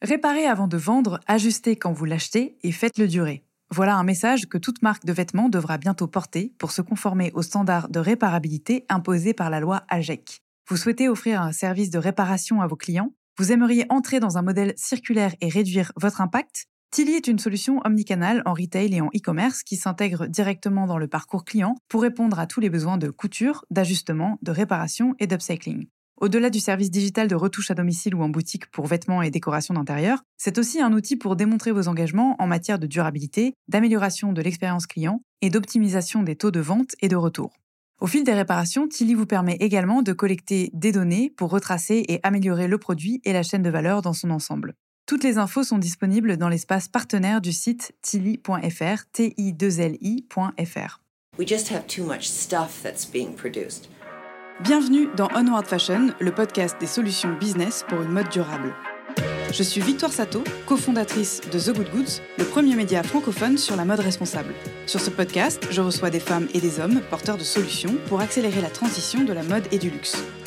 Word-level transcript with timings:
Réparez 0.00 0.46
avant 0.46 0.68
de 0.68 0.76
vendre, 0.76 1.18
ajustez 1.26 1.74
quand 1.74 1.92
vous 1.92 2.04
l'achetez 2.04 2.56
et 2.62 2.70
faites-le 2.70 3.08
durer. 3.08 3.44
Voilà 3.70 3.96
un 3.96 4.04
message 4.04 4.48
que 4.48 4.56
toute 4.56 4.80
marque 4.80 5.04
de 5.04 5.12
vêtements 5.12 5.48
devra 5.48 5.76
bientôt 5.76 6.06
porter 6.06 6.54
pour 6.58 6.70
se 6.70 6.82
conformer 6.82 7.32
aux 7.34 7.42
standards 7.42 7.88
de 7.88 7.98
réparabilité 7.98 8.86
imposés 8.88 9.34
par 9.34 9.50
la 9.50 9.58
loi 9.58 9.82
AGEC. 9.88 10.40
Vous 10.68 10.76
souhaitez 10.76 11.08
offrir 11.08 11.42
un 11.42 11.50
service 11.50 11.90
de 11.90 11.98
réparation 11.98 12.62
à 12.62 12.68
vos 12.68 12.76
clients? 12.76 13.12
Vous 13.38 13.50
aimeriez 13.50 13.86
entrer 13.88 14.20
dans 14.20 14.38
un 14.38 14.42
modèle 14.42 14.72
circulaire 14.76 15.34
et 15.40 15.48
réduire 15.48 15.90
votre 15.96 16.20
impact? 16.20 16.66
Tilly 16.92 17.14
est 17.14 17.26
une 17.26 17.40
solution 17.40 17.80
omnicanal 17.84 18.42
en 18.46 18.54
retail 18.54 18.94
et 18.94 19.00
en 19.00 19.08
e-commerce 19.08 19.64
qui 19.64 19.76
s'intègre 19.76 20.28
directement 20.28 20.86
dans 20.86 20.98
le 20.98 21.08
parcours 21.08 21.44
client 21.44 21.74
pour 21.88 22.02
répondre 22.02 22.38
à 22.38 22.46
tous 22.46 22.60
les 22.60 22.70
besoins 22.70 22.98
de 22.98 23.10
couture, 23.10 23.64
d'ajustement, 23.70 24.38
de 24.42 24.52
réparation 24.52 25.16
et 25.18 25.26
d'upcycling. 25.26 25.88
Au-delà 26.20 26.50
du 26.50 26.58
service 26.58 26.90
digital 26.90 27.28
de 27.28 27.36
retouche 27.36 27.70
à 27.70 27.74
domicile 27.74 28.16
ou 28.16 28.22
en 28.22 28.28
boutique 28.28 28.68
pour 28.72 28.86
vêtements 28.86 29.22
et 29.22 29.30
décorations 29.30 29.74
d'intérieur, 29.74 30.24
c'est 30.36 30.58
aussi 30.58 30.80
un 30.80 30.92
outil 30.92 31.14
pour 31.14 31.36
démontrer 31.36 31.70
vos 31.70 31.86
engagements 31.86 32.34
en 32.40 32.48
matière 32.48 32.80
de 32.80 32.88
durabilité, 32.88 33.54
d'amélioration 33.68 34.32
de 34.32 34.42
l'expérience 34.42 34.88
client 34.88 35.22
et 35.42 35.50
d'optimisation 35.50 36.24
des 36.24 36.34
taux 36.34 36.50
de 36.50 36.58
vente 36.58 36.96
et 37.00 37.06
de 37.06 37.14
retour. 37.14 37.52
Au 38.00 38.08
fil 38.08 38.24
des 38.24 38.32
réparations, 38.32 38.88
Tilly 38.88 39.14
vous 39.14 39.26
permet 39.26 39.58
également 39.60 40.02
de 40.02 40.12
collecter 40.12 40.70
des 40.72 40.90
données 40.90 41.30
pour 41.30 41.50
retracer 41.50 42.04
et 42.08 42.18
améliorer 42.24 42.66
le 42.66 42.78
produit 42.78 43.20
et 43.24 43.32
la 43.32 43.44
chaîne 43.44 43.62
de 43.62 43.70
valeur 43.70 44.02
dans 44.02 44.12
son 44.12 44.30
ensemble. 44.30 44.74
Toutes 45.06 45.22
les 45.22 45.38
infos 45.38 45.62
sont 45.62 45.78
disponibles 45.78 46.36
dans 46.36 46.48
l'espace 46.48 46.88
partenaire 46.88 47.40
du 47.40 47.52
site 47.52 47.94
tilly.fr, 48.02 49.04
t 49.12 49.34
i 49.36 49.52
2 49.52 49.80
l 49.80 49.96
ifr 50.00 51.00
We 51.38 51.46
just 51.46 51.70
have 51.70 51.86
too 51.86 52.04
much 52.04 52.22
stuff 52.22 52.82
that's 52.82 53.08
being 53.08 53.36
produced. 53.36 53.88
Bienvenue 54.60 55.08
dans 55.16 55.28
Onward 55.36 55.66
Fashion, 55.66 56.08
le 56.18 56.32
podcast 56.32 56.76
des 56.80 56.88
solutions 56.88 57.32
business 57.38 57.84
pour 57.88 58.02
une 58.02 58.10
mode 58.10 58.28
durable. 58.28 58.74
Je 59.52 59.62
suis 59.62 59.80
Victoire 59.80 60.12
Sato, 60.12 60.42
cofondatrice 60.66 61.40
de 61.52 61.60
The 61.60 61.76
Good 61.76 61.90
Goods, 61.92 62.20
le 62.38 62.44
premier 62.44 62.74
média 62.74 63.04
francophone 63.04 63.56
sur 63.56 63.76
la 63.76 63.84
mode 63.84 64.00
responsable. 64.00 64.52
Sur 64.86 64.98
ce 64.98 65.10
podcast, 65.10 65.64
je 65.70 65.80
reçois 65.80 66.10
des 66.10 66.18
femmes 66.18 66.48
et 66.54 66.60
des 66.60 66.80
hommes 66.80 67.00
porteurs 67.08 67.36
de 67.36 67.44
solutions 67.44 67.94
pour 68.08 68.20
accélérer 68.20 68.60
la 68.60 68.68
transition 68.68 69.22
de 69.22 69.32
la 69.32 69.44
mode 69.44 69.68
et 69.70 69.78
du 69.78 69.90
luxe. 69.90 70.24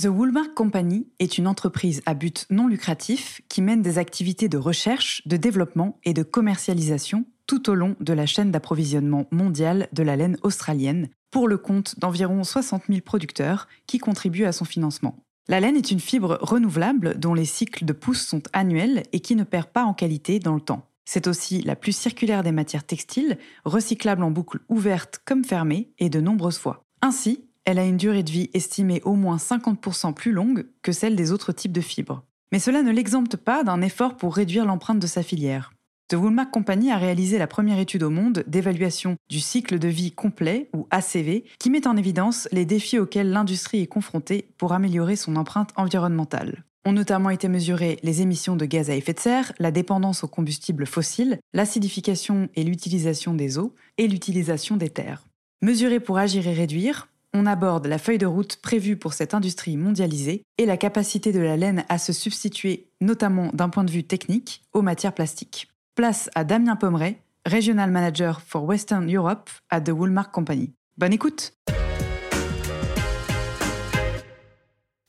The 0.00 0.06
Woolmark 0.06 0.54
Company 0.54 1.08
est 1.18 1.38
une 1.38 1.48
entreprise 1.48 2.02
à 2.06 2.14
but 2.14 2.46
non 2.50 2.68
lucratif 2.68 3.40
qui 3.48 3.60
mène 3.60 3.82
des 3.82 3.98
activités 3.98 4.48
de 4.48 4.56
recherche, 4.56 5.26
de 5.26 5.36
développement 5.36 5.98
et 6.04 6.14
de 6.14 6.22
commercialisation 6.22 7.24
tout 7.48 7.68
au 7.68 7.74
long 7.74 7.96
de 7.98 8.12
la 8.12 8.24
chaîne 8.24 8.52
d'approvisionnement 8.52 9.26
mondiale 9.32 9.88
de 9.92 10.04
la 10.04 10.14
laine 10.14 10.36
australienne, 10.44 11.08
pour 11.32 11.48
le 11.48 11.58
compte 11.58 11.98
d'environ 11.98 12.44
60 12.44 12.84
000 12.88 13.00
producteurs 13.00 13.66
qui 13.88 13.98
contribuent 13.98 14.44
à 14.44 14.52
son 14.52 14.64
financement. 14.64 15.16
La 15.48 15.58
laine 15.58 15.74
est 15.74 15.90
une 15.90 15.98
fibre 15.98 16.38
renouvelable 16.42 17.18
dont 17.18 17.34
les 17.34 17.44
cycles 17.44 17.84
de 17.84 17.92
pousse 17.92 18.24
sont 18.24 18.42
annuels 18.52 19.02
et 19.10 19.18
qui 19.18 19.34
ne 19.34 19.42
perd 19.42 19.66
pas 19.66 19.82
en 19.82 19.94
qualité 19.94 20.38
dans 20.38 20.54
le 20.54 20.60
temps. 20.60 20.86
C'est 21.06 21.26
aussi 21.26 21.60
la 21.62 21.74
plus 21.74 21.96
circulaire 21.96 22.44
des 22.44 22.52
matières 22.52 22.84
textiles, 22.84 23.36
recyclable 23.64 24.22
en 24.22 24.30
boucle 24.30 24.60
ouverte 24.68 25.20
comme 25.24 25.44
fermée 25.44 25.90
et 25.98 26.08
de 26.08 26.20
nombreuses 26.20 26.58
fois. 26.58 26.84
Ainsi, 27.02 27.47
elle 27.68 27.78
a 27.78 27.84
une 27.84 27.98
durée 27.98 28.22
de 28.22 28.30
vie 28.30 28.48
estimée 28.54 29.02
au 29.04 29.12
moins 29.12 29.36
50% 29.36 30.14
plus 30.14 30.32
longue 30.32 30.64
que 30.80 30.90
celle 30.90 31.16
des 31.16 31.32
autres 31.32 31.52
types 31.52 31.70
de 31.70 31.82
fibres. 31.82 32.24
Mais 32.50 32.60
cela 32.60 32.82
ne 32.82 32.90
l'exempte 32.90 33.36
pas 33.36 33.62
d'un 33.62 33.82
effort 33.82 34.16
pour 34.16 34.34
réduire 34.34 34.64
l'empreinte 34.64 35.00
de 35.00 35.06
sa 35.06 35.22
filière. 35.22 35.74
The 36.08 36.14
Woolmark 36.14 36.50
Company 36.50 36.90
a 36.90 36.96
réalisé 36.96 37.36
la 37.36 37.46
première 37.46 37.78
étude 37.78 38.04
au 38.04 38.08
monde 38.08 38.42
d'évaluation 38.46 39.16
du 39.28 39.40
cycle 39.40 39.78
de 39.78 39.88
vie 39.88 40.12
complet, 40.12 40.70
ou 40.74 40.86
ACV, 40.90 41.44
qui 41.58 41.68
met 41.68 41.86
en 41.86 41.98
évidence 41.98 42.48
les 42.52 42.64
défis 42.64 42.98
auxquels 42.98 43.28
l'industrie 43.28 43.82
est 43.82 43.86
confrontée 43.86 44.48
pour 44.56 44.72
améliorer 44.72 45.16
son 45.16 45.36
empreinte 45.36 45.74
environnementale. 45.76 46.64
Ont 46.86 46.92
notamment 46.92 47.28
été 47.28 47.48
mesurées 47.48 47.98
les 48.02 48.22
émissions 48.22 48.56
de 48.56 48.64
gaz 48.64 48.88
à 48.88 48.96
effet 48.96 49.12
de 49.12 49.20
serre, 49.20 49.52
la 49.58 49.72
dépendance 49.72 50.24
aux 50.24 50.28
combustibles 50.28 50.86
fossiles, 50.86 51.38
l'acidification 51.52 52.48
et 52.54 52.64
l'utilisation 52.64 53.34
des 53.34 53.58
eaux, 53.58 53.74
et 53.98 54.08
l'utilisation 54.08 54.78
des 54.78 54.88
terres. 54.88 55.26
Mesurées 55.60 56.00
pour 56.00 56.16
agir 56.16 56.46
et 56.46 56.54
réduire, 56.54 57.08
on 57.38 57.46
aborde 57.46 57.86
la 57.86 57.98
feuille 57.98 58.18
de 58.18 58.26
route 58.26 58.56
prévue 58.56 58.96
pour 58.96 59.12
cette 59.12 59.32
industrie 59.32 59.76
mondialisée 59.76 60.42
et 60.58 60.66
la 60.66 60.76
capacité 60.76 61.30
de 61.30 61.38
la 61.38 61.56
laine 61.56 61.84
à 61.88 61.96
se 61.98 62.12
substituer, 62.12 62.90
notamment 63.00 63.50
d'un 63.54 63.68
point 63.68 63.84
de 63.84 63.92
vue 63.92 64.02
technique, 64.02 64.62
aux 64.72 64.82
matières 64.82 65.14
plastiques. 65.14 65.68
Place 65.94 66.30
à 66.34 66.42
Damien 66.42 66.74
Pomeray, 66.74 67.20
Regional 67.46 67.92
Manager 67.92 68.40
for 68.40 68.64
Western 68.64 69.14
Europe 69.14 69.50
à 69.70 69.80
The 69.80 69.90
Woolmark 69.90 70.32
Company. 70.32 70.72
Bonne 70.96 71.12
écoute! 71.12 71.52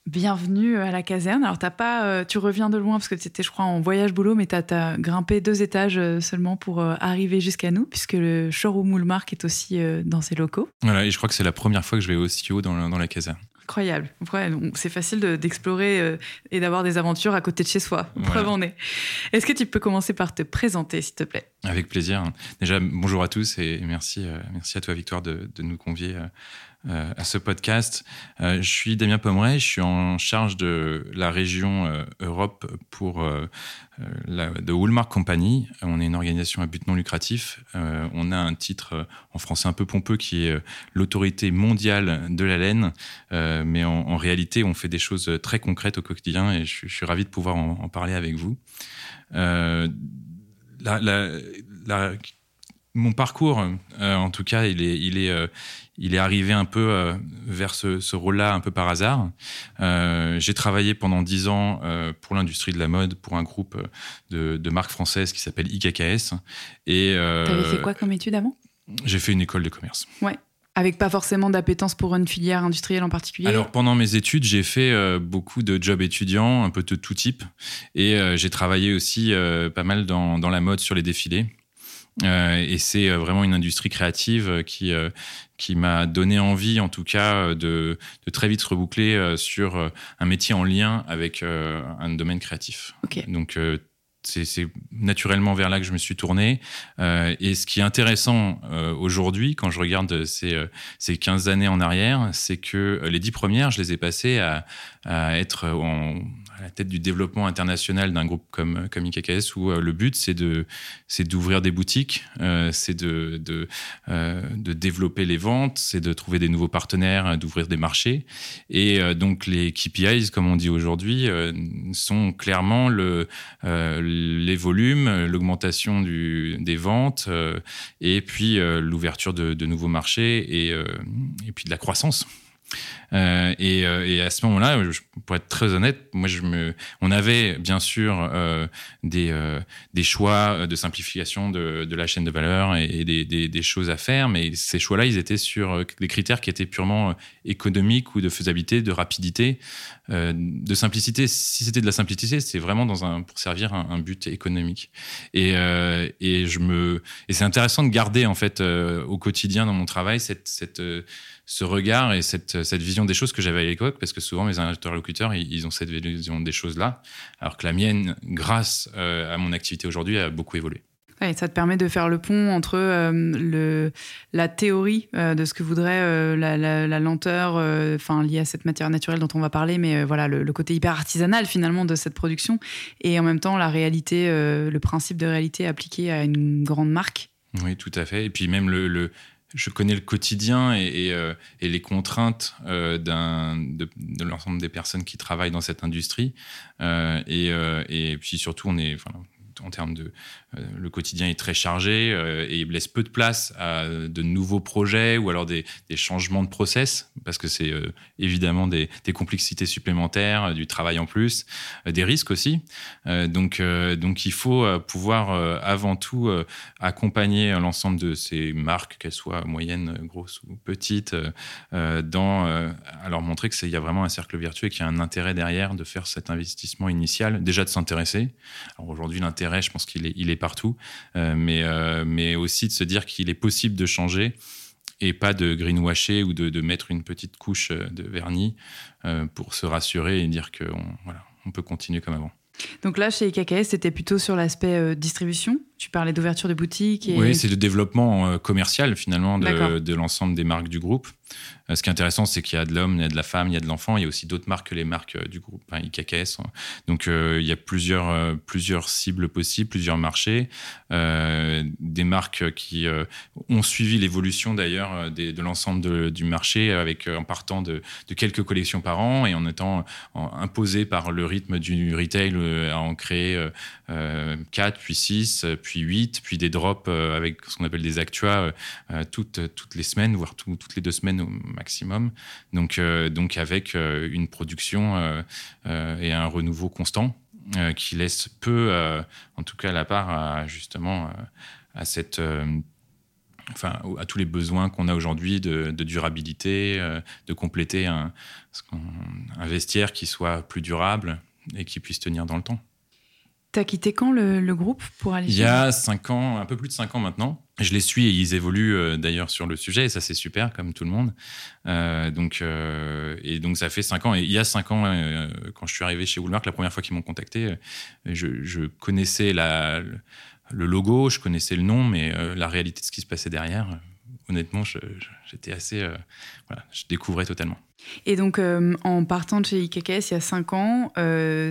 Bienvenue 0.06 0.78
à 0.78 0.90
la 0.90 1.02
caserne. 1.02 1.44
Alors, 1.44 1.58
t'as 1.58 1.70
pas, 1.70 2.04
euh, 2.04 2.24
tu 2.24 2.38
reviens 2.38 2.70
de 2.70 2.78
loin 2.78 2.96
parce 2.96 3.06
que 3.06 3.14
tu 3.14 3.28
étais, 3.28 3.42
je 3.42 3.50
crois, 3.50 3.66
en 3.66 3.80
voyage 3.80 4.14
boulot, 4.14 4.34
mais 4.34 4.46
tu 4.46 4.54
as, 4.54 4.96
grimpé 4.98 5.42
deux 5.42 5.60
étages 5.62 5.98
euh, 5.98 6.20
seulement 6.20 6.56
pour 6.56 6.80
euh, 6.80 6.94
arriver 7.00 7.40
jusqu'à 7.40 7.70
nous, 7.70 7.84
puisque 7.84 8.14
le 8.14 8.50
showroom 8.50 8.94
Woolmark 8.94 9.30
est 9.34 9.44
aussi 9.44 9.78
dans 10.04 10.22
ses 10.22 10.34
locaux. 10.34 10.70
Voilà, 10.82 11.04
et 11.04 11.10
je 11.10 11.18
crois 11.18 11.28
que 11.28 11.34
c'est 11.34 11.44
la 11.44 11.52
première 11.52 11.84
fois 11.84 11.98
que 11.98 12.02
je 12.02 12.08
vais 12.08 12.16
aussi 12.16 12.50
haut 12.50 12.62
dans, 12.62 12.88
dans 12.88 12.98
la 12.98 13.08
caserne. 13.08 13.36
Incroyable. 13.62 14.10
c'est 14.74 14.88
facile 14.88 15.20
d'explorer 15.20 16.18
et 16.50 16.58
d'avoir 16.58 16.82
des 16.82 16.98
aventures 16.98 17.34
à 17.34 17.40
côté 17.40 17.62
de 17.62 17.68
chez 17.68 17.78
soi. 17.78 18.12
Preuve 18.24 18.48
en 18.48 18.60
est. 18.62 18.74
Est-ce 19.32 19.46
que 19.46 19.52
tu 19.52 19.64
peux 19.64 19.78
commencer 19.78 20.12
par 20.12 20.34
te 20.34 20.42
présenter, 20.42 21.00
s'il 21.02 21.14
te 21.14 21.22
plaît? 21.22 21.52
Avec 21.62 21.88
plaisir. 21.88 22.24
Déjà, 22.58 22.80
bonjour 22.80 23.22
à 23.22 23.28
tous 23.28 23.58
et 23.58 23.80
merci, 23.84 24.26
merci 24.52 24.76
à 24.76 24.80
toi, 24.80 24.94
Victoire, 24.94 25.22
de, 25.22 25.48
de 25.54 25.62
nous 25.62 25.76
convier 25.76 26.16
euh, 26.88 27.12
à 27.18 27.24
ce 27.24 27.36
podcast. 27.36 28.06
Euh, 28.40 28.62
je 28.62 28.70
suis 28.70 28.96
Damien 28.96 29.18
Pomeray, 29.18 29.58
je 29.58 29.66
suis 29.66 29.82
en 29.82 30.16
charge 30.16 30.56
de 30.56 31.06
la 31.12 31.30
région 31.30 31.84
euh, 31.84 32.06
Europe 32.20 32.74
pour 32.88 33.22
la 34.26 34.48
de 34.48 34.72
Woolmark 34.72 35.12
Company. 35.12 35.68
On 35.82 36.00
est 36.00 36.06
une 36.06 36.14
organisation 36.14 36.62
à 36.62 36.66
but 36.66 36.86
non 36.86 36.94
lucratif. 36.94 37.62
on 37.74 38.32
a 38.32 38.36
un 38.36 38.54
titre 38.54 39.06
en 39.34 39.38
français 39.38 39.68
un 39.68 39.74
peu 39.74 39.84
pompeux 39.84 40.16
qui 40.16 40.46
est 40.46 40.58
l'autorité 40.94 41.50
mondiale 41.50 42.28
de 42.30 42.44
la 42.44 42.56
laine, 42.56 42.92
mais 43.30 43.84
en, 43.84 44.16
réalité, 44.16 44.64
on 44.64 44.72
fait 44.72 44.88
des 44.88 44.98
choses 44.98 45.30
très 45.42 45.58
concrètes 45.58 45.98
au 45.98 46.02
quotidien 46.02 46.50
et 46.50 46.64
je, 46.64 46.88
suis 46.88 47.04
ravi 47.04 47.24
de 47.24 47.28
pouvoir 47.28 47.56
en, 47.56 47.90
parler 47.90 48.14
avec 48.14 48.36
vous. 48.36 48.56
mon 52.94 53.12
parcours, 53.12 53.62
en 54.00 54.30
tout 54.30 54.44
cas, 54.44 54.64
il 54.64 55.18
est, 55.18 55.50
il 55.98 56.14
est 56.14 56.18
arrivé 56.18 56.52
un 56.52 56.64
peu 56.64 56.88
euh, 56.90 57.14
vers 57.46 57.74
ce, 57.74 58.16
rôle-là 58.16 58.54
un 58.54 58.60
peu 58.60 58.70
par 58.70 58.88
hasard. 58.88 59.30
Euh, 59.80 60.40
j'ai 60.40 60.54
travaillé 60.54 60.94
pendant 60.94 61.22
dix 61.22 61.46
ans 61.46 61.80
euh, 61.84 62.12
pour 62.20 62.34
l'industrie 62.34 62.72
de 62.72 62.78
la 62.78 62.88
mode 62.88 63.14
pour 63.14 63.36
un 63.36 63.42
groupe 63.42 63.76
de, 64.30 64.70
marques 64.70 64.90
françaises 64.90 65.32
qui 65.32 65.40
s'appelle 65.40 65.72
IKKS. 65.72 66.34
Et 66.86 67.14
avais 67.14 67.64
fait 67.64 67.80
quoi 67.82 67.94
comme 67.94 68.12
étude 68.12 68.34
avant? 68.34 68.56
J'ai 69.04 69.18
fait 69.18 69.32
une 69.32 69.42
école 69.42 69.62
de 69.62 69.68
commerce. 69.68 70.06
Ouais. 70.22 70.36
Avec 70.76 70.96
pas 70.98 71.10
forcément 71.10 71.50
d'appétence 71.50 71.94
pour 71.94 72.14
une 72.14 72.26
filière 72.26 72.64
industrielle 72.64 73.02
en 73.02 73.08
particulier? 73.08 73.48
Alors 73.48 73.70
pendant 73.70 73.94
mes 73.94 74.14
études, 74.14 74.44
j'ai 74.44 74.62
fait 74.62 75.18
beaucoup 75.18 75.62
de 75.62 75.82
jobs 75.82 76.00
étudiants, 76.00 76.62
un 76.62 76.70
peu 76.70 76.82
de 76.82 76.94
tout 76.94 77.14
type. 77.14 77.42
Et 77.94 78.18
j'ai 78.36 78.50
travaillé 78.50 78.94
aussi 78.94 79.32
pas 79.74 79.84
mal 79.84 80.06
dans, 80.06 80.38
dans, 80.38 80.48
la 80.48 80.60
mode 80.60 80.80
sur 80.80 80.94
les 80.94 81.02
défilés. 81.02 81.46
Et 82.22 82.78
c'est 82.78 83.08
vraiment 83.10 83.42
une 83.42 83.54
industrie 83.54 83.88
créative 83.88 84.62
qui, 84.64 84.92
qui 85.60 85.76
m'a 85.76 86.06
donné 86.06 86.38
envie, 86.38 86.80
en 86.80 86.88
tout 86.88 87.04
cas, 87.04 87.54
de, 87.54 87.98
de 88.26 88.30
très 88.32 88.48
vite 88.48 88.62
reboucler 88.62 89.36
sur 89.36 89.92
un 90.18 90.26
métier 90.26 90.54
en 90.54 90.64
lien 90.64 91.04
avec 91.06 91.42
un 91.42 92.08
domaine 92.14 92.40
créatif. 92.40 92.94
Donc, 93.28 93.58
c'est 94.22 94.66
naturellement 94.90 95.54
vers 95.54 95.68
là 95.68 95.78
que 95.78 95.86
je 95.86 95.92
me 95.92 95.98
suis 95.98 96.16
tourné. 96.16 96.60
et 96.98 97.54
ce 97.54 97.66
qui 97.66 97.80
est 97.80 97.82
intéressant 97.82 98.60
aujourd'hui, 98.98 99.54
quand 99.54 99.70
je 99.70 99.78
regarde 99.78 100.24
ces, 100.24 100.58
ces 100.98 101.18
15 101.18 101.48
années 101.48 101.68
en 101.68 101.80
arrière, 101.80 102.30
c'est 102.32 102.56
que 102.56 103.02
les 103.04 103.18
dix 103.18 103.30
premières, 103.30 103.70
je 103.70 103.80
les 103.82 103.92
ai 103.92 103.96
passées 103.98 104.38
à, 104.38 104.64
à 105.04 105.38
être 105.38 105.68
en, 105.68 106.22
à 106.60 106.64
la 106.64 106.70
tête 106.70 106.88
du 106.88 106.98
développement 106.98 107.46
international 107.46 108.12
d'un 108.12 108.26
groupe 108.26 108.44
comme, 108.50 108.88
comme 108.90 109.06
IKKS 109.06 109.56
où 109.56 109.70
le 109.70 109.92
but, 109.92 110.14
c'est 110.14 110.34
de, 110.34 110.66
d'ouvrir 111.20 111.62
des 111.62 111.70
boutiques, 111.70 112.24
c'est 112.72 112.94
de, 112.94 113.40
de, 113.42 113.66
de, 114.08 114.72
développer 114.72 115.24
les 115.24 115.38
ventes, 115.38 115.78
c'est 115.78 116.00
de 116.00 116.12
trouver 116.12 116.38
des 116.38 116.48
nouveaux 116.48 116.68
partenaires, 116.68 117.38
d'ouvrir 117.38 117.66
des 117.66 117.76
marchés. 117.76 118.26
Et 118.68 119.14
donc, 119.14 119.46
les 119.46 119.72
KPIs, 119.72 120.30
comme 120.30 120.46
on 120.46 120.56
dit 120.56 120.68
aujourd'hui, 120.68 121.28
sont 121.92 122.32
clairement 122.32 122.88
le, 122.88 123.28
les 123.62 124.56
volumes, 124.56 125.26
l'augmentation 125.26 126.02
des 126.02 126.76
ventes 126.76 127.28
et 128.00 128.20
puis 128.20 128.58
l'ouverture 128.58 129.32
de, 129.32 129.54
de, 129.54 129.66
nouveaux 129.66 129.88
marchés 129.88 130.38
et, 130.38 130.68
et 131.46 131.52
puis 131.52 131.64
de 131.64 131.70
la 131.70 131.78
croissance. 131.78 132.26
Euh, 133.12 133.54
et, 133.58 133.86
euh, 133.86 134.06
et, 134.06 134.20
à 134.20 134.30
ce 134.30 134.46
moment-là, 134.46 134.78
pour 135.26 135.36
être 135.36 135.48
très 135.48 135.74
honnête, 135.74 136.08
moi, 136.12 136.28
on 137.00 137.10
avait 137.10 137.58
bien 137.58 137.80
sûr 137.80 138.30
euh, 138.32 138.66
des, 139.02 139.32
choix 140.02 140.66
de 140.66 140.76
simplification 140.76 141.50
de, 141.50 141.94
la 141.94 142.06
chaîne 142.06 142.24
de 142.24 142.30
valeur 142.30 142.76
et, 142.76 143.04
des, 143.04 143.62
choses 143.62 143.90
à 143.90 143.96
faire, 143.96 144.28
mais 144.28 144.54
ces 144.54 144.78
choix-là, 144.78 145.04
ils 145.04 145.18
étaient 145.18 145.36
sur 145.36 145.84
des 146.00 146.08
critères 146.08 146.40
qui 146.40 146.50
étaient 146.50 146.66
purement 146.66 147.14
économiques 147.44 148.14
ou 148.14 148.20
de 148.20 148.28
faisabilité, 148.28 148.82
de 148.82 148.92
rapidité, 148.92 149.58
de 150.08 150.74
simplicité. 150.74 151.26
Si 151.26 151.64
c'était 151.64 151.80
de 151.80 151.86
la 151.86 151.92
simplicité, 151.92 152.40
c'est 152.40 152.58
vraiment 152.58 152.86
pour 152.86 153.38
servir 153.38 153.74
un, 153.74 153.98
but 153.98 154.26
économique. 154.28 154.90
Et, 155.34 155.54
c'est 157.28 157.44
intéressant 157.44 157.82
de 157.82 157.88
garder 157.88 158.26
en 158.26 158.34
fait 158.34 158.60
au 158.60 159.18
quotidien 159.18 159.66
dans 159.66 159.72
mon 159.72 159.86
travail 159.86 160.20
ce 161.50 161.64
regard 161.64 162.12
et 162.12 162.22
cette 162.22 162.74
vision 162.74 162.99
des 163.04 163.14
choses 163.14 163.32
que 163.32 163.42
j'avais 163.42 163.60
à 163.60 163.64
l'époque, 163.64 163.96
parce 163.98 164.12
que 164.12 164.20
souvent 164.20 164.44
mes 164.44 164.58
interlocuteurs, 164.58 165.34
ils, 165.34 165.66
ont 165.66 165.70
cette 165.70 165.90
vision 165.90 166.40
des 166.40 166.52
choses-là, 166.52 167.02
alors 167.40 167.56
que 167.56 167.66
la 167.66 167.72
mienne, 167.72 168.16
grâce 168.24 168.88
euh, 168.96 169.32
à 169.32 169.38
mon 169.38 169.52
activité 169.52 169.86
aujourd'hui, 169.86 170.18
a 170.18 170.30
beaucoup 170.30 170.56
évolué. 170.56 170.82
Ouais, 171.20 171.34
ça 171.34 171.48
te 171.48 171.52
permet 171.52 171.76
de 171.76 171.86
faire 171.86 172.08
le 172.08 172.18
pont 172.18 172.50
entre 172.50 172.78
euh, 172.78 173.12
le, 173.12 173.92
la 174.32 174.48
théorie 174.48 175.08
euh, 175.14 175.34
de 175.34 175.44
ce 175.44 175.52
que 175.52 175.62
voudrait 175.62 176.36
la, 176.36 176.56
la, 176.56 177.00
lenteur, 177.00 177.56
enfin 177.94 178.22
liée 178.22 178.38
à 178.38 178.46
cette 178.46 178.64
matière 178.64 178.88
naturelle 178.88 179.18
dont 179.18 179.28
on 179.34 179.40
va 179.40 179.50
parler, 179.50 179.76
mais 179.76 180.04
voilà 180.04 180.28
le, 180.28 180.42
le, 180.42 180.52
côté 180.54 180.74
hyper 180.74 180.92
artisanal 180.92 181.44
finalement 181.44 181.84
de 181.84 181.94
cette 181.94 182.14
production, 182.14 182.58
et 183.02 183.20
en 183.20 183.22
même 183.22 183.40
temps 183.40 183.58
la 183.58 183.68
réalité, 183.68 184.28
le 184.28 184.78
principe 184.80 185.18
de 185.18 185.26
réalité 185.26 185.66
appliqué 185.66 186.10
à 186.10 186.24
une 186.24 186.64
grande 186.64 186.90
marque. 186.90 187.30
Oui, 187.64 187.76
tout 187.76 187.92
à 187.94 188.04
fait. 188.04 188.24
Et 188.24 188.30
puis 188.30 188.48
même 188.48 188.70
le, 188.70 188.88
le 188.88 189.10
je 189.54 189.70
connais 189.70 189.94
le 189.94 190.00
quotidien 190.00 190.74
et, 190.74 191.12
euh, 191.12 191.34
les 191.60 191.80
contraintes 191.80 192.54
euh, 192.66 192.98
de, 192.98 194.24
l'ensemble 194.24 194.60
des 194.60 194.68
personnes 194.68 195.04
qui 195.04 195.16
travaillent 195.16 195.50
dans 195.50 195.60
cette 195.60 195.82
industrie. 195.82 196.34
Euh, 196.80 197.22
et, 197.26 198.16
puis 198.18 198.38
surtout, 198.38 198.68
on 198.68 198.78
est, 198.78 198.96
en 199.64 199.70
termes 199.70 199.94
de 199.94 200.12
euh, 200.56 200.66
le 200.76 200.90
quotidien 200.90 201.28
est 201.28 201.38
très 201.38 201.54
chargé 201.54 202.12
euh, 202.12 202.46
et 202.48 202.60
il 202.60 202.70
laisse 202.70 202.88
peu 202.88 203.02
de 203.02 203.08
place 203.08 203.52
à 203.58 203.86
de 203.86 204.22
nouveaux 204.22 204.60
projets 204.60 205.16
ou 205.16 205.30
alors 205.30 205.46
des, 205.46 205.64
changements 205.94 206.42
de 206.42 206.48
process 206.48 207.12
parce 207.24 207.36
que 207.36 207.48
c'est 207.48 207.70
euh, 207.70 207.92
évidemment 208.18 208.66
des, 208.66 208.88
complexités 209.12 209.66
supplémentaires, 209.66 210.54
du 210.54 210.66
travail 210.66 210.98
en 210.98 211.04
plus, 211.04 211.44
des 211.84 212.04
risques 212.04 212.30
aussi. 212.30 212.60
donc, 213.04 213.60
donc 213.60 214.24
il 214.24 214.32
faut 214.32 214.64
pouvoir 214.86 215.30
avant 215.62 215.96
tout 215.96 216.30
accompagner 216.78 217.50
l'ensemble 217.52 217.98
de 217.98 218.14
ces 218.14 218.52
marques, 218.52 218.98
qu'elles 218.98 219.12
soient 219.12 219.44
moyennes, 219.44 219.98
grosses 220.04 220.40
ou 220.48 220.56
petites, 220.56 221.16
dans, 221.72 222.46
à 222.46 223.08
leur 223.08 223.20
montrer 223.20 223.50
qu'il 223.50 223.68
y 223.68 223.76
a 223.76 223.80
vraiment 223.80 224.04
un 224.04 224.08
cercle 224.08 224.38
vertueux 224.38 224.68
et 224.68 224.70
qu'il 224.70 224.80
y 224.80 224.84
a 224.84 224.88
un 224.88 225.00
intérêt 225.00 225.34
derrière 225.34 225.74
de 225.74 225.84
faire 225.84 226.06
cet 226.06 226.30
investissement 226.30 226.88
initial, 226.88 227.42
déjà 227.42 227.64
de 227.64 227.68
s'intéresser. 227.68 228.28
Alors 228.78 228.90
aujourd'hui, 228.90 229.18
l'intérêt, 229.20 229.49
je 229.60 229.70
pense 229.70 229.86
qu'il 229.86 230.06
est, 230.06 230.12
il 230.16 230.30
est 230.30 230.36
partout, 230.36 230.76
euh, 231.16 231.34
mais, 231.36 231.62
euh, 231.62 232.04
mais 232.06 232.36
aussi 232.36 232.68
de 232.68 232.72
se 232.72 232.84
dire 232.84 233.06
qu'il 233.06 233.28
est 233.28 233.34
possible 233.34 233.74
de 233.74 233.86
changer 233.86 234.34
et 235.00 235.12
pas 235.12 235.32
de 235.32 235.54
greenwasher 235.54 236.22
ou 236.22 236.32
de, 236.34 236.60
mettre 236.60 236.90
une 236.90 237.02
petite 237.02 237.36
couche 237.36 237.70
euh, 237.70 237.88
de 237.90 238.02
vernis 238.02 238.54
pour 239.34 239.54
se 239.54 239.64
rassurer 239.64 240.20
et 240.20 240.28
dire 240.28 240.50
qu'on 240.52 240.84
voilà, 241.04 241.24
on 241.46 241.50
peut 241.50 241.62
continuer 241.62 242.02
comme 242.02 242.14
avant. 242.14 242.30
Donc 242.82 242.98
là, 242.98 243.08
chez 243.08 243.32
KKS, 243.32 243.68
c'était 243.70 243.90
plutôt 243.90 244.18
sur 244.18 244.36
l'aspect 244.36 244.94
distribution 244.94 245.58
tu 245.78 245.88
parlais 245.88 246.12
d'ouverture 246.12 246.46
de 246.46 246.52
boutique. 246.52 247.08
Et... 247.08 247.16
Oui, 247.16 247.34
c'est 247.34 247.48
de 247.48 247.54
développement 247.54 248.38
commercial 248.38 248.94
finalement 248.96 249.38
de, 249.38 249.78
de 249.78 249.94
l'ensemble 249.94 250.34
des 250.34 250.44
marques 250.44 250.68
du 250.68 250.78
groupe. 250.78 251.08
Euh, 251.70 251.74
ce 251.74 251.82
qui 251.82 251.88
est 251.88 251.92
intéressant, 251.92 252.26
c'est 252.26 252.42
qu'il 252.42 252.58
y 252.58 252.62
a 252.62 252.64
de 252.64 252.74
l'homme, 252.74 252.96
il 252.96 253.02
y 253.02 253.04
a 253.04 253.08
de 253.08 253.16
la 253.16 253.22
femme, 253.22 253.48
il 253.48 253.54
y 253.54 253.56
a 253.56 253.60
de 253.60 253.66
l'enfant. 253.66 253.96
Il 253.96 254.02
y 254.02 254.04
a 254.04 254.08
aussi 254.08 254.26
d'autres 254.26 254.48
marques 254.48 254.70
que 254.70 254.74
les 254.74 254.84
marques 254.84 255.16
euh, 255.16 255.24
du 255.26 255.40
groupe 255.40 255.62
enfin, 255.70 255.82
IKKS. 255.82 256.38
Donc, 256.86 257.08
euh, 257.08 257.38
il 257.40 257.46
y 257.46 257.52
a 257.52 257.56
plusieurs, 257.56 258.36
plusieurs 258.46 258.88
cibles 258.88 259.28
possibles, 259.28 259.68
plusieurs 259.68 259.98
marchés. 259.98 260.48
des 260.90 262.04
marques 262.04 262.52
qui 262.54 262.86
ont 263.48 263.62
suivi 263.62 263.98
l'évolution 263.98 264.54
d'ailleurs 264.54 265.10
de 265.10 265.42
l'ensemble 265.42 266.10
du 266.10 266.24
marché 266.24 266.72
avec, 266.72 267.08
en 267.08 267.24
partant 267.24 267.62
de, 267.62 267.82
quelques 268.16 268.42
collections 268.42 268.80
par 268.80 268.98
an 268.98 269.26
et 269.26 269.34
en 269.34 269.46
étant 269.46 269.84
imposé 270.14 270.84
par 270.84 271.12
le 271.12 271.24
rythme 271.26 271.58
du 271.58 271.94
retail 271.94 272.34
à 272.70 272.78
en 272.78 272.94
créer 272.94 273.48
4, 273.88 274.78
puis 274.78 274.94
6, 274.94 275.46
puis 275.62 275.80
8, 275.80 276.20
puis 276.22 276.38
des 276.38 276.50
drops 276.50 276.88
avec 276.88 277.44
ce 277.46 277.56
qu'on 277.56 277.64
appelle 277.64 277.82
des 277.82 277.98
actua 277.98 278.52
toutes, 279.10 279.54
toutes 279.54 279.74
les 279.74 279.82
semaines, 279.82 280.16
voire 280.16 280.34
toutes 280.34 280.74
les 280.74 280.82
deux 280.82 280.92
semaines 280.92 281.19
maximum. 281.26 282.12
Donc, 282.52 282.78
euh, 282.78 283.08
donc 283.08 283.36
avec 283.36 283.74
euh, 283.74 284.08
une 284.10 284.28
production 284.28 284.96
euh, 285.66 286.00
et 286.00 286.12
un 286.12 286.26
renouveau 286.26 286.68
constant 286.68 287.16
qui 287.74 287.96
laisse 287.96 288.28
peu, 288.28 289.02
en 289.34 289.42
tout 289.42 289.56
cas, 289.56 289.72
la 289.72 289.84
part 289.84 290.08
à, 290.08 290.46
justement 290.46 291.10
à 291.74 291.84
cette 291.84 292.22
enfin, 293.50 293.80
à 293.98 294.04
tous 294.04 294.18
les 294.18 294.24
besoins 294.24 294.68
qu'on 294.70 294.86
a 294.86 294.94
aujourd'hui 294.94 295.40
de, 295.40 295.72
durabilité, 295.72 296.78
de 297.26 297.32
compléter 297.32 297.86
un, 297.88 298.12
un, 299.36 299.46
vestiaire 299.46 299.92
qui 299.92 300.06
soit 300.06 300.46
plus 300.46 300.60
durable 300.60 301.20
et 301.56 301.64
qui 301.64 301.80
puisse 301.80 301.98
tenir 301.98 302.24
dans 302.24 302.36
le 302.36 302.42
temps. 302.42 302.60
T'as 303.52 303.64
quitté 303.64 303.92
quand 303.92 304.12
le, 304.12 304.54
groupe 304.54 304.82
pour 305.00 305.14
aller 305.14 305.26
Il 305.26 305.34
y 305.34 305.42
a 305.42 305.72
cinq 305.72 306.10
ans, 306.10 306.38
un 306.38 306.46
peu 306.46 306.56
plus 306.56 306.68
de 306.68 306.72
cinq 306.72 306.94
ans 306.94 307.00
maintenant. 307.00 307.42
Je 307.60 307.74
les 307.74 307.80
suis 307.80 308.06
et 308.06 308.10
ils 308.10 308.34
évoluent 308.34 308.74
euh, 308.74 308.96
d'ailleurs 308.96 309.28
sur 309.28 309.46
le 309.46 309.54
sujet 309.54 309.84
et 309.84 309.88
ça 309.90 310.00
c'est 310.00 310.14
super 310.14 310.52
comme 310.52 310.72
tout 310.72 310.84
le 310.84 310.90
monde. 310.90 311.12
Euh, 311.66 312.10
donc 312.10 312.38
euh, 312.40 313.16
et 313.22 313.38
donc 313.38 313.58
ça 313.58 313.68
fait 313.68 313.82
cinq 313.82 314.06
ans 314.06 314.14
et 314.14 314.22
il 314.22 314.30
y 314.30 314.38
a 314.38 314.44
cinq 314.44 314.70
ans 314.70 314.84
quand 315.54 315.66
je 315.66 315.74
suis 315.74 315.84
arrivé 315.84 316.06
chez 316.06 316.20
Woolmark 316.20 316.46
la 316.46 316.52
première 316.52 316.72
fois 316.72 316.82
qu'ils 316.82 316.94
m'ont 316.94 317.02
contacté, 317.02 317.54
je, 318.06 318.66
connaissais 318.66 319.32
le 319.32 320.66
logo, 320.66 321.10
je 321.10 321.20
connaissais 321.20 321.54
le 321.54 321.62
nom, 321.62 321.84
mais 321.84 322.12
la 322.34 322.48
réalité 322.48 322.80
de 322.80 322.86
ce 322.86 322.92
qui 322.92 323.02
se 323.02 323.06
passait 323.06 323.30
derrière, 323.30 323.78
honnêtement, 324.28 324.62
j'étais 324.64 325.52
assez, 325.52 325.86
voilà, 326.48 326.64
je 326.72 326.84
découvrais 326.88 327.26
totalement. 327.26 327.58
Et 328.06 328.16
donc, 328.16 328.38
en 328.38 329.04
partant 329.04 329.40
de 329.40 329.46
chez 329.46 329.60
IKKS 329.62 330.10
il 330.10 330.14
y 330.14 330.16
a 330.16 330.20
cinq 330.20 330.52
ans, 330.52 330.92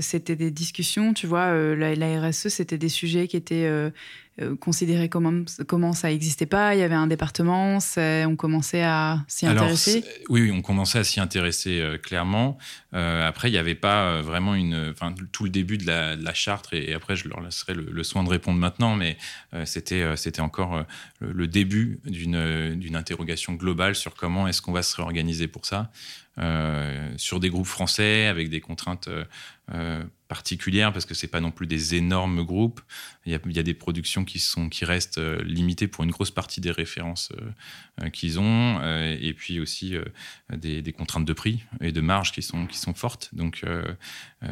c'était 0.02 0.36
des 0.36 0.52
discussions, 0.52 1.14
tu 1.14 1.28
vois, 1.28 1.54
la, 1.76 2.30
RSE, 2.30 2.48
c'était 2.48 2.78
des 2.78 2.90
sujets 2.90 3.28
qui 3.28 3.38
étaient 3.38 3.92
euh, 4.41 4.55
considérer 4.55 5.10
comment, 5.10 5.43
comment 5.67 5.93
ça 5.93 6.10
n'existait 6.10 6.46
pas. 6.46 6.75
Il 6.75 6.79
y 6.79 6.84
avait 6.84 6.96
un 6.96 7.08
département, 7.08 7.79
on 7.98 8.36
commençait 8.36 8.84
à 8.84 9.24
s'y 9.27 9.46
intéresser. 9.46 10.03
Oui, 10.29 10.51
on 10.51 10.62
commençait 10.62 11.00
à 11.00 11.03
s'y 11.03 11.19
intéresser 11.19 11.79
euh, 11.79 11.98
clairement. 11.98 12.58
Euh, 12.93 13.27
après, 13.27 13.50
il 13.50 13.53
n'y 13.53 13.58
avait 13.58 13.75
pas 13.75 14.22
vraiment 14.22 14.55
une, 14.55 14.91
enfin, 14.91 15.13
tout 15.31 15.43
le 15.43 15.50
début 15.50 15.77
de 15.77 15.86
la, 15.86 16.34
charte, 16.34 16.69
et, 16.74 16.93
après, 16.93 17.15
je 17.15 17.27
leur 17.27 17.41
laisserai 17.41 17.74
le, 17.74 18.03
soin 18.03 18.24
de 18.24 18.29
répondre 18.29 18.60
maintenant, 18.60 18.96
mais 18.96 19.17
c'était, 19.65 20.15
c'était 20.15 20.41
encore 20.41 20.86
le, 21.19 21.48
début 21.48 22.00
d'une, 22.05 22.75
d'une 22.75 22.96
interrogation 22.96 23.53
globale 23.53 23.96
sur 23.96 24.15
comment 24.15 24.48
est-ce 24.48 24.62
qu'on 24.62 24.72
va 24.72 24.84
se 24.84 24.96
réorganiser 24.96 25.48
pour 25.48 25.65
ça. 25.65 25.91
sur 27.17 27.39
des 27.39 27.50
groupes 27.50 27.67
français 27.67 28.27
avec 28.27 28.50
des 28.50 28.62
contraintes 28.62 29.10
particulière 30.29 30.93
parce 30.93 31.05
que 31.05 31.15
c'est 31.15 31.27
pas 31.27 31.41
non 31.41 31.51
plus 31.51 31.67
des 31.67 31.95
énormes 31.95 32.43
groupes. 32.43 32.79
Il 33.25 33.33
y 33.33 33.59
a, 33.59 33.63
des 33.63 33.74
productions 33.74 34.24
qui 34.24 34.39
sont 34.39 34.69
qui 34.69 34.86
restent 34.86 35.17
euh, 35.17 35.41
limitées 35.43 35.88
pour 35.88 36.03
une 36.03 36.12
grosse 36.12 36.29
partie 36.29 36.62
des 36.62 36.69
références 36.71 37.31
euh, 37.31 37.50
euh, 38.03 38.09
qu'ils 38.09 38.39
ont, 38.39 38.79
et 39.19 39.33
puis 39.33 39.59
aussi 39.59 39.95
des, 40.53 40.81
des, 40.81 40.93
contraintes 40.93 41.25
de 41.25 41.33
prix 41.33 41.63
et 41.81 41.91
de 41.91 42.00
marge 42.00 42.31
qui 42.31 42.43
sont 42.43 42.67
qui 42.67 42.77
sont 42.77 42.93
fortes. 42.93 43.29
Donc 43.33 43.65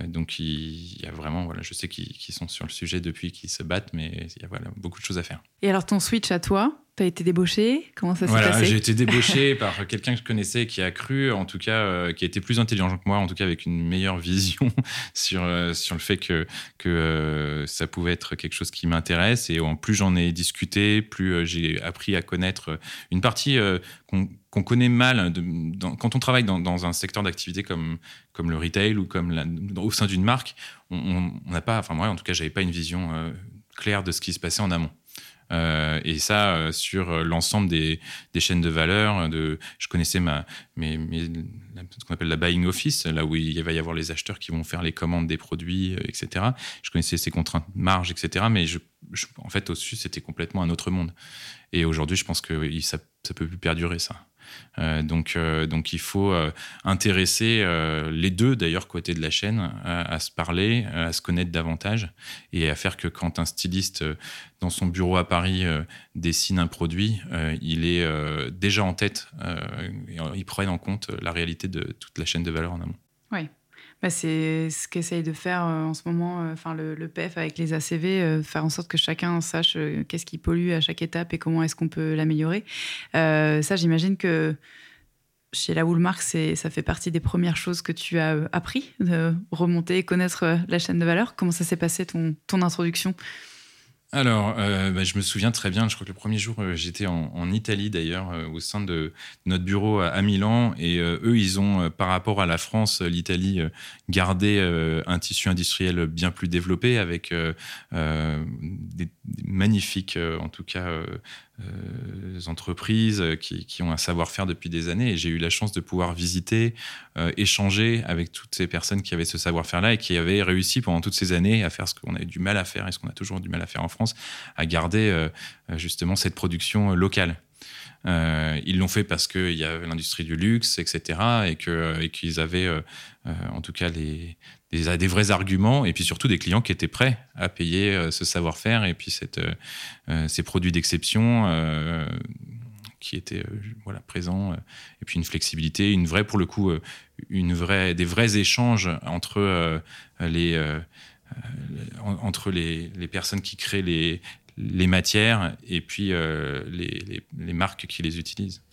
donc 0.07 0.39
il, 0.39 0.99
y 0.99 1.05
a 1.05 1.11
vraiment 1.11 1.45
voilà, 1.45 1.61
je 1.61 1.73
sais 1.73 1.87
qu'ils 1.87 2.33
sont 2.33 2.47
sur 2.47 2.65
le 2.65 2.71
sujet 2.71 2.99
depuis 2.99 3.31
qu'ils 3.31 3.51
se 3.51 3.61
battent, 3.61 3.93
mais 3.93 4.27
il 4.35 4.41
y 4.41 4.45
a 4.45 4.47
voilà 4.47 4.69
beaucoup 4.75 4.99
de 4.99 5.05
choses 5.05 5.19
à 5.19 5.23
faire. 5.23 5.43
Et 5.61 5.69
alors 5.69 5.85
ton 5.85 5.99
switch 5.99 6.31
à 6.31 6.39
toi, 6.39 6.83
Tu 6.97 7.03
as 7.03 7.05
été 7.05 7.23
débauché 7.23 7.91
Comment 7.95 8.15
ça 8.15 8.25
s'est 8.25 8.31
voilà, 8.31 8.49
passé 8.49 8.65
J'ai 8.65 8.77
été 8.77 8.95
débauché 8.95 9.53
par 9.55 9.85
quelqu'un 9.85 10.13
que 10.13 10.19
je 10.19 10.23
connaissais 10.23 10.65
qui 10.65 10.81
a 10.81 10.89
cru, 10.89 11.31
en 11.31 11.45
tout 11.45 11.59
cas, 11.59 11.77
euh, 11.77 12.11
qui 12.11 12.25
était 12.25 12.41
plus 12.41 12.59
intelligent 12.59 12.97
que 12.97 13.03
moi, 13.05 13.17
en 13.17 13.27
tout 13.27 13.35
cas 13.35 13.43
avec 13.43 13.67
une 13.67 13.87
meilleure 13.87 14.17
vision 14.17 14.71
sur, 15.13 15.43
euh, 15.43 15.75
sur 15.75 15.93
le 15.93 16.01
fait 16.01 16.17
que, 16.17 16.47
que 16.79 16.89
euh, 16.89 17.67
ça 17.67 17.85
pouvait 17.85 18.13
être 18.13 18.33
quelque 18.33 18.53
chose 18.53 18.71
qui 18.71 18.87
m'intéresse. 18.87 19.51
Et 19.51 19.59
en 19.59 19.75
plus 19.75 19.93
j'en 19.93 20.15
ai 20.15 20.31
discuté, 20.31 21.03
plus 21.03 21.45
j'ai 21.45 21.79
appris 21.83 22.15
à 22.15 22.23
connaître 22.23 22.79
une 23.11 23.21
partie 23.21 23.59
qu'on 24.07 24.63
connaît 24.63 24.89
mal 24.89 25.31
de, 25.31 25.43
quand 25.97 26.15
on 26.15 26.19
travaille 26.19 26.45
dans, 26.45 26.59
dans 26.59 26.87
un 26.87 26.93
secteur 26.93 27.21
d'activité 27.21 27.61
comme, 27.61 27.99
comme 28.33 28.49
le 28.49 28.57
retail 28.57 28.97
ou 28.97 29.05
comme 29.05 29.39
au 29.77 29.91
sein 29.91 30.07
d'une 30.07 30.23
marque. 30.23 30.55
On 30.89 31.31
n'a 31.45 31.61
pas, 31.61 31.77
enfin 31.77 31.93
moi 31.93 32.07
en 32.07 32.15
tout 32.15 32.23
cas, 32.23 32.33
j'avais 32.33 32.49
pas 32.49 32.63
une 32.63 32.71
vision 32.71 33.11
claire 33.75 34.03
de 34.03 34.11
ce 34.11 34.19
qui 34.19 34.33
se 34.33 34.39
passait 34.39 34.63
en 34.63 34.71
amont. 34.71 34.89
Euh, 35.51 35.99
et 36.03 36.19
ça, 36.19 36.55
euh, 36.55 36.71
sur 36.71 37.23
l'ensemble 37.23 37.69
des, 37.69 37.99
chaînes 38.39 38.61
de 38.61 38.69
valeur, 38.69 39.29
de, 39.29 39.59
je 39.79 39.87
connaissais 39.87 40.19
ma, 40.19 40.45
ce 40.77 42.05
qu'on 42.05 42.13
appelle 42.13 42.27
la 42.27 42.35
buying 42.35 42.65
office, 42.65 43.05
là 43.05 43.25
où 43.25 43.35
il 43.35 43.61
va 43.63 43.71
y 43.71 43.79
avoir 43.79 43.95
les 43.95 44.11
acheteurs 44.11 44.39
qui 44.39 44.51
vont 44.51 44.63
faire 44.63 44.81
les 44.81 44.91
commandes 44.91 45.27
des 45.27 45.37
produits, 45.37 45.95
euh, 45.95 45.99
etc. 46.05 46.45
Je 46.83 46.91
connaissais 46.91 47.17
ces 47.17 47.31
contraintes 47.31 47.65
marge, 47.75 48.11
etc. 48.11 48.45
Mais 48.49 48.65
je, 48.65 48.79
en 49.37 49.49
fait, 49.49 49.69
au-dessus, 49.69 49.95
c'était 49.95 50.21
complètement 50.21 50.63
un 50.63 50.69
autre 50.69 50.91
monde. 50.91 51.13
Et 51.71 51.85
aujourd'hui, 51.85 52.17
je 52.17 52.25
pense 52.25 52.41
que 52.41 52.79
ça, 52.81 52.97
ça 53.23 53.33
peut 53.33 53.47
plus 53.47 53.57
perdurer, 53.57 53.99
ça. 53.99 54.27
Euh, 54.79 55.01
donc, 55.01 55.33
euh, 55.35 55.65
donc 55.65 55.93
il 55.93 55.99
faut 55.99 56.31
euh, 56.31 56.51
intéresser 56.83 57.65
les 58.11 58.31
deux, 58.31 58.55
d'ailleurs, 58.55 58.87
côté 58.87 59.13
de 59.13 59.21
la 59.21 59.29
chaîne, 59.29 59.71
à, 59.83 60.19
se 60.19 60.31
parler, 60.31 60.85
à 60.93 61.13
se 61.13 61.21
connaître 61.21 61.51
davantage 61.51 62.11
et 62.53 62.69
à 62.69 62.75
faire 62.75 62.97
que 62.97 63.07
quand 63.07 63.39
un 63.39 63.45
styliste 63.45 64.03
dans 64.59 64.69
son 64.69 64.87
bureau 64.87 65.17
à 65.17 65.27
Paris 65.27 65.63
dessine 66.15 66.59
un 66.59 66.67
produit, 66.67 67.21
il 67.61 67.85
est 67.85 68.05
déjà 68.51 68.83
en 68.83 68.93
tête, 68.93 69.29
il 70.35 70.45
prenne 70.45 70.69
en 70.69 70.77
compte 70.77 71.09
la 71.21 71.31
réalité 71.31 71.67
de 71.67 71.95
toute 71.99 72.17
la 72.17 72.25
chaîne 72.25 72.43
de 72.43 72.51
valeur 72.51 72.73
en 72.73 72.81
amont. 72.81 72.95
Oui. 73.31 73.49
Bah, 74.01 74.11
c'est 74.11 74.69
ce 74.69 74.87
qu'essaye 74.87 75.23
de 75.23 75.33
faire 75.33 75.63
euh, 75.65 75.85
en 75.85 75.95
ce 75.95 76.03
moment 76.05 76.43
euh, 76.43 76.53
enfin 76.53 76.75
le, 76.75 77.07
PEF 77.07 77.37
avec 77.37 77.57
les 77.57 77.73
ACV, 77.73 78.21
euh, 78.21 78.43
faire 78.43 78.63
en 78.63 78.69
sorte 78.69 78.87
que 78.87 78.97
chacun 78.97 79.41
sache 79.41 79.75
qu'est-ce 80.07 80.25
qui 80.25 80.37
pollue 80.37 80.71
à 80.71 80.81
chaque 80.81 81.01
étape 81.01 81.33
et 81.33 81.39
comment 81.39 81.63
est-ce 81.63 81.75
qu'on 81.75 81.87
peut 81.87 82.13
l'améliorer. 82.13 82.63
ça, 83.13 83.75
j'imagine 83.75 84.15
que 84.15 84.55
chez 85.53 85.73
la 85.73 85.85
Woolmark, 85.85 86.21
ça 86.21 86.69
fait 86.69 86.83
partie 86.83 87.09
des 87.09 87.19
premières 87.19 87.57
choses 87.57 87.81
que 87.81 87.91
tu 87.91 88.19
as 88.19 88.47
appris, 88.51 88.93
de 88.99 89.33
remonter, 89.51 90.03
connaître 90.03 90.59
la 90.67 90.77
chaîne 90.77 90.99
de 90.99 91.05
valeur. 91.05 91.35
Comment 91.35 91.51
ça 91.51 91.63
s'est 91.63 91.77
passé 91.77 92.05
ton, 92.05 92.35
ton 92.45 92.61
introduction? 92.61 93.15
Alors, 94.13 94.55
euh, 94.57 94.91
bah, 94.91 95.03
je 95.03 95.17
me 95.17 95.21
souviens 95.21 95.51
très 95.51 95.69
bien, 95.69 95.89
je 95.89 95.95
crois 95.95 96.05
que 96.05 96.11
le 96.11 96.15
premier 96.15 96.37
jour, 96.37 96.55
euh, 96.59 96.75
j'étais 96.75 97.07
en, 97.07 97.51
Italie 97.51 97.89
d'ailleurs, 97.89 98.31
euh, 98.31 98.47
au 98.47 98.61
sein 98.61 98.79
de 98.79 99.11
notre 99.45 99.65
bureau 99.65 99.99
à, 99.99 100.21
Milan, 100.21 100.73
et 100.77 100.99
eux, 100.99 101.37
ils 101.37 101.59
ont, 101.59 101.89
par 101.89 102.07
rapport 102.07 102.41
à 102.41 102.45
la 102.45 102.57
France, 102.57 103.01
l'Italie, 103.01 103.59
gardé 104.07 104.59
un 105.05 105.19
tissu 105.19 105.49
industriel 105.49 106.07
bien 106.07 106.31
plus 106.31 106.47
développé, 106.47 106.97
avec 106.97 107.33
des, 107.91 109.09
magnifiques, 109.45 110.17
en 110.39 110.49
tout 110.49 110.63
cas, 110.63 110.89
entreprises 112.47 113.23
qui, 113.41 113.81
ont 113.81 113.91
un 113.91 113.97
savoir-faire 113.97 114.45
depuis 114.45 114.69
des 114.69 114.89
années. 114.89 115.13
Et 115.13 115.17
j'ai 115.17 115.29
eu 115.29 115.37
la 115.37 115.49
chance 115.49 115.71
de 115.71 115.79
pouvoir 115.79 116.13
visiter, 116.13 116.75
euh, 117.17 117.31
échanger 117.37 118.03
avec 118.05 118.31
toutes 118.31 118.53
ces 118.53 118.67
personnes 118.67 119.01
qui 119.01 119.13
avaient 119.13 119.25
ce 119.25 119.37
savoir-faire-là 119.37 119.93
et 119.93 119.97
qui 119.97 120.17
avaient 120.17 120.43
réussi 120.43 120.81
pendant 120.81 121.01
toutes 121.01 121.15
ces 121.15 121.33
années 121.33 121.63
à 121.63 121.69
faire 121.69 121.87
ce 121.87 121.95
qu'on 121.95 122.15
avait 122.15 122.25
du 122.25 122.39
mal 122.39 122.57
à 122.57 122.65
faire 122.65 122.87
et 122.87 122.91
ce 122.91 122.99
qu'on 122.99 123.09
a 123.09 123.13
toujours 123.13 123.39
du 123.39 123.49
mal 123.49 123.61
à 123.61 123.67
faire 123.67 123.83
en 123.83 123.87
France, 123.87 124.15
à 124.55 124.65
garder 124.65 125.09
euh, 125.09 125.29
justement 125.77 126.15
cette 126.15 126.35
production 126.35 126.93
locale. 126.95 127.37
Euh, 128.05 128.59
ils 128.65 128.77
l'ont 128.77 128.87
fait 128.87 129.03
parce 129.03 129.27
qu'il 129.27 129.53
y 129.53 129.63
avait 129.63 129.87
l'industrie 129.87 130.23
du 130.23 130.35
luxe, 130.35 130.79
etc. 130.79 131.19
Et 131.47 132.09
qu'ils 132.09 132.39
avaient, 132.39 132.67
euh, 132.67 132.81
en 133.51 133.61
tout 133.61 133.73
cas, 133.73 133.89
les, 133.89 134.37
des, 134.71 135.07
vrais 135.07 135.31
arguments 135.31 135.85
et 135.85 135.93
puis 135.93 136.03
surtout 136.03 136.27
des 136.27 136.37
clients 136.37 136.61
qui 136.61 136.71
étaient 136.71 136.87
prêts 136.87 137.17
à 137.35 137.49
payer 137.49 137.93
euh, 137.93 138.11
ce 138.11 138.25
savoir-faire 138.25 138.83
et 138.83 138.93
puis 138.93 139.17
euh, 139.37 139.53
euh, 140.09 140.27
ces 140.27 140.43
produits 140.43 140.71
d'exception 140.71 142.05
qui 142.99 143.15
étaient 143.15 143.43
voilà 143.83 143.99
présents 143.99 144.53
et 144.53 145.05
puis 145.05 145.17
une 145.17 145.23
flexibilité 145.23 145.91
une 145.93 146.07
vraie 146.07 146.25
pour 146.25 146.39
le 146.39 146.45
coup 146.45 146.71
une 147.29 147.53
vraie 147.53 147.93
des 147.93 148.05
vrais 148.05 148.37
échanges 148.37 148.89
entre 149.05 149.81
les 150.19 150.79
entre 152.01 152.51
les, 152.51 152.89
personnes 153.07 153.41
qui 153.41 153.55
créent 153.55 153.83
les, 153.83 154.21
les 154.57 154.87
matières 154.87 155.55
et 155.67 155.79
puis 155.79 156.07
les, 156.09 157.21
les, 157.37 157.53
marques 157.53 157.85
qui 157.85 158.01
les 158.01 158.17
utilisent 158.17 158.63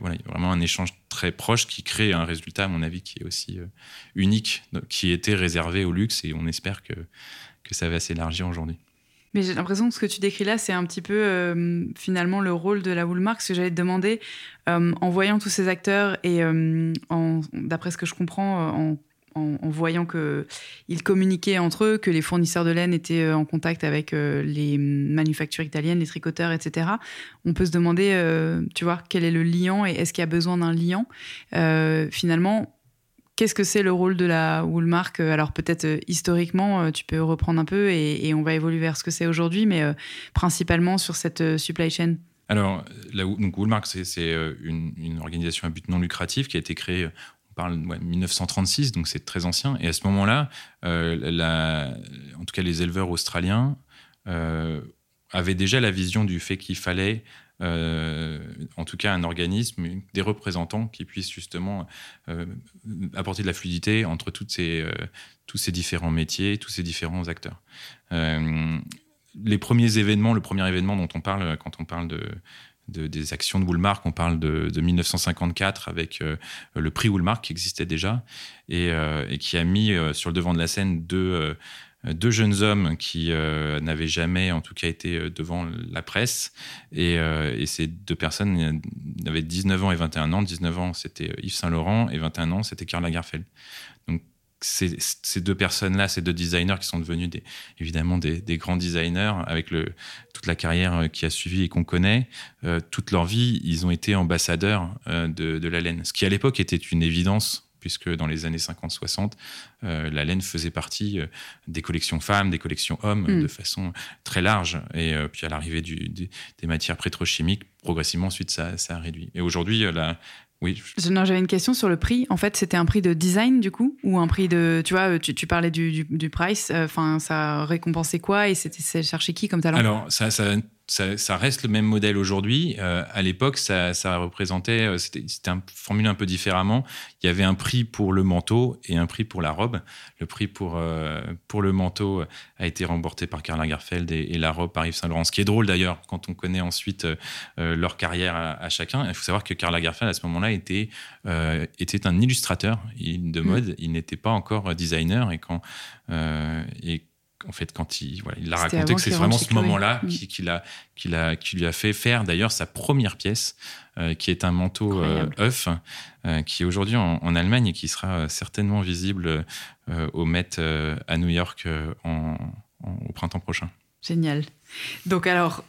voilà, 0.00 0.16
il 0.16 0.20
y 0.20 0.28
a 0.28 0.32
vraiment 0.32 0.52
un 0.52 0.60
échange 0.60 0.90
très 1.08 1.32
proche 1.32 1.66
qui 1.66 1.82
crée 1.82 2.12
un 2.12 2.24
résultat, 2.24 2.64
à 2.64 2.68
mon 2.68 2.82
avis, 2.82 3.02
qui 3.02 3.20
est 3.20 3.24
aussi 3.24 3.58
euh, 3.58 3.66
unique, 4.14 4.62
qui 4.88 5.12
était 5.12 5.34
réservé 5.34 5.84
au 5.84 5.92
luxe 5.92 6.24
et 6.24 6.32
on 6.34 6.46
espère 6.46 6.82
que, 6.82 6.94
que 7.62 7.74
ça 7.74 7.88
va 7.88 8.00
s'élargir 8.00 8.48
aujourd'hui. 8.48 8.76
Mais 9.32 9.42
j'ai 9.42 9.54
l'impression 9.54 9.88
que 9.88 9.94
ce 9.94 9.98
que 9.98 10.06
tu 10.06 10.20
décris 10.20 10.44
là, 10.44 10.58
c'est 10.58 10.72
un 10.72 10.84
petit 10.84 11.02
peu 11.02 11.14
euh, 11.14 11.86
finalement 11.96 12.40
le 12.40 12.52
rôle 12.52 12.82
de 12.82 12.92
la 12.92 13.04
Woolmark. 13.04 13.40
Ce 13.40 13.48
que 13.48 13.54
j'allais 13.54 13.70
te 13.70 13.74
demander, 13.74 14.20
euh, 14.68 14.92
en 15.00 15.10
voyant 15.10 15.40
tous 15.40 15.48
ces 15.48 15.66
acteurs 15.66 16.16
et 16.22 16.40
d'après 17.52 17.90
ce 17.90 17.96
que 17.96 18.06
je 18.06 18.14
comprends, 18.14 18.68
en 18.68 18.96
en, 19.34 19.68
voyant 19.68 20.06
qu'ils 20.06 21.02
communiquaient 21.02 21.58
entre 21.58 21.84
eux, 21.84 21.98
que 21.98 22.10
les 22.10 22.22
fournisseurs 22.22 22.64
de 22.64 22.70
laine 22.70 22.94
étaient 22.94 23.22
euh, 23.22 23.36
en 23.36 23.44
contact 23.44 23.84
avec 23.84 24.12
euh, 24.12 24.42
les 24.42 24.78
manufactures 24.78 25.64
italiennes, 25.64 25.98
les 25.98 26.06
tricoteurs, 26.06 26.52
etc. 26.52 26.88
On 27.44 27.52
peut 27.52 27.66
se 27.66 27.70
demander, 27.70 28.10
euh, 28.12 28.62
tu 28.74 28.84
vois, 28.84 29.02
quel 29.08 29.24
est 29.24 29.30
le 29.30 29.42
liant 29.42 29.86
et 29.86 29.92
est-ce 29.92 30.12
qu'il 30.12 30.22
y 30.22 30.24
a 30.24 30.26
besoin 30.26 30.58
d'un 30.58 30.72
liant 30.72 31.06
Finalement, 32.10 32.74
qu'est-ce 33.36 33.54
que 33.54 33.64
c'est 33.64 33.82
le 33.82 33.92
rôle 33.92 34.16
de 34.16 34.24
la 34.24 34.64
Woolmark 34.64 35.20
Alors 35.20 35.52
peut-être 35.52 35.86
historiquement, 36.06 36.90
tu 36.90 37.04
peux 37.04 37.22
reprendre 37.22 37.60
un 37.60 37.64
peu 37.64 37.90
et, 37.90 38.32
on 38.34 38.42
va 38.42 38.54
évoluer 38.54 38.78
vers 38.78 38.96
ce 38.96 39.04
que 39.04 39.10
c'est 39.10 39.26
aujourd'hui, 39.26 39.66
mais 39.66 39.82
principalement 40.34 40.98
sur 40.98 41.16
cette 41.16 41.58
supply 41.58 41.90
chain. 41.90 42.16
Alors, 42.48 42.84
la, 43.12 43.26
Woolmark, 43.26 43.86
c'est 43.86 44.34
une, 44.62 45.18
organisation 45.20 45.66
à 45.66 45.70
but 45.70 45.88
non 45.88 45.98
lucratif 45.98 46.48
qui 46.48 46.56
a 46.56 46.60
été 46.60 46.74
créée 46.74 47.08
parle 47.54 47.80
de 47.80 48.04
1936, 48.04 48.92
donc 48.92 49.08
c'est 49.08 49.24
très 49.24 49.46
ancien. 49.46 49.76
Et 49.80 49.88
à 49.88 49.92
ce 49.92 50.06
moment-là, 50.06 50.50
euh, 50.84 51.94
en 52.38 52.44
tout 52.44 52.52
cas 52.52 52.62
les 52.62 52.82
éleveurs 52.82 53.10
australiens 53.10 53.76
euh, 54.26 54.80
avaient 55.30 55.54
déjà 55.54 55.80
la 55.80 55.90
vision 55.90 56.24
du 56.24 56.40
fait 56.40 56.56
qu'il 56.56 56.76
fallait, 56.76 57.24
euh, 57.62 58.40
en 58.76 58.84
tout 58.84 58.96
cas 58.96 59.14
un 59.14 59.24
organisme, 59.24 59.86
des 60.12 60.20
représentants 60.20 60.88
qui 60.88 61.04
puissent 61.04 61.30
justement 61.30 61.86
apporter 63.14 63.42
de 63.42 63.46
la 63.46 63.54
fluidité 63.54 64.04
entre 64.04 64.30
tous 64.30 64.48
ces 64.48 65.72
différents 65.72 66.10
métiers, 66.10 66.58
tous 66.58 66.70
ces 66.70 66.82
différents 66.82 67.28
acteurs. 67.28 67.62
les 68.10 69.58
premiers 69.58 69.98
événements, 69.98 70.34
le 70.34 70.40
premier 70.40 70.66
événement 70.68 70.96
dont 70.96 71.08
on 71.14 71.20
parle 71.20 71.56
quand 71.58 71.80
on 71.80 71.84
parle 71.84 72.08
de 72.08 72.20
des 72.88 73.32
actions 73.32 73.60
de 73.60 73.64
Woolmark. 73.64 74.04
On 74.06 74.12
parle 74.12 74.38
de, 74.38 74.80
1954 74.80 75.88
avec 75.88 76.20
euh, 76.20 76.36
le 76.74 76.90
prix 76.90 77.08
Woolmark 77.08 77.44
qui 77.44 77.52
existait 77.52 77.86
déjà 77.86 78.24
et, 78.68 78.90
euh, 78.90 79.36
qui 79.36 79.56
a 79.56 79.64
mis 79.64 79.92
euh, 79.92 80.12
sur 80.12 80.30
le 80.30 80.34
devant 80.34 80.52
de 80.52 80.58
la 80.58 80.66
scène 80.66 81.06
deux, 81.06 81.56
deux 82.04 82.30
jeunes 82.30 82.62
hommes 82.62 82.96
qui 82.96 83.30
n'avaient 83.30 84.08
jamais, 84.08 84.52
en 84.52 84.60
tout 84.60 84.74
cas, 84.74 84.88
été 84.88 85.30
devant 85.30 85.66
la 85.90 86.02
presse. 86.02 86.52
Et, 86.92 87.14
et, 87.14 87.66
ces 87.66 87.86
deux 87.86 88.14
personnes 88.14 88.82
avaient 89.26 89.42
19 89.42 89.84
ans 89.84 89.92
et 89.92 89.96
21 89.96 90.32
ans. 90.34 90.42
19 90.42 90.78
ans, 90.78 90.92
c'était 90.92 91.32
Yves 91.42 91.54
Saint-Laurent 91.54 92.10
et 92.10 92.18
21 92.18 92.52
ans, 92.52 92.62
c'était 92.62 92.84
Karl 92.84 93.02
Lagerfeld 93.02 93.44
ces, 94.64 95.40
deux 95.40 95.54
personnes-là, 95.54 96.08
ces 96.08 96.22
deux 96.22 96.32
designers 96.32 96.76
qui 96.80 96.86
sont 96.86 96.98
devenus 96.98 97.28
des, 97.28 97.42
évidemment 97.78 98.18
des, 98.18 98.56
grands 98.56 98.76
designers 98.76 99.34
avec 99.46 99.70
le, 99.70 99.92
toute 100.32 100.46
la 100.46 100.56
carrière 100.56 100.94
euh, 100.94 101.08
qui 101.08 101.26
a 101.26 101.30
suivi 101.30 101.64
et 101.64 101.68
qu'on 101.68 101.84
connaît, 101.84 102.28
euh, 102.64 102.80
toute 102.90 103.10
leur 103.10 103.26
vie, 103.26 103.60
ils 103.62 103.84
ont 103.84 103.90
été 103.90 104.14
ambassadeurs 104.14 104.94
euh, 105.06 105.28
de, 105.28 105.68
la 105.68 105.80
laine. 105.80 106.04
Ce 106.04 106.12
qui 106.12 106.24
à 106.24 106.28
l'époque 106.28 106.60
était 106.60 106.76
une 106.76 107.02
évidence, 107.02 107.68
puisque 107.80 108.08
dans 108.08 108.26
les 108.26 108.46
années 108.46 108.56
50-60, 108.56 109.32
la 109.82 110.24
laine 110.24 110.40
faisait 110.40 110.70
partie 110.70 111.20
des 111.68 111.82
collections 111.82 112.18
femmes, 112.18 112.48
des 112.48 112.58
collections 112.58 112.98
hommes, 113.02 113.24
mm. 113.28 113.42
de 113.42 113.46
façon 113.46 113.92
très 114.22 114.40
large. 114.40 114.80
Et 114.94 115.14
puis 115.30 115.44
à 115.44 115.50
l'arrivée 115.50 115.82
des 115.82 116.66
matières 116.66 116.96
pétrochimiques, 116.96 117.64
progressivement 117.82 118.28
ensuite, 118.28 118.50
ça, 118.50 118.78
ça 118.78 118.96
a 118.96 119.00
réduit. 119.00 119.28
Et 119.34 119.42
aujourd'hui, 119.42 119.80
la, 119.92 120.18
oui. 120.64 120.82
J'avais 120.96 121.38
une 121.38 121.46
question 121.46 121.74
sur 121.74 121.88
le 121.88 121.96
prix. 121.96 122.26
En 122.30 122.36
fait, 122.36 122.56
c'était 122.56 122.76
un 122.76 122.86
prix 122.86 123.02
de 123.02 123.12
design 123.12 123.60
du 123.60 123.70
coup 123.70 123.96
ou 124.02 124.18
un 124.18 124.26
prix 124.26 124.48
de, 124.48 124.82
tu 124.84 124.94
vois, 124.94 125.18
tu, 125.18 125.46
parlais 125.46 125.70
du, 125.70 126.04
du, 126.04 126.30
price. 126.30 126.70
Euh, 126.70 126.86
enfin, 126.86 127.18
ça 127.18 127.66
récompensait 127.66 128.18
quoi 128.18 128.48
et 128.48 128.54
c'était 128.54 129.02
chercher 129.02 129.34
qui 129.34 129.48
comme 129.48 129.60
talent? 129.60 129.76
Alors, 129.76 130.06
ça, 130.08 130.30
ça, 130.30 130.54
ça, 130.86 131.36
reste 131.36 131.62
le 131.62 131.70
même 131.70 131.86
modèle 131.86 132.18
aujourd'hui. 132.18 132.76
Euh, 132.78 133.04
à 133.10 133.22
l'époque, 133.22 133.56
ça, 133.56 133.92
représentait, 134.18 134.82
euh, 134.82 134.98
c'était 134.98 135.48
un, 135.48 135.62
formulé 135.74 136.08
un 136.08 136.14
peu 136.14 136.26
différemment. 136.26 136.84
Il 137.22 137.26
y 137.26 137.30
avait 137.30 137.42
un 137.42 137.54
prix 137.54 137.84
pour 137.84 138.12
le 138.12 138.22
manteau 138.22 138.78
et 138.84 138.96
un 138.96 139.06
prix 139.06 139.24
pour 139.24 139.40
la 139.40 139.50
robe. 139.50 139.80
Le 140.18 140.26
prix 140.26 140.46
pour, 140.46 140.76
euh, 140.76 141.22
pour 141.48 141.62
le 141.62 141.72
manteau 141.72 142.24
a 142.58 142.66
été 142.66 142.84
remporté 142.84 143.26
par 143.26 143.42
Karl 143.42 143.58
Lagerfeld 143.58 144.10
et, 144.12 144.38
la 144.38 144.52
robe 144.52 144.72
par 144.72 144.86
Yves 144.86 144.94
Saint 144.94 145.08
Laurent. 145.08 145.24
Ce 145.24 145.32
qui 145.32 145.40
est 145.40 145.46
drôle 145.46 145.66
d'ailleurs 145.66 146.02
quand 146.06 146.28
on 146.28 146.34
connaît 146.34 146.60
ensuite 146.60 147.06
leur 147.56 147.96
carrière 147.96 148.36
à, 148.36 148.68
chacun. 148.68 149.06
Il 149.08 149.14
faut 149.14 149.22
savoir 149.22 149.42
que 149.42 149.54
Karl 149.54 149.72
Lagerfeld 149.72 150.10
à 150.10 150.14
ce 150.14 150.26
moment-là 150.26 150.50
était, 150.50 150.90
était 151.78 152.06
un 152.06 152.20
illustrateur 152.20 152.78
de 152.98 153.40
mmh. 153.40 153.44
mode. 153.44 153.74
Il 153.78 153.92
n'était 153.92 154.16
pas 154.16 154.30
encore 154.30 154.74
designer 154.74 155.32
et 155.32 155.38
quand 155.38 155.62
et 156.10 157.04
en 157.48 157.52
fait, 157.52 157.72
quand 157.72 158.00
il, 158.00 158.22
voilà, 158.22 158.38
il 158.40 158.52
a 158.52 158.56
raconté 158.56 158.94
que 158.94 159.00
c'est 159.00 159.10
vraiment 159.10 159.38
ce 159.38 159.52
moment-là 159.54 160.00
mm. 160.02 160.08
qui, 160.08 161.08
lui 161.56 161.66
a 161.66 161.72
fait 161.72 161.92
faire 161.92 162.24
d'ailleurs 162.24 162.52
sa 162.52 162.66
première 162.66 163.16
pièce, 163.16 163.56
euh, 163.98 164.14
qui 164.14 164.30
est 164.30 164.44
un 164.44 164.52
manteau 164.52 165.02
euh, 165.02 165.28
œuf, 165.38 165.68
euh, 166.26 166.42
qui 166.42 166.62
est 166.62 166.66
aujourd'hui 166.66 166.96
en, 166.96 167.36
Allemagne 167.36 167.68
et 167.68 167.72
qui 167.72 167.88
sera 167.88 168.28
certainement 168.28 168.80
visible 168.80 169.44
au 170.12 170.24
Met 170.24 170.58
à 170.58 171.16
New 171.16 171.28
York 171.28 171.66
au 172.04 173.12
printemps 173.12 173.40
prochain. 173.40 173.70
Génial. 174.02 174.44
Donc 175.06 175.26
alors, 175.26 175.64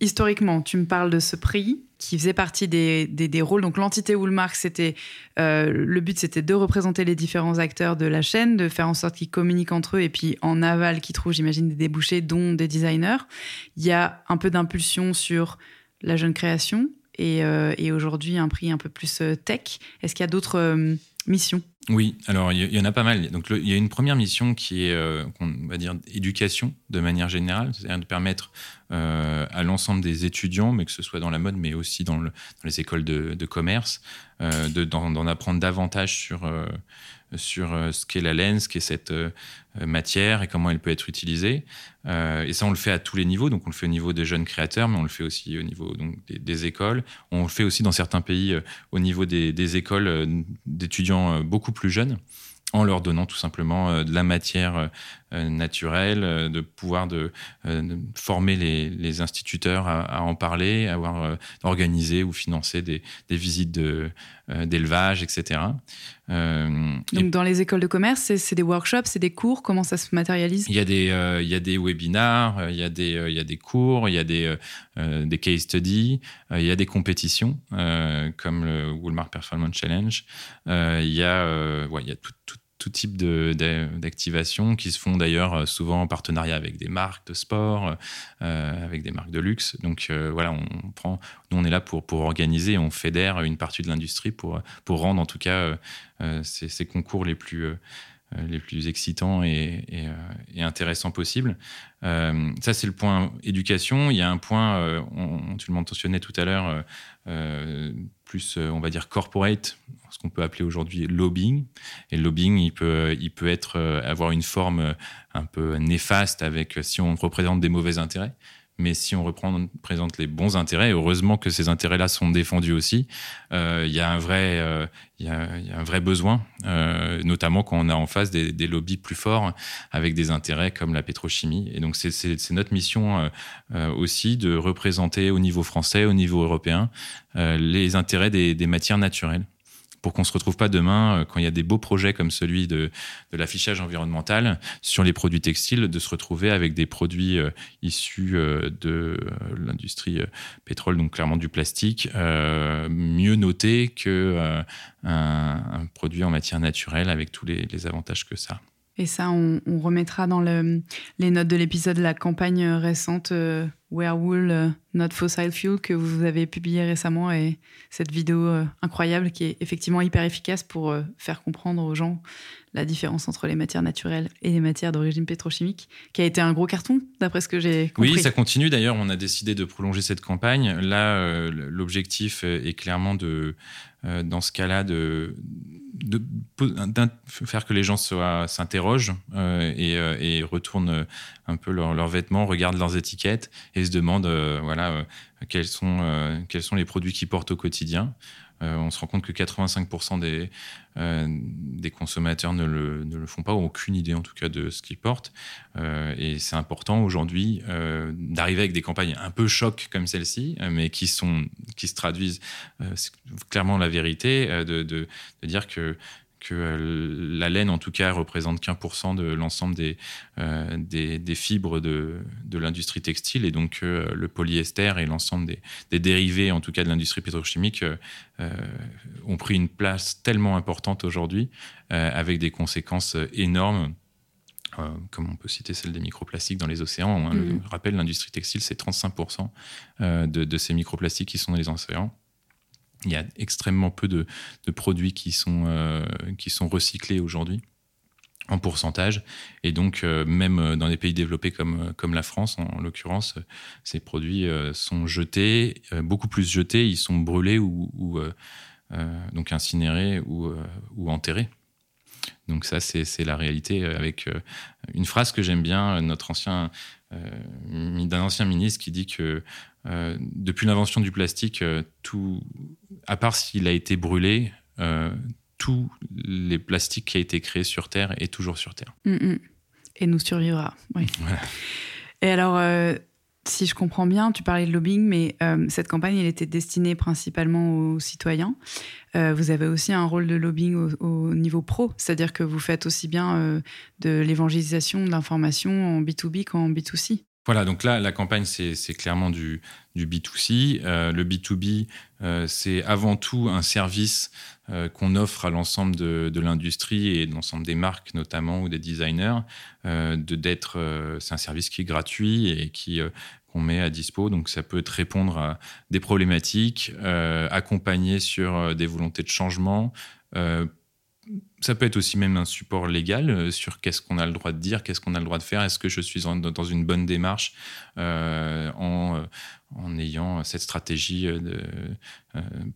historiquement, 0.00 0.62
tu 0.62 0.76
me 0.76 0.84
parles 0.84 1.10
de 1.10 1.20
ce 1.20 1.36
prix 1.36 1.80
qui 2.00 2.18
faisait 2.18 2.32
partie 2.32 2.66
des, 2.66 3.06
des, 3.06 3.42
rôles. 3.42 3.60
Donc 3.60 3.76
l'entité 3.76 4.14
Woolmark, 4.14 4.54
c'était 4.54 4.94
euh, 5.38 5.70
le 5.70 6.00
but, 6.00 6.18
c'était 6.18 6.42
de 6.42 6.54
représenter 6.54 7.04
les 7.04 7.14
différents 7.14 7.58
acteurs 7.58 7.94
de 7.94 8.06
la 8.06 8.22
chaîne, 8.22 8.56
de 8.56 8.68
faire 8.68 8.88
en 8.88 8.94
sorte 8.94 9.16
qu'ils 9.16 9.30
communiquent 9.30 9.72
entre 9.72 9.98
eux, 9.98 10.00
et 10.00 10.08
puis 10.08 10.36
en 10.40 10.62
aval, 10.62 11.00
qu'ils 11.00 11.12
trouvent, 11.12 11.34
j'imagine, 11.34 11.68
des 11.68 11.74
débouchés, 11.74 12.22
dont 12.22 12.54
des 12.54 12.66
designers. 12.66 13.18
Il 13.76 13.84
y 13.84 13.92
a 13.92 14.24
un 14.28 14.38
peu 14.38 14.50
d'impulsion 14.50 15.12
sur 15.12 15.58
la 16.00 16.16
jeune 16.16 16.32
création, 16.32 16.88
et, 17.18 17.44
euh, 17.44 17.74
aujourd'hui 17.94 18.38
un 18.38 18.48
prix 18.48 18.72
un 18.72 18.78
peu 18.78 18.88
plus 18.88 19.20
euh, 19.20 19.36
tech. 19.36 19.78
Est-ce 20.02 20.14
qu'il 20.14 20.22
y 20.22 20.24
a 20.24 20.30
d'autres 20.30 20.96
Oui, 21.88 22.16
alors 22.26 22.52
il 22.52 22.72
y, 22.72 22.80
en 22.80 22.84
a 22.84 22.92
pas 22.92 23.02
mal. 23.02 23.30
Il 23.50 23.68
y 23.68 23.72
a 23.72 23.76
une 23.76 23.88
première 23.88 24.14
mission 24.14 24.54
qui 24.54 24.84
est, 24.84 24.92
euh, 24.92 25.24
on 25.40 25.66
va 25.66 25.76
dire, 25.76 25.94
éducation 26.06 26.74
de 26.88 27.00
manière 27.00 27.28
générale, 27.28 27.72
c'est-à-dire 27.74 27.98
de 27.98 28.04
permettre 28.04 28.52
euh, 28.92 29.46
à 29.50 29.62
l'ensemble 29.62 30.00
des 30.00 30.24
étudiants, 30.24 30.72
mais 30.72 30.84
que 30.84 30.92
ce 30.92 31.02
soit 31.02 31.20
dans 31.20 31.30
la 31.30 31.38
mode, 31.38 31.56
mais 31.56 31.74
aussi 31.74 32.04
dans, 32.04 32.22
les 32.64 32.80
écoles 32.80 33.02
de, 33.04 33.46
commerce, 33.46 34.02
euh, 34.40 34.68
d'en 34.68 35.26
apprendre 35.26 35.58
davantage 35.58 36.16
sur 36.16 36.42
sur 37.36 37.72
euh, 37.72 37.92
ce 37.92 38.06
qu'est 38.06 38.20
la 38.20 38.34
laine, 38.34 38.60
ce 38.60 38.68
qu'est 38.68 38.80
cette 38.80 39.10
euh, 39.10 39.30
matière 39.80 40.42
et 40.42 40.48
comment 40.48 40.70
elle 40.70 40.80
peut 40.80 40.90
être 40.90 41.08
utilisée. 41.08 41.64
Euh, 42.06 42.44
et 42.44 42.52
ça, 42.52 42.66
on 42.66 42.70
le 42.70 42.76
fait 42.76 42.90
à 42.90 42.98
tous 42.98 43.16
les 43.16 43.24
niveaux. 43.24 43.50
Donc, 43.50 43.62
on 43.66 43.70
le 43.70 43.74
fait 43.74 43.86
au 43.86 43.90
niveau 43.90 44.12
des 44.12 44.24
jeunes 44.24 44.44
créateurs, 44.44 44.88
mais 44.88 44.98
on 44.98 45.02
le 45.02 45.08
fait 45.08 45.24
aussi 45.24 45.58
au 45.58 45.62
niveau 45.62 45.94
donc, 45.94 46.16
des, 46.28 46.66
écoles. 46.66 47.04
On 47.30 47.42
le 47.42 47.48
fait 47.48 47.64
aussi 47.64 47.82
dans 47.82 47.92
certains 47.92 48.20
pays 48.20 48.58
au 48.92 48.98
niveau 48.98 49.26
des 49.26 49.76
écoles 49.76 50.44
d'étudiants 50.66 51.42
beaucoup 51.42 51.72
plus 51.72 51.90
jeunes 51.90 52.18
en 52.72 52.84
leur 52.84 53.00
donnant 53.00 53.26
tout 53.26 53.36
simplement 53.36 53.90
euh, 53.90 54.04
de 54.04 54.12
la 54.12 54.22
matière 54.22 54.76
euh, 54.76 54.86
euh, 55.32 55.48
naturelle, 55.48 56.20
de 56.20 56.60
pouvoir 56.60 57.06
de, 57.06 57.32
former 58.16 58.56
les, 58.56 59.20
instituteurs 59.20 59.86
à, 59.86 60.22
en 60.22 60.34
parler, 60.34 60.88
à 60.88 60.94
avoir 60.94 61.38
organisé 61.62 62.24
ou 62.24 62.32
financé 62.32 62.82
des, 62.82 63.02
visites 63.28 63.78
d'élevage, 64.66 65.22
etc. 65.22 65.60
Donc 66.28 67.30
dans 67.30 67.42
les 67.42 67.60
écoles 67.60 67.80
de 67.80 67.86
commerce, 67.86 68.32
c'est 68.36 68.54
des 68.54 68.62
workshops, 68.62 69.06
c'est 69.06 69.18
des 69.18 69.32
cours, 69.32 69.62
comment 69.62 69.82
ça 69.82 69.96
se 69.96 70.14
matérialise? 70.14 70.66
Il 70.68 70.76
y 70.76 70.78
a 70.78 70.84
des, 70.84 71.40
il 71.42 71.48
y 71.48 71.54
a 71.54 71.60
des 71.60 71.76
webinars, 71.76 72.70
il 72.70 72.76
y 72.76 72.82
a 72.82 72.88
des, 72.88 73.24
il 73.28 73.34
y 73.34 73.40
a 73.40 73.44
des 73.44 73.56
cours, 73.56 74.08
il 74.08 74.14
y 74.14 74.18
a 74.18 74.24
des, 74.24 74.54
des 74.96 75.38
case 75.38 75.62
studies, 75.62 76.20
il 76.52 76.62
y 76.62 76.70
a 76.70 76.76
des 76.76 76.86
compétitions 76.86 77.58
comme 78.36 78.64
le 78.64 78.92
Walmart 78.92 79.30
Performance 79.30 79.74
Challenge, 79.74 80.24
il 80.66 81.12
y 81.12 81.24
a, 81.24 81.86
ouais, 81.88 82.02
il 82.02 82.08
y 82.08 82.12
a 82.12 82.16
tout, 82.16 82.32
tout 82.46 82.56
tout 82.80 82.90
type 82.90 83.16
d'activations 83.16 84.74
qui 84.74 84.90
se 84.90 84.98
font 84.98 85.16
d'ailleurs 85.16 85.54
euh, 85.54 85.66
souvent 85.66 86.00
en 86.00 86.06
partenariat 86.06 86.56
avec 86.56 86.78
des 86.78 86.88
marques 86.88 87.26
de 87.28 87.34
sport, 87.34 87.96
euh, 88.42 88.84
avec 88.84 89.02
des 89.02 89.10
marques 89.12 89.30
de 89.30 89.38
luxe. 89.38 89.76
Donc 89.82 90.06
euh, 90.10 90.30
voilà, 90.32 90.50
on 90.50 90.90
prend, 90.92 91.20
nous 91.50 91.58
on 91.58 91.64
est 91.64 91.70
là 91.70 91.82
pour, 91.82 92.04
pour 92.04 92.20
organiser, 92.20 92.78
on 92.78 92.90
fédère 92.90 93.42
une 93.42 93.58
partie 93.58 93.82
de 93.82 93.88
l'industrie 93.88 94.32
pour, 94.32 94.60
pour 94.84 95.00
rendre 95.00 95.20
en 95.20 95.26
tout 95.26 95.38
cas 95.38 95.78
ces, 96.42 96.86
concours 96.86 97.24
les 97.24 97.34
plus 97.34 97.74
les 98.48 98.60
plus 98.60 98.86
excitants 98.86 99.42
et, 99.42 99.84
et, 100.54 100.62
intéressants 100.62 101.10
possibles. 101.10 101.56
ça, 102.02 102.72
c'est 102.72 102.86
le 102.86 102.92
point 102.92 103.32
éducation. 103.42 104.10
Il 104.10 104.16
y 104.16 104.22
a 104.22 104.30
un 104.30 104.38
point, 104.38 105.04
tu 105.58 105.68
le 105.68 105.74
mentionnais 105.74 106.20
tout 106.20 106.32
à 106.36 106.44
l'heure, 106.44 106.84
plus, 108.24 108.58
on 108.58 108.80
va 108.80 108.90
dire, 108.90 109.08
corporate, 109.08 109.76
ce 110.10 110.18
qu'on 110.18 110.28
peut 110.28 110.42
appeler 110.42 110.64
aujourd'hui 110.64 111.06
lobbying. 111.06 111.66
Et 112.10 112.16
lobbying, 112.16 112.58
il 112.58 112.72
peut, 112.72 113.16
il 113.18 113.30
peut 113.30 113.48
être, 113.48 113.76
euh, 113.76 114.02
avoir 114.02 114.30
une 114.32 114.42
forme 114.42 114.80
euh, 114.80 114.92
un 115.34 115.44
peu 115.44 115.76
néfaste 115.76 116.42
avec 116.42 116.78
euh, 116.78 116.82
si 116.82 117.00
on 117.00 117.14
représente 117.14 117.60
des 117.60 117.68
mauvais 117.68 117.98
intérêts. 117.98 118.34
Mais 118.80 118.94
si 118.94 119.14
on 119.14 119.24
représente 119.24 120.18
les 120.18 120.26
bons 120.26 120.56
intérêts, 120.56 120.90
heureusement 120.90 121.36
que 121.36 121.50
ces 121.50 121.68
intérêts-là 121.68 122.08
sont 122.08 122.30
défendus 122.30 122.72
aussi, 122.72 123.06
il 123.52 123.90
y, 123.92 124.00
a 124.00 124.10
un 124.10 124.18
vrai, 124.18 126.00
besoin, 126.00 126.42
notamment 127.24 127.62
quand 127.62 127.78
on 127.78 127.88
a 127.88 127.94
en 127.94 128.06
face 128.06 128.30
des, 128.30 128.66
lobbies 128.66 128.96
plus 128.96 129.14
forts 129.14 129.52
avec 129.92 130.14
des 130.14 130.30
intérêts 130.30 130.70
comme 130.70 130.94
la 130.94 131.02
pétrochimie. 131.02 131.70
Et 131.74 131.80
donc 131.80 131.96
c'est 131.96 132.50
notre 132.50 132.72
mission 132.72 133.30
aussi 133.96 134.36
de 134.36 134.56
représenter 134.56 135.30
au 135.30 135.38
niveau 135.38 135.62
français, 135.62 136.04
au 136.04 136.12
niveau 136.12 136.42
européen, 136.42 136.90
les 137.34 137.96
intérêts 137.96 138.30
des 138.30 138.66
matières 138.66 138.98
naturelles 138.98 139.44
pour 140.02 140.12
qu'on 140.12 140.24
se 140.24 140.32
retrouve 140.32 140.56
pas 140.56 140.68
demain, 140.68 141.20
euh, 141.20 141.24
quand 141.24 141.38
il 141.38 141.44
y 141.44 141.48
a 141.48 141.52
des 141.52 141.62
beaux 141.62 141.78
projets 141.78 142.12
comme 142.12 142.30
celui 142.30 142.66
de, 142.66 142.90
l'affichage 143.32 143.80
environnemental 143.80 144.58
sur 144.82 145.04
les 145.04 145.12
produits 145.12 145.40
textiles, 145.40 145.88
de 145.88 145.98
se 145.98 146.08
retrouver 146.08 146.50
avec 146.50 146.74
des 146.74 146.86
produits 146.86 147.38
euh, 147.38 147.50
issus 147.82 148.32
euh, 148.34 148.70
de 148.80 149.18
l'industrie 149.56 150.20
pétrole, 150.64 150.96
donc 150.96 151.12
clairement 151.12 151.36
du 151.36 151.48
plastique, 151.48 152.08
mieux 152.14 153.34
notés 153.36 153.88
que 153.88 154.62
un, 155.04 155.86
produit 155.94 156.24
en 156.24 156.30
matière 156.30 156.60
naturelle 156.60 157.08
avec 157.08 157.32
tous 157.32 157.46
les 157.46 157.86
avantages 157.86 158.26
que 158.26 158.36
ça. 158.36 158.60
Et 159.00 159.06
ça, 159.06 159.30
on, 159.30 159.60
remettra 159.78 160.26
dans 160.26 160.42
le, 160.42 160.82
les 161.18 161.30
notes 161.30 161.48
de 161.48 161.56
l'épisode 161.56 161.96
la 161.96 162.12
campagne 162.12 162.66
récente 162.66 163.32
euh, 163.32 163.66
Wool 163.90 164.50
euh, 164.50 164.68
Not 164.94 165.08
Fossil 165.12 165.50
Fuel 165.50 165.80
que 165.80 165.94
vous 165.94 166.24
avez 166.24 166.46
publiée 166.46 166.84
récemment 166.84 167.32
et 167.32 167.58
cette 167.88 168.12
vidéo 168.12 168.44
euh, 168.44 168.64
incroyable 168.82 169.30
qui 169.30 169.44
est 169.44 169.56
effectivement 169.60 170.00
hyper 170.00 170.22
efficace 170.22 170.62
pour 170.62 170.90
euh, 170.90 171.02
faire 171.18 171.42
comprendre 171.42 171.82
aux 171.82 171.94
gens 171.94 172.22
la 172.72 172.84
différence 172.84 173.26
entre 173.26 173.46
les 173.48 173.56
matières 173.56 173.82
naturelles 173.82 174.28
et 174.42 174.50
les 174.50 174.60
matières 174.60 174.92
d'origine 174.92 175.26
pétrochimique, 175.26 175.88
qui 176.12 176.22
a 176.22 176.24
été 176.24 176.40
un 176.40 176.52
gros 176.52 176.66
carton, 176.66 177.00
d'après 177.18 177.40
ce 177.40 177.48
que 177.48 177.58
j'ai 177.58 177.88
compris. 177.88 178.12
Oui, 178.12 178.20
ça 178.20 178.30
continue. 178.30 178.70
D'ailleurs, 178.70 178.94
on 178.96 179.08
a 179.08 179.16
décidé 179.16 179.56
de 179.56 179.64
prolonger 179.64 180.02
cette 180.02 180.20
campagne. 180.20 180.78
Là, 180.78 181.50
l'objectif 181.50 182.44
est 182.44 182.78
clairement 182.78 183.16
de, 183.16 183.56
dans 184.02 184.40
ce 184.40 184.52
cas-là, 184.52 184.84
de 184.84 185.34
faire 187.26 187.64
que 187.64 187.72
les 187.72 187.82
gens 187.82 187.96
s'interrogent 187.96 189.14
euh, 189.34 189.72
euh, 189.78 190.16
et, 190.20 190.42
retournent 190.42 191.06
un 191.46 191.56
peu 191.56 191.70
leurs 191.72 192.08
vêtements, 192.08 192.46
regardent 192.46 192.78
leurs 192.78 192.96
étiquettes 192.96 193.50
et 193.74 193.84
se 193.84 193.90
demandent 193.90 194.26
euh, 194.26 194.60
voilà, 194.62 195.04
quels, 195.48 195.66
sont, 195.66 196.44
quels 196.48 196.62
sont 196.62 196.76
les 196.76 196.84
produits 196.84 197.12
qu'ils 197.12 197.28
portent 197.28 197.50
au 197.50 197.56
quotidien. 197.56 198.14
On 198.60 198.90
se 198.90 198.98
rend 198.98 199.06
compte 199.06 199.24
que 199.24 199.32
85% 199.32 200.20
des, 200.20 200.50
des 200.96 201.90
consommateurs 201.90 202.52
ne 202.52 202.64
le, 202.64 203.26
font 203.26 203.42
pas, 203.42 203.54
ou 203.54 203.64
aucune 203.64 203.94
idée 203.94 204.14
en 204.14 204.22
tout 204.22 204.34
cas 204.34 204.48
de 204.48 204.70
ce 204.70 204.82
qu'ils 204.82 204.98
portent. 204.98 205.32
et 206.16 206.38
c'est 206.38 206.56
important 206.56 207.02
aujourd'hui 207.02 207.62
d'arriver 208.14 208.60
avec 208.60 208.72
des 208.72 208.82
campagnes 208.82 209.16
un 209.18 209.30
peu 209.30 209.48
choc 209.48 209.88
comme 209.90 210.06
celle-ci, 210.06 210.56
mais 210.70 210.90
qui, 210.90 211.06
sont, 211.06 211.46
qui 211.76 211.88
se 211.88 211.94
traduisent 211.94 212.40
clairement 213.48 213.78
la 213.78 213.88
vérité, 213.88 214.46
de 214.64 215.08
dire 215.42 215.66
que 215.66 215.96
que 216.40 216.54
euh, 216.54 217.38
la 217.38 217.48
laine, 217.48 217.70
en 217.70 217.78
tout 217.78 217.90
cas, 217.90 218.12
représente 218.12 218.60
qu'un 218.60 218.74
pour 218.74 218.94
cent 218.94 219.14
de 219.14 219.24
l'ensemble 219.24 219.74
des, 219.74 219.96
euh, 220.38 220.76
des, 220.78 221.34
fibres 221.34 221.80
de, 221.80 222.20
de 222.44 222.58
l'industrie 222.58 223.02
textile, 223.02 223.44
et 223.44 223.50
donc 223.50 223.80
euh, 223.82 224.12
le 224.14 224.28
polyester 224.28 224.94
et 224.98 225.06
l'ensemble 225.06 225.46
des, 225.46 225.60
des, 225.90 226.00
dérivés, 226.00 226.50
en 226.50 226.60
tout 226.60 226.72
cas 226.72 226.82
de 226.82 226.88
l'industrie 226.88 227.20
pétrochimique, 227.20 227.84
ont 229.26 229.36
pris 229.36 229.54
une 229.54 229.68
place 229.68 230.22
tellement 230.22 230.56
importante 230.56 231.04
aujourd'hui, 231.04 231.50
avec 231.90 232.38
des 232.38 232.50
conséquences 232.50 233.16
énormes. 233.34 233.94
comme 235.10 235.28
on 235.28 235.36
peut 235.36 235.48
citer 235.48 235.74
celle 235.74 235.92
des 235.92 236.00
microplastiques 236.00 236.56
dans 236.56 236.66
les 236.66 236.80
océans. 236.80 237.30
Hein. 237.30 237.32
Je 237.62 237.68
rappelle, 237.68 237.96
l'industrie 237.96 238.30
textile, 238.30 238.62
c'est 238.62 238.80
35% 238.80 239.50
de, 240.00 240.44
de 240.44 240.58
ces 240.58 240.72
microplastiques 240.72 241.28
qui 241.28 241.36
sont 241.36 241.52
dans 241.52 241.58
les 241.58 241.68
océans 241.68 242.16
il 243.04 243.12
y 243.12 243.16
a 243.16 243.24
extrêmement 243.36 243.90
peu 243.90 244.08
de, 244.08 244.26
produits 244.74 245.12
qui 245.12 245.32
sont, 245.32 245.64
euh, 245.66 246.04
qui 246.38 246.50
sont 246.50 246.68
recyclés 246.68 247.20
aujourd'hui. 247.20 247.62
en 248.48 248.58
pourcentage. 248.58 249.22
Et 249.62 249.70
donc, 249.70 250.02
même 250.02 250.74
dans 250.74 250.88
des 250.88 250.96
pays 250.96 251.14
développés 251.14 251.52
comme, 251.52 252.14
la 252.14 252.22
France, 252.24 252.58
en, 252.58 252.80
l'occurrence, 252.80 253.36
ces 253.84 254.00
produits 254.00 254.44
sont 254.72 255.06
jetés, 255.06 255.82
beaucoup 256.02 256.26
plus 256.26 256.50
jetés, 256.50 256.88
ils 256.88 256.96
sont 256.96 257.16
brûlés 257.16 257.58
ou, 257.58 258.20
donc 259.32 259.52
incinérés 259.52 260.20
ou 260.26 261.10
enterrés. 261.10 261.48
Donc 262.48 262.64
ça, 262.64 262.80
c'est 262.80 263.24
la 263.24 263.36
réalité 263.36 263.84
avec 263.84 264.28
une 264.94 265.04
phrase 265.04 265.30
que 265.30 265.42
j'aime 265.42 265.62
bien, 265.62 266.00
notre 266.00 266.32
ancien, 266.32 266.70
d'un 267.10 268.22
ancien 268.22 268.44
ministre 268.44 268.82
qui 268.82 268.90
dit 268.90 269.06
que 269.06 269.42
depuis 269.84 270.66
l'invention 270.66 271.00
du 271.00 271.10
plastique, 271.10 271.64
tout, 272.02 272.40
à 273.06 273.16
part 273.16 273.34
s'il 273.34 273.66
a 273.66 273.72
été 273.72 273.96
brûlé, 273.96 274.52
tous 275.60 275.92
les 276.24 276.58
plastiques 276.58 277.04
qui 277.04 277.18
a 277.18 277.20
été 277.20 277.40
créé 277.40 277.64
sur 277.64 277.88
Terre 277.88 278.14
est 278.16 278.32
toujours 278.32 278.58
sur 278.58 278.74
Terre. 278.74 278.94
Mm, 279.04 279.32
mm. 279.32 279.38
Et 279.96 280.06
nous 280.06 280.18
survivra. 280.18 280.74
Oui. 280.94 281.06
Et 282.22 282.30
alors, 282.30 282.56
euh, 282.56 282.94
si 283.48 283.66
je 283.66 283.74
comprends 283.74 284.06
bien, 284.06 284.32
tu 284.32 284.42
parlais 284.42 284.66
de 284.66 284.72
lobbying, 284.72 285.02
mais 285.02 285.36
euh, 285.42 285.66
cette 285.68 285.88
campagne, 285.88 286.16
elle 286.16 286.26
était 286.26 286.46
destinée 286.46 286.94
principalement 286.94 287.78
aux 287.78 288.00
citoyens. 288.00 288.54
Euh, 289.16 289.34
vous 289.34 289.50
avez 289.50 289.66
aussi 289.66 289.92
un 289.92 290.04
rôle 290.04 290.26
de 290.26 290.34
lobbying 290.34 290.94
au, 291.00 291.34
niveau 291.34 291.62
pro, 291.62 291.92
c'est-à-dire 291.96 292.32
que 292.32 292.42
vous 292.42 292.58
faites 292.58 292.86
aussi 292.86 293.08
bien 293.08 293.62
de 294.00 294.20
l'évangélisation, 294.20 295.04
de 295.04 295.10
l'information 295.10 295.70
en 295.96 296.02
B2B 296.02 296.44
qu'en 296.44 296.70
B2C. 296.70 297.24
Voilà, 297.46 297.64
donc 297.64 297.84
là, 297.84 298.00
la 298.00 298.12
campagne, 298.12 298.44
c'est 298.44 298.94
clairement 298.94 299.30
du, 299.30 299.62
du 299.94 300.06
B2C. 300.06 300.82
Euh, 300.84 301.10
le 301.10 301.24
B2B, 301.24 301.86
euh, 302.22 302.46
c'est 302.46 302.82
avant 302.84 303.16
tout 303.16 303.48
un 303.48 303.62
service 303.62 304.30
euh, 304.68 304.88
qu'on 304.90 305.16
offre 305.16 305.46
à 305.46 305.50
l'ensemble 305.50 305.96
de, 305.96 306.40
l'industrie 306.40 307.18
et 307.18 307.26
de 307.26 307.34
l'ensemble 307.34 307.64
des 307.64 307.74
marques, 307.74 308.12
notamment, 308.12 308.60
ou 308.62 308.68
des 308.68 308.78
designers. 308.78 309.38
de 309.84 310.34
d'être, 310.36 310.78
c'est 311.18 311.32
un 311.32 311.38
service 311.38 311.70
qui 311.70 311.80
est 311.80 311.84
gratuit 311.84 312.50
et 312.50 312.68
qui 312.68 313.00
qu'on 313.48 313.60
met 313.60 313.80
à 313.80 313.90
dispo. 313.90 314.28
Donc, 314.28 314.48
ça 314.48 314.62
peut 314.62 314.78
être 314.78 314.90
répondre 314.90 315.38
à 315.38 315.58
des 315.90 315.98
problématiques, 315.98 316.92
accompagner 317.02 318.20
sur 318.20 318.74
des 318.76 318.86
volontés 318.86 319.22
de 319.22 319.28
changement 319.28 319.92
ça 321.60 321.74
peut 321.74 321.86
être 321.86 321.96
aussi 321.96 322.16
même 322.16 322.36
un 322.36 322.44
support 322.44 322.86
légal 322.86 323.30
euh, 323.30 323.50
sur 323.50 323.80
qu'est-ce 323.80 324.00
qu'on 324.00 324.18
a 324.18 324.26
le 324.26 324.32
droit 324.32 324.52
de 324.52 324.58
dire, 324.58 324.82
qu'est-ce 324.82 325.00
qu'on 325.00 325.14
a 325.14 325.18
le 325.18 325.24
droit 325.24 325.38
de 325.38 325.42
faire, 325.42 325.62
est-ce 325.62 325.78
que 325.78 325.88
je 325.88 326.00
suis 326.00 326.22
dans 326.22 326.64
une 326.64 326.84
bonne 326.84 327.06
démarche 327.06 327.54
euh, 327.98 328.72
en, 328.72 329.16
euh, 329.16 329.22
en, 329.74 329.98
ayant 329.98 330.42
cette 330.44 330.62
stratégie 330.62 331.28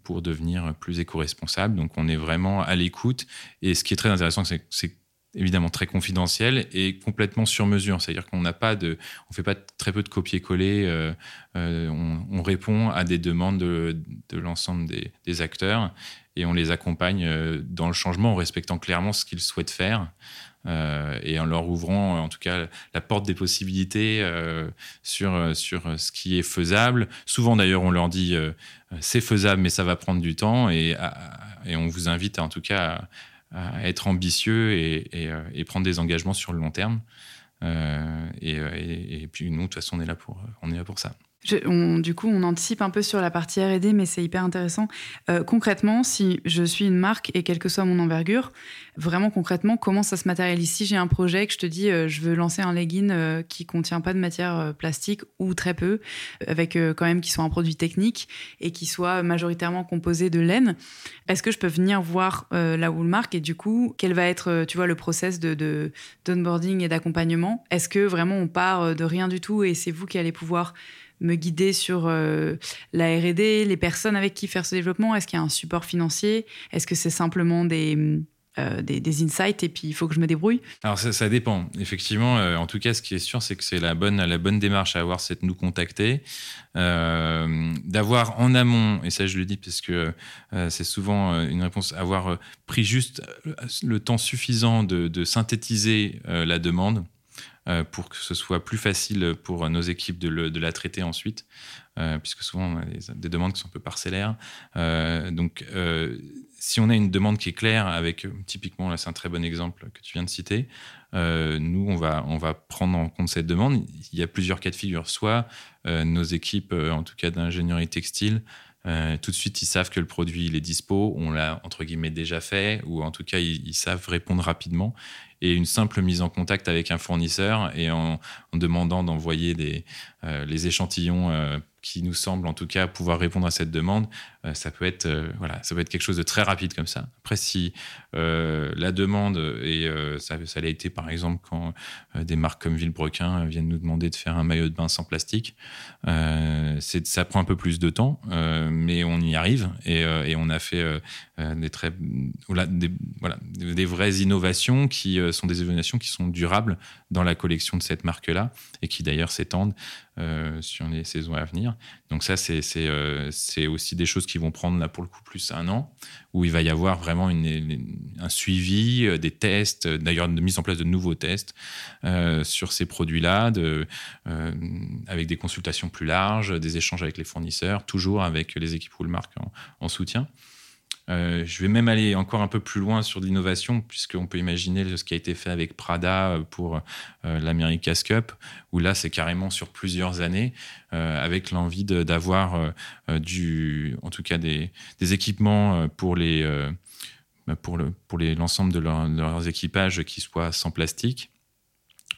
pour 0.03 0.23
devenir 0.23 0.75
plus 0.77 1.01
éco-responsable? 1.01 1.77
Donc 1.77 1.93
on 1.97 2.09
est 2.09 2.17
vraiment 2.17 2.63
à 2.63 2.75
l'écoute. 2.77 3.27
Et 3.63 3.75
ce 3.75 3.85
qui 3.85 3.95
est 3.95 3.97
très 3.97 4.11
intéressant, 4.11 4.45
c'est 4.45 4.67
c'est 4.71 4.97
évidemment 5.37 5.69
très 5.69 5.87
confidentiel 5.87 6.69
et 6.73 7.01
complètement 7.01 7.45
sur 7.45 7.67
mesure. 7.67 8.01
C'est-à-dire 8.01 8.25
qu'on 8.27 8.41
n'a 8.41 8.53
pas 8.53 8.77
on 8.77 9.35
fait 9.35 9.43
pas 9.43 9.57
très 9.57 9.93
peu 9.93 10.05
de 10.05 10.09
copier-coller. 10.09 11.13
on, 11.57 12.43
répond 12.45 12.91
à 12.91 13.03
des 13.03 13.19
demandes 13.19 13.59
de, 13.59 14.39
l'ensemble 14.39 14.87
des, 15.25 15.41
acteurs 15.41 15.93
et 16.37 16.47
on 16.47 16.53
les 16.53 16.71
accompagne 16.71 17.25
euh, 17.25 17.61
dans 17.65 17.87
le 17.87 17.93
changement 17.93 18.33
en 18.33 18.35
respectant 18.35 18.79
clairement 18.79 19.13
ce 19.13 19.25
qu'ils 19.25 19.41
souhaitent 19.41 19.71
faire. 19.71 20.11
Euh, 20.67 21.21
et 21.23 21.39
en 21.39 21.45
leur 21.45 21.69
ouvrant 21.69 22.19
en 22.19 22.31
tout 22.31 22.39
cas 22.39 22.69
la 22.95 23.01
porte 23.03 23.27
des 23.27 23.35
possibilités 23.35 24.23
euh, 24.23 24.67
sur, 25.03 25.55
sur 25.55 26.01
ce 26.01 26.11
qui 26.11 26.39
est 26.39 26.43
faisable. 26.43 27.09
Souvent 27.27 27.55
d'ailleurs 27.55 27.83
on 27.83 27.91
leur 27.91 28.09
dit 28.09 28.35
c'est 29.01 29.21
faisable 29.21 29.61
mais 29.61 29.69
ça 29.69 29.85
va 29.85 29.95
prendre 29.95 30.23
du 30.23 30.37
temps 30.37 30.71
et, 30.71 30.97
et 31.67 31.77
on 31.77 31.87
vous 31.87 32.09
invite 32.09 32.39
en 32.39 32.49
tout 32.49 32.63
cas 32.63 33.07
à, 33.53 33.87
être 33.87 34.07
ambitieux 34.07 34.73
et, 34.73 35.29
et, 35.53 35.65
prendre 35.65 35.85
des 35.85 35.99
engagements 35.99 36.33
sur 36.33 36.55
le 36.55 36.61
long 36.61 36.71
terme. 36.71 37.03
Et, 38.41 38.55
et, 38.55 39.29
puis 39.31 39.51
nous 39.51 39.59
de 39.59 39.63
toute 39.65 39.75
façon 39.75 39.99
on 39.99 40.01
est 40.01 40.07
là 40.07 40.15
pour, 40.15 40.43
on 40.63 40.73
est 40.73 40.77
là 40.77 40.85
pour 40.85 40.99
ça 40.99 41.15
du 41.45 42.15
coup, 42.15 42.29
on 42.29 42.43
anticipe 42.43 42.81
un 42.81 42.91
peu 42.91 43.03
sur 43.03 43.21
la 43.21 43.31
partie 43.31 43.61
R&D, 43.61 43.93
mais 43.93 44.07
c'est 44.07 44.25
hyper 44.25 44.43
intéressant. 44.43 44.89
Euh, 45.29 45.45
concrètement, 45.45 46.03
si 46.03 46.41
je 46.45 46.65
suis 46.65 46.87
une 46.87 46.97
marque 46.97 47.31
et 47.35 47.43
quelle 47.43 47.59
que 47.59 47.69
soit 47.69 47.85
mon 47.85 47.99
envergure, 47.99 48.51
vraiment 48.97 49.31
concrètement, 49.31 49.77
comment 49.77 50.03
ça 50.03 50.17
se 50.17 50.27
matérialise? 50.27 50.71
Si 50.71 50.87
j'ai 50.87 50.97
un 50.97 51.07
projet 51.07 51.47
que 51.47 51.53
je 51.53 51.59
te 51.59 51.67
dis, 51.67 51.91
euh, 51.91 52.09
je 52.09 52.23
veux 52.23 52.35
lancer 52.35 52.63
un 52.63 52.73
legging 52.73 53.11
euh, 53.11 53.43
qui 53.43 53.67
contient 53.67 54.01
pas 54.01 54.15
de 54.15 54.19
matière 54.19 54.73
plastique 54.79 55.21
ou 55.39 55.55
très 55.55 55.75
peu, 55.75 56.01
avec 56.47 56.79
quand 56.97 57.05
même 57.05 57.21
qui 57.21 57.31
soit 57.31 57.45
un 57.45 57.51
produit 57.51 57.77
technique 57.77 58.29
et 58.61 58.71
qui 58.71 58.87
soit 58.87 59.23
majoritairement 59.23 59.85
composé 59.85 60.31
de 60.31 60.41
laine, 60.41 60.77
est-ce 61.29 61.43
que 61.43 61.51
je 61.51 61.59
peux 61.59 61.67
venir 61.67 62.01
voir 62.01 62.47
la 62.51 62.91
Woolmark 62.91 63.35
et 63.35 63.41
du 63.41 63.55
coup, 63.55 63.95
quel 63.99 64.15
va 64.15 64.27
être, 64.27 64.65
tu 64.67 64.77
vois, 64.77 64.87
le 64.87 64.95
process 64.95 65.41
de 65.41 65.93
d'onboarding 66.25 66.83
et 66.83 66.89
d'accompagnement? 66.89 67.65
Est-ce 67.71 67.89
que 67.89 68.01
vraiment 68.01 68.37
on 68.37 68.49
part 68.49 68.95
de 68.95 69.05
rien 69.05 69.29
du 69.29 69.41
tout 69.41 69.65
et 69.65 69.75
c'est 69.75 69.91
vous 69.91 70.07
qui 70.07 70.19
allez 70.19 70.33
pouvoir 70.33 70.75
me 71.25 71.35
guider 71.35 71.73
sur 71.73 72.07
euh, 72.07 72.55
la 72.93 73.19
R&D, 73.19 73.65
les 73.65 73.77
personnes 73.77 74.15
avec 74.15 74.35
qui 74.35 74.47
faire 74.47 74.67
ce 74.67 74.75
développement? 74.75 75.15
Est-ce 75.15 75.27
qu'il 75.27 75.39
y 75.39 75.41
a 75.41 75.45
un 75.45 75.49
support 75.49 75.85
financier? 75.85 76.47
Est-ce 76.71 76.87
que 76.87 76.95
c'est 76.95 77.11
simplement 77.11 77.65
des, 77.65 78.21
euh, 78.59 78.83
des, 78.83 79.25
insights 79.25 79.63
et 79.63 79.69
puis 79.69 79.89
il 79.89 79.95
faut 79.95 80.07
que 80.07 80.15
je 80.15 80.21
me 80.21 80.27
débrouille? 80.27 80.61
Alors 80.83 80.99
ça, 80.99 81.29
dépend. 81.29 81.71
Effectivement, 81.81 82.39
euh, 82.39 82.57
en 82.57 82.67
tout 82.67 82.79
cas, 82.79 82.95
ce 82.95 83.03
qui 83.03 83.15
est 83.15 83.19
sûr, 83.19 83.43
c'est 83.43 83.57
que 83.57 83.65
c'est 83.65 83.81
la 83.81 83.95
bonne, 83.95 84.23
la 84.23 84.39
bonne 84.39 84.59
démarche 84.59 84.97
à 84.97 85.01
avoir, 85.01 85.19
c'est 85.21 85.41
de 85.41 85.47
nous 85.47 85.55
contacter, 85.55 86.23
d'avoir 86.75 88.39
en 88.41 88.55
amont, 88.55 89.01
et 89.03 89.11
ça 89.11 89.27
je 89.27 89.39
le 89.39 89.45
dis 89.45 89.57
parce 89.57 89.81
que 89.81 90.13
c'est 90.69 90.85
souvent 90.85 91.41
une 91.41 91.63
réponse, 91.63 91.93
avoir 91.93 92.39
pris 92.67 92.83
juste 92.83 93.23
le 93.85 94.01
temps 94.01 94.19
suffisant 94.19 94.83
de, 94.83 95.25
synthétiser 95.25 96.21
la 96.27 96.59
demande 96.59 97.05
pour 97.93 98.09
que 98.09 98.17
ce 98.17 98.35
soit 98.35 98.65
plus 98.65 98.77
facile 98.77 99.35
pour 99.43 99.69
nos 99.71 99.81
équipes 99.81 100.19
de, 100.19 100.59
la 100.59 100.73
traiter 100.73 101.03
ensuite, 101.03 101.47
euh, 101.99 102.19
puisque 102.19 102.43
souvent 102.43 102.75
on 102.75 102.77
a 102.79 103.15
des, 103.15 103.29
demandes 103.29 103.55
qui 103.55 103.61
sont 103.61 103.69
un 103.69 103.71
peu 103.71 103.81
parcellaires. 103.81 104.37
Euh, 104.77 105.31
donc, 105.31 105.65
si 106.59 106.81
on 106.81 106.91
a 106.91 106.95
une 106.95 107.11
demande 107.11 107.39
qui 107.39 107.49
est 107.49 107.55
claire, 107.55 107.87
avec 107.87 108.27
typiquement, 108.47 108.91
là 108.91 108.97
c'est 108.97 109.09
un 109.09 109.15
très 109.15 109.29
bon 109.29 109.45
exemple 109.45 109.89
que 109.95 110.01
tu 110.03 110.13
viens 110.13 110.25
de 110.25 110.31
citer, 110.31 110.69
nous 111.13 111.87
on 111.89 111.97
va, 111.97 112.25
on 112.29 112.37
va 112.37 112.55
prendre 112.55 112.99
en 112.99 113.09
compte 113.09 113.29
cette 113.29 113.47
demande. 113.47 113.87
Il 114.13 114.19
y 114.19 114.23
a 114.23 114.27
plusieurs 114.27 114.61
cas 114.61 114.71
de 114.71 114.77
figure. 114.77 115.09
Soit 115.09 115.47
nos 115.87 116.23
équipes, 116.23 116.73
en 116.73 117.03
tout 117.03 117.17
cas 117.17 117.31
d'ingénierie 117.31 117.89
textile, 117.89 118.43
tout 118.85 119.31
de 119.31 119.37
suite, 119.37 119.63
ils 119.63 119.67
savent 119.67 119.89
que 119.89 120.01
le 120.01 120.07
produit 120.07 120.47
il 120.47 120.57
est 120.57 120.61
dispo, 120.61 121.15
on 121.17 121.31
l'a 121.31 121.61
entre 121.65 121.85
guillemets 121.85 122.11
déjà 122.11 122.41
fait, 122.41 122.83
ou 122.87 123.03
en 123.03 123.11
tout 123.11 123.25
cas, 123.25 123.39
ils, 123.39 123.75
savent 123.75 124.07
répondre 124.09 124.43
rapidement. 124.43 124.95
Et 125.41 125.53
une 125.53 125.65
simple 125.67 126.01
mise 126.03 126.23
en 126.23 126.29
contact 126.29 126.69
avec 126.69 126.91
un 126.91 126.99
fournisseur 126.99 127.77
et 127.77 127.91
en, 127.91 128.21
demandant 128.53 129.03
d'envoyer 129.03 129.85
euh, 130.25 130.45
les 130.45 130.67
échantillons 130.67 131.31
euh, 131.31 131.59
qui 131.83 132.03
nous 132.03 132.15
semblent 132.15 132.47
en 132.47 132.55
tout 132.55 132.67
cas 132.67 132.87
pouvoir 132.87 133.19
répondre 133.19 133.47
à 133.47 133.51
cette 133.51 133.71
demande, 133.71 134.07
euh, 134.07 134.11
ça 134.53 134.71
peut 134.71 134.85
être 134.85 135.09
voilà, 135.39 135.63
ça 135.63 135.75
peut 135.75 135.81
être 135.81 135.89
quelque 135.89 136.03
chose 136.03 136.17
de 136.17 136.23
très 136.23 136.43
rapide 136.43 136.75
comme 136.75 136.87
ça. 136.87 137.09
Après, 137.19 137.37
si 137.37 137.73
la 138.13 138.93
demande 138.93 139.39
et 139.63 139.89
ça, 140.19 140.37
l'a 140.61 140.69
été 140.69 140.91
par 140.91 141.09
exemple 141.11 141.45
quand 141.49 141.75
des 142.15 142.37
marques 142.37 142.63
comme 142.63 142.77
Villebrequin 142.77 143.47
viennent 143.47 143.69
nous 143.69 143.79
demander 143.79 144.11
de 144.11 144.17
faire 144.17 144.37
un 144.37 144.45
maillot 144.45 144.69
de 144.69 144.75
bain 144.75 144.89
sans 144.89 145.05
plastique, 145.05 145.57
c'est 146.05 147.07
ça 147.07 147.25
prend 147.25 147.41
un 147.41 147.45
peu 147.45 147.57
plus 147.57 147.79
de 147.79 147.91
temps, 147.91 148.21
mais 148.71 149.05
on 149.05 149.21
y 149.21 149.35
arrive 149.35 149.71
et, 149.85 150.05
on 150.37 150.51
a 150.51 150.59
fait 150.59 150.85
des 151.39 151.71
très 151.71 151.93
voilà, 152.49 152.67
des 152.67 153.87
vraies 153.87 154.17
innovations 154.17 154.89
qui 154.89 155.19
sont 155.33 155.47
des 155.47 155.63
innovations 155.63 155.99
qui 155.99 156.09
sont 156.09 156.29
durables 156.29 156.79
dans 157.11 157.23
la 157.23 157.35
collection 157.35 157.77
de 157.77 157.83
cette 157.83 158.05
marque-là 158.05 158.53
et 158.83 158.89
qui 158.89 159.03
d'ailleurs 159.03 159.31
s'étendent 159.31 159.75
euh, 160.19 160.61
sur 160.63 160.87
les 160.89 161.05
saisons 161.05 161.35
à 161.35 161.45
venir. 161.45 161.77
Donc 162.11 162.23
ça, 162.23 162.37
c'est 162.37 162.61
euh, 162.77 163.31
aussi 163.69 163.97
des 163.97 164.07
choses 164.07 164.27
qui 164.27 164.34
vont 164.39 164.51
prendre 164.51 164.79
là 164.79 164.89
pour 164.89 165.03
le 165.03 165.09
coup 165.09 165.23
plus 165.25 165.53
un 165.53 165.69
an, 165.69 165.95
où 166.33 166.45
il 166.45 166.51
va 166.51 166.63
y 166.63 166.69
avoir 166.69 166.99
vraiment 166.99 167.31
une, 167.31 167.87
un 168.19 168.29
suivi, 168.29 169.07
euh, 169.07 169.19
des 169.19 169.31
tests, 169.31 169.89
d'ailleurs 169.89 170.29
de 170.29 170.41
mise 170.41 170.59
en 170.59 170.63
place 170.63 170.79
de 170.79 170.85
nouveaux 170.85 171.15
tests 171.15 171.55
sur 172.43 172.73
ces 172.73 172.87
produits-là, 172.87 173.53
avec 175.07 175.27
des 175.27 175.37
consultations 175.37 175.89
plus 175.89 176.07
larges, 176.07 176.59
des 176.59 176.77
échanges 176.77 177.03
avec 177.03 177.19
les 177.19 177.25
fournisseurs, 177.25 177.87
toujours 177.87 178.23
avec 178.23 178.55
les 178.55 178.75
équipes 178.75 178.99
Woolmark 178.99 179.33
en 179.81 179.89
soutien. 179.89 180.29
Euh, 181.11 181.43
je 181.45 181.63
vais 181.63 181.69
même 181.69 181.89
aller 181.89 182.15
encore 182.15 182.41
un 182.41 182.49
peu 182.49 182.61
plus 182.61 182.81
loin 182.81 183.03
sur 183.03 183.21
l'innovation, 183.21 183.83
puisqu'on 183.83 184.27
peut 184.27 184.39
imaginer 184.39 184.97
ce 184.97 185.05
qui 185.05 185.13
a 185.15 185.17
été 185.17 185.35
fait 185.35 185.51
avec 185.51 185.77
Prada 185.77 186.31
euh, 186.31 186.43
pour 186.43 186.81
euh, 187.25 187.41
l'America's 187.41 188.03
Cup, 188.03 188.33
où 188.73 188.79
là, 188.79 188.95
c'est 188.95 189.11
carrément 189.11 189.51
sur 189.51 189.69
plusieurs 189.69 190.21
années, 190.21 190.53
avec 190.91 191.51
l'envie 191.51 191.85
d'avoir 191.85 192.73
du, 193.09 193.97
en 194.03 194.11
tout 194.11 194.23
cas 194.23 194.39
des, 194.39 194.71
équipements 195.01 195.89
pour 195.89 196.15
les 196.15 196.49
pour 197.63 197.77
le 197.77 197.93
pour 198.07 198.21
l'ensemble 198.21 198.73
de, 198.73 198.79
leurs 198.79 199.49
équipages 199.49 200.05
qui 200.05 200.21
soient 200.21 200.53
sans 200.53 200.71
plastique. 200.71 201.33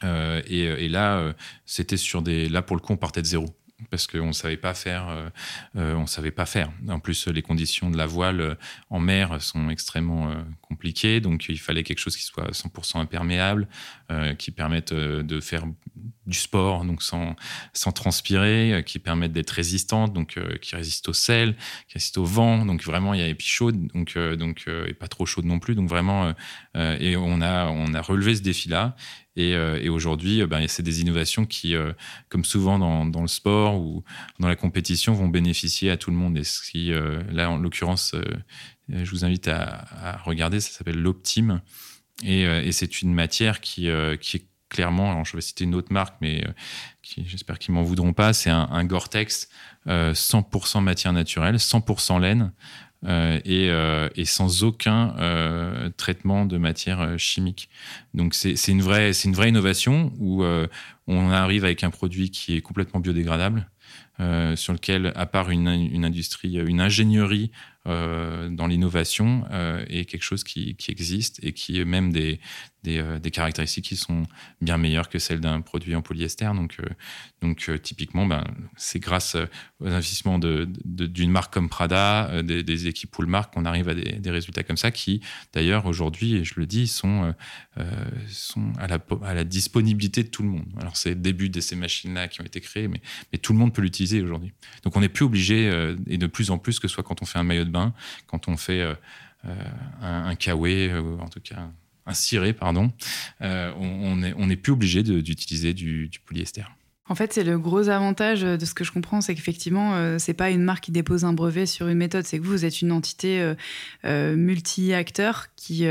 Et, 0.03 0.59
et, 0.59 0.89
là, 0.89 1.33
c'était 1.65 1.97
sur 1.97 2.21
des 2.21 2.49
là 2.49 2.61
pour 2.61 2.75
le 2.75 2.81
coup, 2.83 2.93
on 2.93 2.97
partait 2.97 3.23
de 3.23 3.27
zéro. 3.27 3.56
Parce 3.89 4.07
qu'on 4.07 4.27
ne 4.27 4.31
savait 4.33 4.57
pas 4.57 4.73
faire. 4.73 5.07
Euh, 5.09 5.29
euh, 5.75 5.95
on 5.95 6.07
savait 6.07 6.31
pas 6.31 6.45
faire. 6.45 6.71
En 6.89 6.99
plus, 6.99 7.27
les 7.27 7.41
conditions 7.41 7.89
de 7.89 7.97
la 7.97 8.05
voile 8.05 8.41
euh, 8.41 8.55
en 8.89 8.99
mer 8.99 9.41
sont 9.41 9.69
extrêmement 9.69 10.33
compliquées, 10.61 11.21
donc 11.21 11.47
il 11.49 11.59
fallait 11.59 11.83
quelque 11.83 11.99
chose 11.99 12.17
qui 12.17 12.23
soit 12.23 12.51
100% 12.51 12.99
imperméable, 12.99 13.67
qui 14.37 14.51
permette 14.51 14.93
de 14.93 15.39
faire 15.39 15.65
du 16.27 16.37
sport, 16.37 16.85
donc 16.85 17.01
sans, 17.01 17.35
sans 17.73 17.91
transpirer, 17.91 18.83
qui 18.85 18.99
permette 18.99 19.31
d'être 19.31 19.51
résistante, 19.51 20.13
donc 20.13 20.39
qui 20.61 20.75
résiste 20.75 21.09
au 21.09 21.13
sel, 21.13 21.55
qui 21.87 21.95
résiste 21.95 22.17
au 22.17 22.25
vent. 22.25 22.65
Donc 22.65 22.83
vraiment, 22.83 23.13
il 23.13 23.19
y 23.19 23.23
avait 23.23 23.35
puis 23.35 23.47
chaude, 23.47 23.87
donc 23.93 24.17
donc 24.17 24.65
et 24.67 24.93
pas 24.93 25.07
trop 25.07 25.25
chaude 25.25 25.45
non 25.45 25.59
plus. 25.59 25.75
Donc 25.75 25.89
vraiment, 25.89 26.33
et 26.75 27.15
on 27.17 27.41
a 27.41 27.67
on 27.67 27.93
a 27.93 28.01
relevé 28.01 28.35
ce 28.35 28.41
défi-là. 28.41 28.95
Euh, 29.37 29.79
et, 29.81 29.89
aujourd'hui, 29.89 30.41
euh, 30.41 30.47
ben, 30.47 30.67
c'est 30.67 30.83
des 30.83 31.01
innovations 31.01 31.45
qui, 31.45 31.75
euh, 31.75 31.93
comme 32.29 32.45
souvent 32.45 32.79
dans, 32.79 33.21
le 33.21 33.27
sport 33.27 33.79
ou 33.79 34.03
dans 34.39 34.47
la 34.47 34.55
compétition, 34.55 35.13
vont 35.13 35.27
bénéficier 35.27 35.91
à 35.91 35.97
tout 35.97 36.11
le 36.11 36.17
monde. 36.17 36.37
Et 36.37 36.43
ce 36.43 36.61
qui, 36.69 36.91
là, 37.31 37.49
en 37.49 37.57
l'occurrence, 37.57 38.15
je 38.89 39.09
vous 39.11 39.25
invite 39.25 39.47
à, 39.47 40.21
regarder, 40.23 40.59
ça 40.59 40.71
s'appelle 40.71 41.01
l'Optime. 41.01 41.61
Et, 42.23 42.71
c'est 42.71 43.01
une 43.01 43.13
matière 43.13 43.61
qui, 43.61 43.89
qui 44.21 44.37
est 44.37 44.45
clairement, 44.69 45.11
alors 45.11 45.25
je 45.25 45.35
vais 45.35 45.41
citer 45.41 45.63
une 45.63 45.75
autre 45.75 45.91
marque, 45.91 46.15
mais 46.21 46.45
j'espère 47.01 47.59
qu'ils 47.59 47.73
m'en 47.73 47.83
voudront 47.83 48.13
pas, 48.13 48.33
c'est 48.33 48.49
un, 48.49 48.83
Gore-Tex 48.85 49.49
100% 49.87 50.81
matière 50.81 51.13
naturelle, 51.13 51.55
100% 51.55 52.19
laine, 52.19 52.51
euh, 53.05 53.39
euh, 53.47 54.09
et, 54.15 54.25
sans 54.25 54.63
aucun 54.63 55.15
euh, 55.19 55.89
traitement 55.97 56.45
de 56.45 56.57
matière 56.57 57.17
chimique. 57.17 57.69
Donc 58.15 58.33
c'est 58.33 58.55
une, 58.67 58.81
vraie, 58.81 59.11
une 59.11 59.33
vraie 59.33 59.49
innovation 59.49 60.11
où 60.19 60.43
on 61.07 61.29
arrive 61.29 61.63
avec 61.63 61.83
un 61.83 61.91
produit 61.91 62.31
qui 62.31 62.55
est 62.55 62.61
complètement 62.61 62.99
biodégradable, 62.99 63.69
sur 64.55 64.73
lequel, 64.73 65.13
à 65.15 65.27
part 65.27 65.51
une 65.51 65.67
industrie, 65.67 66.55
une 66.55 66.81
ingénierie 66.81 67.51
dans 67.87 68.67
l'innovation, 68.67 69.45
est 69.87 70.05
quelque 70.05 70.23
chose 70.23 70.43
qui, 70.43 70.75
existe 70.87 71.39
et 71.43 71.53
qui 71.53 71.79
est 71.79 71.85
même 71.85 72.11
des, 72.11 72.39
euh, 72.95 73.19
des, 73.19 73.31
caractéristiques 73.31 73.85
qui 73.85 73.95
sont 73.95 74.23
bien 74.61 74.77
meilleures 74.77 75.09
que 75.09 75.19
celles 75.19 75.39
d'un 75.39 75.61
produit 75.61 75.95
en 75.95 76.01
polyester. 76.01 76.49
Donc, 76.55 76.77
euh, 76.79 76.85
donc 77.41 77.65
euh, 77.67 77.77
typiquement, 77.77 78.25
ben, 78.25 78.43
c'est 78.77 78.99
grâce 78.99 79.35
aux 79.79 79.87
investissements 79.87 80.39
d'une 80.39 80.73
de, 80.85 81.25
marque 81.25 81.53
comme 81.53 81.69
Prada, 81.69 82.41
des, 82.43 82.87
équipes 82.87 83.11
Poolmark, 83.11 83.53
qu'on 83.53 83.65
arrive 83.65 83.89
à 83.89 83.95
des, 83.95 84.31
résultats 84.31 84.63
comme 84.63 84.77
ça 84.77 84.91
qui, 84.91 85.21
d'ailleurs, 85.53 85.85
aujourd'hui, 85.85 86.35
et 86.35 86.43
je 86.43 86.53
le 86.57 86.65
dis, 86.65 86.87
sont, 86.87 87.33
sont 88.27 88.73
à, 88.77 88.87
la, 88.87 88.99
à 89.23 89.33
la 89.33 89.43
disponibilité 89.43 90.23
de 90.23 90.29
tout 90.29 90.43
le 90.43 90.49
monde. 90.49 90.67
Alors, 90.79 90.97
c'est 90.97 91.09
le 91.09 91.15
début 91.15 91.49
de 91.49 91.59
ces 91.61 91.75
machines-là 91.75 92.27
qui 92.27 92.41
ont 92.41 92.45
été 92.45 92.61
créées, 92.61 92.87
mais, 92.87 93.01
mais 93.31 93.39
tout 93.39 93.53
le 93.53 93.59
monde 93.59 93.73
peut 93.73 93.81
l'utiliser 93.81 94.21
aujourd'hui. 94.21 94.53
Donc, 94.83 94.95
on 94.95 95.01
n'est 95.01 95.09
plus 95.09 95.25
obligé, 95.25 95.67
et 96.07 96.17
de 96.17 96.27
plus 96.27 96.51
en 96.51 96.57
plus, 96.57 96.79
que 96.79 96.87
ce 96.87 96.93
soit 96.93 97.03
quand 97.03 97.21
on 97.21 97.25
fait 97.25 97.39
un 97.39 97.43
maillot 97.43 97.65
de 97.65 97.69
bain, 97.69 97.76
quand 98.27 98.47
on 98.47 98.57
fait 98.57 98.81
un, 99.43 99.49
un 100.01 100.35
kawaii, 100.35 100.91
en 100.93 101.29
tout 101.29 101.41
cas 101.41 101.69
un 102.07 102.13
ciré, 102.13 102.53
pardon, 102.53 102.91
euh, 103.41 103.71
on 103.77 104.47
n'est 104.47 104.55
plus 104.55 104.71
obligé 104.71 105.03
d'utiliser 105.03 105.73
du, 105.73 106.09
polyester. 106.25 106.63
En 107.09 107.15
fait, 107.15 107.31
c'est 107.31 107.45
le 107.45 107.57
gros 107.57 107.87
avantage 107.87 108.41
de 108.41 108.65
ce 108.65 108.73
que 108.73 108.83
je 108.83 108.91
comprends, 108.91 109.21
c'est 109.21 109.33
qu'effectivement, 109.33 109.95
euh, 109.95 110.17
c'est 110.19 110.33
pas 110.33 110.49
une 110.49 110.63
marque 110.63 110.85
qui 110.85 110.91
dépose 110.91 111.23
un 111.23 111.31
brevet 111.31 111.65
sur 111.65 111.87
une 111.87 111.97
méthode, 111.97 112.25
c'est 112.25 112.37
que 112.37 112.43
vous, 112.43 112.51
vous 112.51 112.65
êtes 112.65 112.81
une 112.81 112.91
entité 112.91 113.53
euh, 114.03 114.35
multi-acteur 114.35 115.47
qui 115.55 115.85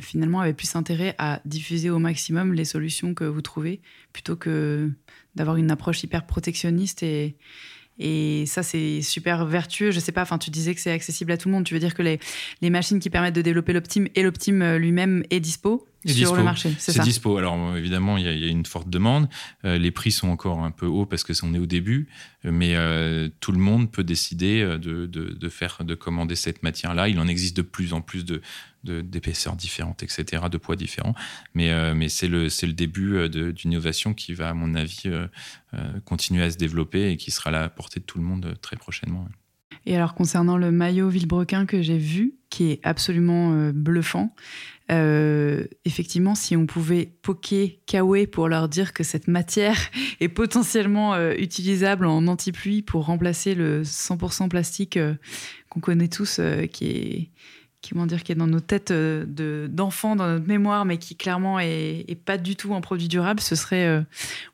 finalement 0.00 0.40
avait 0.40 0.54
plus 0.54 0.74
intérêt 0.76 1.14
à 1.18 1.40
diffuser 1.44 1.90
au 1.90 1.98
maximum 1.98 2.52
les 2.52 2.64
solutions 2.64 3.14
que 3.14 3.24
vous 3.24 3.42
trouvez, 3.42 3.80
plutôt 4.12 4.36
que 4.36 4.90
d'avoir 5.34 5.56
une 5.56 5.70
approche 5.70 6.02
hyper 6.02 6.26
protectionniste 6.26 7.02
et, 7.02 7.36
et 8.00 8.46
ça, 8.46 8.62
c'est 8.62 9.02
super 9.02 9.44
vertueux. 9.44 9.90
Je 9.90 10.00
sais 10.00 10.10
pas, 10.10 10.22
enfin, 10.22 10.38
tu 10.38 10.50
disais 10.50 10.74
que 10.74 10.80
c'est 10.80 10.90
accessible 10.90 11.32
à 11.32 11.36
tout 11.36 11.48
le 11.48 11.54
monde. 11.54 11.64
Tu 11.64 11.74
veux 11.74 11.80
dire 11.80 11.94
que 11.94 12.02
les, 12.02 12.70
machines 12.70 12.98
qui 12.98 13.10
permettent 13.10 13.34
de 13.34 13.42
développer 13.42 13.74
l'Optime 13.74 14.08
et 14.14 14.22
l'Optime 14.22 14.62
euh, 14.62 14.78
lui-même 14.78 15.22
est 15.30 15.40
dispo? 15.40 15.86
Sur 16.06 16.34
le 16.34 16.42
marché, 16.42 16.74
c'est 16.78 17.00
dispo. 17.02 17.36
Alors 17.36 17.76
évidemment, 17.76 18.16
il 18.16 18.24
y, 18.24 18.44
a 18.44 18.48
une 18.48 18.66
forte 18.66 18.88
demande. 18.88 19.28
Euh, 19.64 19.78
les 19.78 19.90
prix 19.90 20.10
sont 20.10 20.28
encore 20.28 20.64
un 20.64 20.70
peu 20.70 20.86
hauts 20.86 21.06
parce 21.06 21.24
que 21.24 21.32
on 21.42 21.54
est 21.54 21.58
au 21.58 21.66
début, 21.66 22.08
mais 22.44 22.74
euh, 22.74 23.28
tout 23.40 23.52
le 23.52 23.58
monde 23.58 23.90
peut 23.90 24.04
décider 24.04 24.62
de, 24.62 25.06
de, 25.06 25.06
de, 25.06 25.48
faire, 25.48 25.84
de 25.84 25.94
commander 25.94 26.36
cette 26.36 26.62
matière-là. 26.62 27.08
Il 27.08 27.18
en 27.18 27.28
existe 27.28 27.56
de 27.56 27.62
plus 27.62 27.92
en 27.92 28.00
plus 28.00 28.24
de 28.24 28.40
d'épaisseurs 28.82 29.56
différentes, 29.56 30.02
etc., 30.02 30.44
de 30.50 30.56
poids 30.56 30.74
différents. 30.74 31.14
Mais, 31.52 31.70
euh, 31.70 31.92
mais 31.94 32.08
c'est 32.08 32.28
le, 32.28 32.44
le 32.44 32.72
début 32.72 33.28
d'une 33.28 33.72
innovation 33.72 34.14
qui 34.14 34.32
va, 34.32 34.48
à 34.48 34.54
mon 34.54 34.74
avis, 34.74 35.02
continuer 36.06 36.42
à 36.42 36.50
se 36.50 36.56
développer 36.56 37.10
et 37.10 37.18
qui 37.18 37.30
sera 37.30 37.50
à 37.50 37.52
la 37.52 37.68
portée 37.68 38.00
de 38.00 38.06
tout 38.06 38.16
le 38.16 38.24
monde 38.24 38.56
très 38.62 38.76
prochainement. 38.76 39.28
Et 39.86 39.96
alors 39.96 40.14
concernant 40.14 40.56
le 40.56 40.70
maillot 40.70 41.08
Villebrequin 41.08 41.66
que 41.66 41.82
j'ai 41.82 41.98
vu, 41.98 42.34
qui 42.50 42.70
est 42.70 42.80
absolument 42.82 43.52
euh, 43.52 43.72
bluffant, 43.72 44.34
euh, 44.90 45.64
effectivement, 45.84 46.34
si 46.34 46.56
on 46.56 46.66
pouvait 46.66 47.12
poker 47.22 47.70
Kawe 47.86 48.26
pour 48.26 48.48
leur 48.48 48.68
dire 48.68 48.92
que 48.92 49.04
cette 49.04 49.28
matière 49.28 49.78
est 50.20 50.28
potentiellement 50.28 51.14
euh, 51.14 51.34
utilisable 51.36 52.06
en 52.06 52.26
anti-pluie 52.26 52.82
pour 52.82 53.06
remplacer 53.06 53.54
le 53.54 53.82
100% 53.82 54.48
plastique 54.48 54.98
qu'on 55.68 55.80
connaît 55.80 56.08
tous, 56.08 56.40
qui 56.72 56.86
est 56.86 57.30
dire, 58.06 58.20
est 58.28 58.34
dans 58.34 58.46
nos 58.46 58.60
têtes 58.60 58.92
de, 58.92 59.68
d'enfants, 59.70 60.16
dans 60.16 60.26
notre 60.26 60.46
mémoire, 60.46 60.84
mais 60.84 60.98
qui 60.98 61.16
clairement 61.16 61.58
est, 61.60 62.18
pas 62.24 62.36
du 62.36 62.56
tout 62.56 62.74
un 62.74 62.80
produit 62.80 63.08
durable, 63.08 63.40
ce 63.40 63.56
serait, 63.56 64.04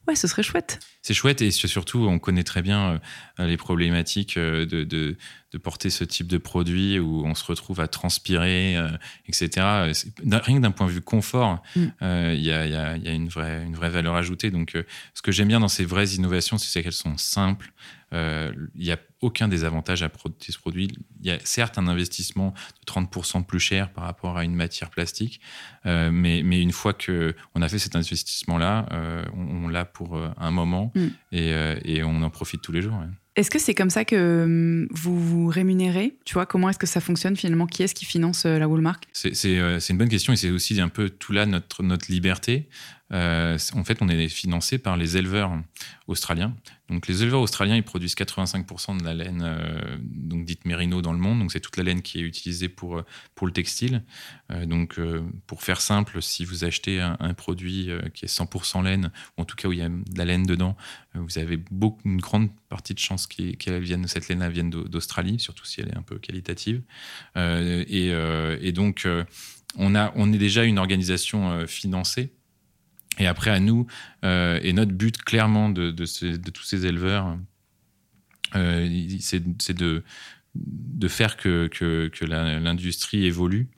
ouais, 0.07 0.15
ce 0.15 0.29
serait 0.29 0.43
chouette. 0.43 0.79
C'est 1.03 1.15
chouette 1.15 1.43
et 1.43 1.51
surtout, 1.51 2.07
on 2.07 2.19
connaît 2.19 2.45
très 2.45 2.63
bien 2.63 3.01
les 3.39 3.57
problématiques 3.57 4.39
de, 4.39 5.17
de 5.57 5.63
porter 5.63 5.89
ce 5.89 6.05
type 6.05 6.27
de 6.27 6.37
produit 6.37 6.99
où 6.99 7.25
on 7.25 7.35
se 7.35 7.45
retrouve 7.45 7.81
à 7.81 7.89
transpirer, 7.89 8.77
euh, 8.77 8.89
etc. 9.27 9.95
Rien 10.23 10.57
que 10.57 10.61
d'un 10.61 10.71
point 10.71 10.87
de 10.87 10.93
vue 10.93 11.01
confort, 11.01 11.63
mm. 11.75 11.87
euh, 12.03 12.35
il 12.37 12.45
y, 12.45 12.53
a, 12.53 12.97
une, 12.97 13.29
vraie, 13.29 13.65
une 13.65 13.75
vraie 13.75 13.89
valeur 13.89 14.15
ajoutée. 14.17 14.51
Donc, 14.51 14.75
euh, 14.75 14.83
ce 15.15 15.23
que 15.23 15.33
j'aime 15.33 15.49
bien 15.49 15.61
dans 15.61 15.69
ces 15.69 15.87
vraies 15.87 16.09
innovations, 16.09 16.59
c'est 16.59 16.83
qu'elles 16.83 16.93
sont 16.93 17.17
simples. 17.17 17.73
Il 18.13 18.69
n'y 18.75 18.93
a 18.93 18.99
aucun 19.21 19.49
désavantage 19.49 20.03
à 20.03 20.09
produire 20.09 20.39
ce 20.41 20.59
produit. 20.59 20.89
Il 21.21 21.27
y 21.27 21.31
a 21.31 21.39
certes 21.45 21.79
un 21.79 21.89
investissement 21.89 22.55
de 22.87 22.93
30% 22.93 23.45
plus 23.45 23.61
cher 23.61 23.93
par 23.93 24.05
rapport 24.05 24.37
à 24.37 24.45
une 24.45 24.55
matière 24.55 24.91
plastique, 24.91 25.41
mais, 25.85 26.43
mais, 26.45 26.61
une 26.63 26.73
fois 26.73 26.93
qu'on 26.93 27.63
a 27.63 27.69
fait 27.69 27.79
cet 27.79 27.97
investissement-là, 27.97 28.87
on, 29.35 29.69
l'a 29.69 29.85
pour 29.85 30.17
un 30.17 30.51
moment 30.51 30.93
mm. 30.95 31.07
et, 31.33 31.53
et, 31.85 32.05
on 32.05 32.23
en 32.23 32.31
profite 32.31 32.63
tous 32.63 32.73
les 32.73 32.83
jours. 32.83 33.01
Est-ce 33.37 33.51
que 33.51 33.59
c'est 33.59 33.75
comme 33.75 33.91
ça 33.91 34.07
que 34.07 34.89
vous 34.91 35.21
vous 35.21 35.49
rémunérez? 35.49 36.17
Tu 36.25 36.33
vois, 36.33 36.47
comment 36.47 36.71
est-ce 36.71 36.79
que 36.79 36.87
ça 36.87 37.03
fonctionne 37.03 37.37
finalement? 37.37 37.67
Qui 37.67 37.83
est-ce 37.83 37.95
qui 37.95 38.07
finance 38.07 38.47
euh, 38.47 38.59
la 38.59 38.67
Woolmark 38.67 39.05
euh, 39.27 39.79
C'est 39.79 39.93
une 39.93 39.99
bonne 39.99 40.09
question 40.09 40.33
et 40.33 40.37
c'est 40.37 40.49
aussi 40.49 40.81
un 40.81 40.89
peu 40.89 41.11
tout 41.11 41.35
là 41.35 41.45
notre, 41.45 41.83
notre 41.83 42.11
liberté. 42.11 42.67
Euh, 43.13 43.57
en 43.75 43.85
fait, 43.85 43.99
on 44.01 44.09
est 44.09 44.29
financé 44.29 44.79
par 44.79 44.97
les 44.97 45.17
éleveurs 45.17 45.53
australiens. 46.09 46.57
Donc, 46.89 47.07
les 47.07 47.23
éleveurs 47.23 47.41
australiens, 47.41 47.77
ils 47.77 47.83
produisent 47.83 48.15
85% 48.15 48.99
de 48.99 49.05
la 49.05 49.15
laine, 49.15 49.43
euh, 49.45 49.97
donc 50.01 50.45
dite 50.45 50.65
mérino 50.65 51.03
dans 51.03 51.13
le 51.13 51.19
monde. 51.19 51.39
Donc, 51.39 51.53
c'est 51.53 51.61
toute 51.61 51.77
la 51.77 51.85
laine 51.85 52.03
qui 52.03 52.19
est 52.19 52.23
utilisée 52.23 52.69
pour, 52.69 53.03
pour 53.35 53.47
le 53.47 53.53
textile. 53.53 54.03
Euh, 54.51 54.67
donc, 54.67 54.99
pour 55.47 55.63
faire 55.63 55.81
simple, 55.81 56.21
si 56.21 56.45
vous 56.45 56.65
achetez 56.65 57.01
un, 57.01 57.35
produit 57.35 57.91
qui 58.15 58.25
est 58.25 58.29
100% 58.29 58.83
laine, 58.83 59.11
ou 59.37 59.43
en 59.43 59.45
tout 59.45 59.57
cas 59.57 59.69
où 59.69 59.73
il 59.73 59.79
y 59.79 59.83
a 59.83 59.89
de 59.89 60.19
la 60.19 60.25
laine 60.25 60.45
dedans, 60.45 60.77
vous 61.15 61.39
avez 61.39 61.61
une 62.05 62.21
grande 62.21 62.49
partie 62.69 62.95
de 62.95 62.99
chances 62.99 63.27
qu'elle 63.27 63.83
vienne, 63.83 64.07
cette 64.07 64.29
laine 64.29 64.49
vienne 64.49 64.71
d'Australie, 64.71 65.39
surtout 65.39 65.65
si 65.65 65.81
elle 65.81 65.89
est 65.89 65.97
un 65.97 66.03
peu 66.03 66.19
qualitative. 66.19 66.83
Et, 67.37 68.07
et, 68.09 68.73
donc, 68.73 69.07
on, 69.77 69.95
a, 69.95 70.13
on 70.17 70.33
est 70.33 70.39
déjà 70.39 70.65
une 70.65 70.79
organisation 70.79 71.67
financée 71.67 72.33
et 73.19 73.27
après, 73.27 73.51
à 73.51 73.61
nous, 73.61 73.87
euh, 74.25 74.61
et 74.63 74.73
notre 74.73 74.93
but 74.93 75.17
clairement 75.19 75.71
de, 75.71 75.91
tous 75.91 76.63
ces 76.63 76.87
éleveurs, 76.87 77.37
euh, 78.55 79.19
c'est 79.21 79.75
de, 79.75 80.03
faire 81.09 81.37
que, 81.37 81.71
l'industrie 82.23 83.25
évolue 83.25 83.69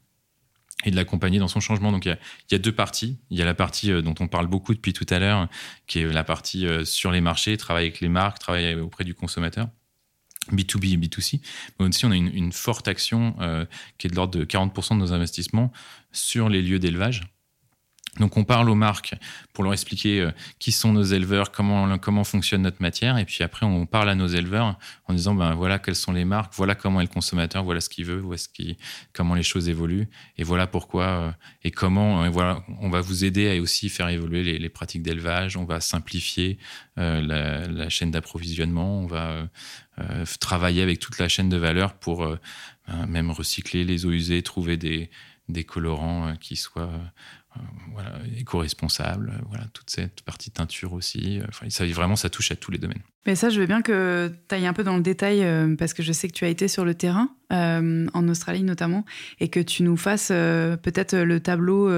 et 0.84 0.90
de 0.90 0.96
l'accompagner 0.96 1.38
dans 1.38 1.48
son 1.48 1.60
changement. 1.60 1.92
Donc 1.92 2.04
il 2.04 2.16
y, 2.50 2.54
a, 2.54 2.58
deux 2.58 2.72
parties. 2.72 3.18
Il 3.30 3.38
y 3.38 3.42
a 3.42 3.44
la 3.44 3.54
partie 3.54 3.92
euh, 3.92 4.02
dont 4.02 4.14
on 4.20 4.28
parle 4.28 4.46
beaucoup 4.46 4.74
depuis 4.74 4.92
tout 4.92 5.06
à 5.10 5.18
l'heure, 5.18 5.48
qui 5.86 6.00
est 6.00 6.12
la 6.12 6.24
partie 6.24 6.66
sur 6.84 7.10
les 7.12 7.20
marchés, 7.20 7.56
travailler 7.56 7.88
avec 7.88 8.00
les 8.00 8.08
marques, 8.08 8.38
travailler 8.38 8.74
auprès 8.74 9.04
du 9.04 9.14
consommateur. 9.14 9.68
B2B 10.52 10.94
et 10.94 10.96
B2C. 10.96 11.42
Mais 11.78 11.86
aussi, 11.86 12.06
on 12.06 12.10
a 12.10 12.16
une 12.16 12.52
forte 12.52 12.88
action 12.88 13.36
qui 13.98 14.06
est 14.06 14.10
de 14.10 14.16
l'ordre 14.16 14.38
de 14.38 14.46
40% 14.46 14.94
de 14.94 15.00
nos 15.00 15.12
investissements 15.12 15.70
sur 16.10 16.48
les 16.48 16.62
lieux 16.62 16.78
d'élevage 16.78 17.37
Donc 18.16 18.36
on 18.36 18.44
parle 18.44 18.68
aux 18.68 18.74
marques 18.74 19.14
pour 19.52 19.64
leur 19.64 19.72
expliquer 19.72 20.20
euh, 20.20 20.30
qui 20.58 20.72
sont 20.72 20.92
nos 20.92 21.02
éleveurs, 21.02 21.52
comment, 21.52 21.98
comment 21.98 22.24
fonctionne 22.24 22.62
notre 22.62 22.82
matière, 22.82 23.18
et 23.18 23.24
puis 23.24 23.44
après 23.44 23.66
on 23.66 23.86
parle 23.86 24.08
à 24.08 24.14
nos 24.14 24.26
éleveurs 24.26 24.78
en 25.06 25.14
disant 25.14 25.34
ben 25.34 25.54
voilà 25.54 25.78
quelles 25.78 25.94
sont 25.94 26.12
les 26.12 26.24
marques, 26.24 26.52
voilà 26.56 26.74
comment 26.74 27.00
est 27.00 27.04
le 27.04 27.12
consommateur, 27.12 27.64
voilà 27.64 27.80
ce 27.80 27.88
qu'il 27.88 28.04
veut, 28.04 28.18
voilà 28.18 28.38
ce 28.38 28.48
qui, 28.48 28.76
comment 29.12 29.34
les 29.34 29.42
choses 29.42 29.68
évoluent, 29.68 30.08
et 30.36 30.42
voilà 30.42 30.66
pourquoi 30.66 31.04
euh, 31.04 31.30
et 31.62 31.70
comment. 31.70 32.24
Et 32.24 32.28
voilà, 32.28 32.64
on 32.80 32.90
va 32.90 33.00
vous 33.00 33.24
aider 33.24 33.56
à 33.56 33.60
aussi 33.60 33.88
faire 33.88 34.08
évoluer 34.08 34.58
les, 34.58 34.68
pratiques 34.68 35.02
d'élevage, 35.02 35.56
on 35.56 35.64
va 35.64 35.80
simplifier 35.80 36.58
euh, 36.98 37.20
la, 37.20 37.88
chaîne 37.88 38.10
d'approvisionnement, 38.10 39.00
on 39.00 39.06
va 39.06 39.48
travailler 40.38 40.82
avec 40.82 41.00
toute 41.00 41.18
la 41.18 41.28
chaîne 41.28 41.48
de 41.48 41.56
valeur 41.56 41.94
pour 41.94 42.24
ben, 42.86 43.06
même 43.06 43.30
recycler 43.32 43.84
les 43.84 44.06
eaux 44.06 44.12
usées, 44.12 44.42
trouver 44.42 44.76
des, 44.76 45.10
des 45.48 45.64
colorants 45.64 46.34
qui 46.36 46.56
soient 46.56 46.90
euh, 46.92 46.98
voilà, 47.92 48.18
éco-responsable, 48.36 49.32
voilà, 49.48 49.66
toute 49.72 49.90
cette 49.90 50.22
partie 50.22 50.50
teinture 50.50 50.92
aussi. 50.92 51.40
Enfin, 51.48 51.68
ça, 51.70 51.86
vraiment, 51.86 52.16
ça 52.16 52.30
touche 52.30 52.50
à 52.52 52.56
tous 52.56 52.70
les 52.70 52.78
domaines. 52.78 53.02
Mais 53.26 53.34
ça, 53.34 53.50
je 53.50 53.60
veux 53.60 53.66
bien 53.66 53.82
que 53.82 54.32
tu 54.48 54.54
ailles 54.54 54.66
un 54.66 54.72
peu 54.72 54.84
dans 54.84 54.96
le 54.96 55.02
détail, 55.02 55.42
euh, 55.42 55.76
parce 55.76 55.92
que 55.92 56.02
je 56.02 56.12
sais 56.12 56.28
que 56.28 56.32
tu 56.32 56.44
as 56.44 56.48
été 56.48 56.66
sur 56.66 56.84
le 56.84 56.94
terrain, 56.94 57.30
euh, 57.52 58.06
en 58.14 58.28
Australie 58.28 58.62
notamment, 58.62 59.04
et 59.40 59.48
que 59.48 59.60
tu 59.60 59.82
nous 59.82 59.96
fasses 59.96 60.28
peut-être 60.28 61.16
le 61.16 61.40
tableau 61.40 61.90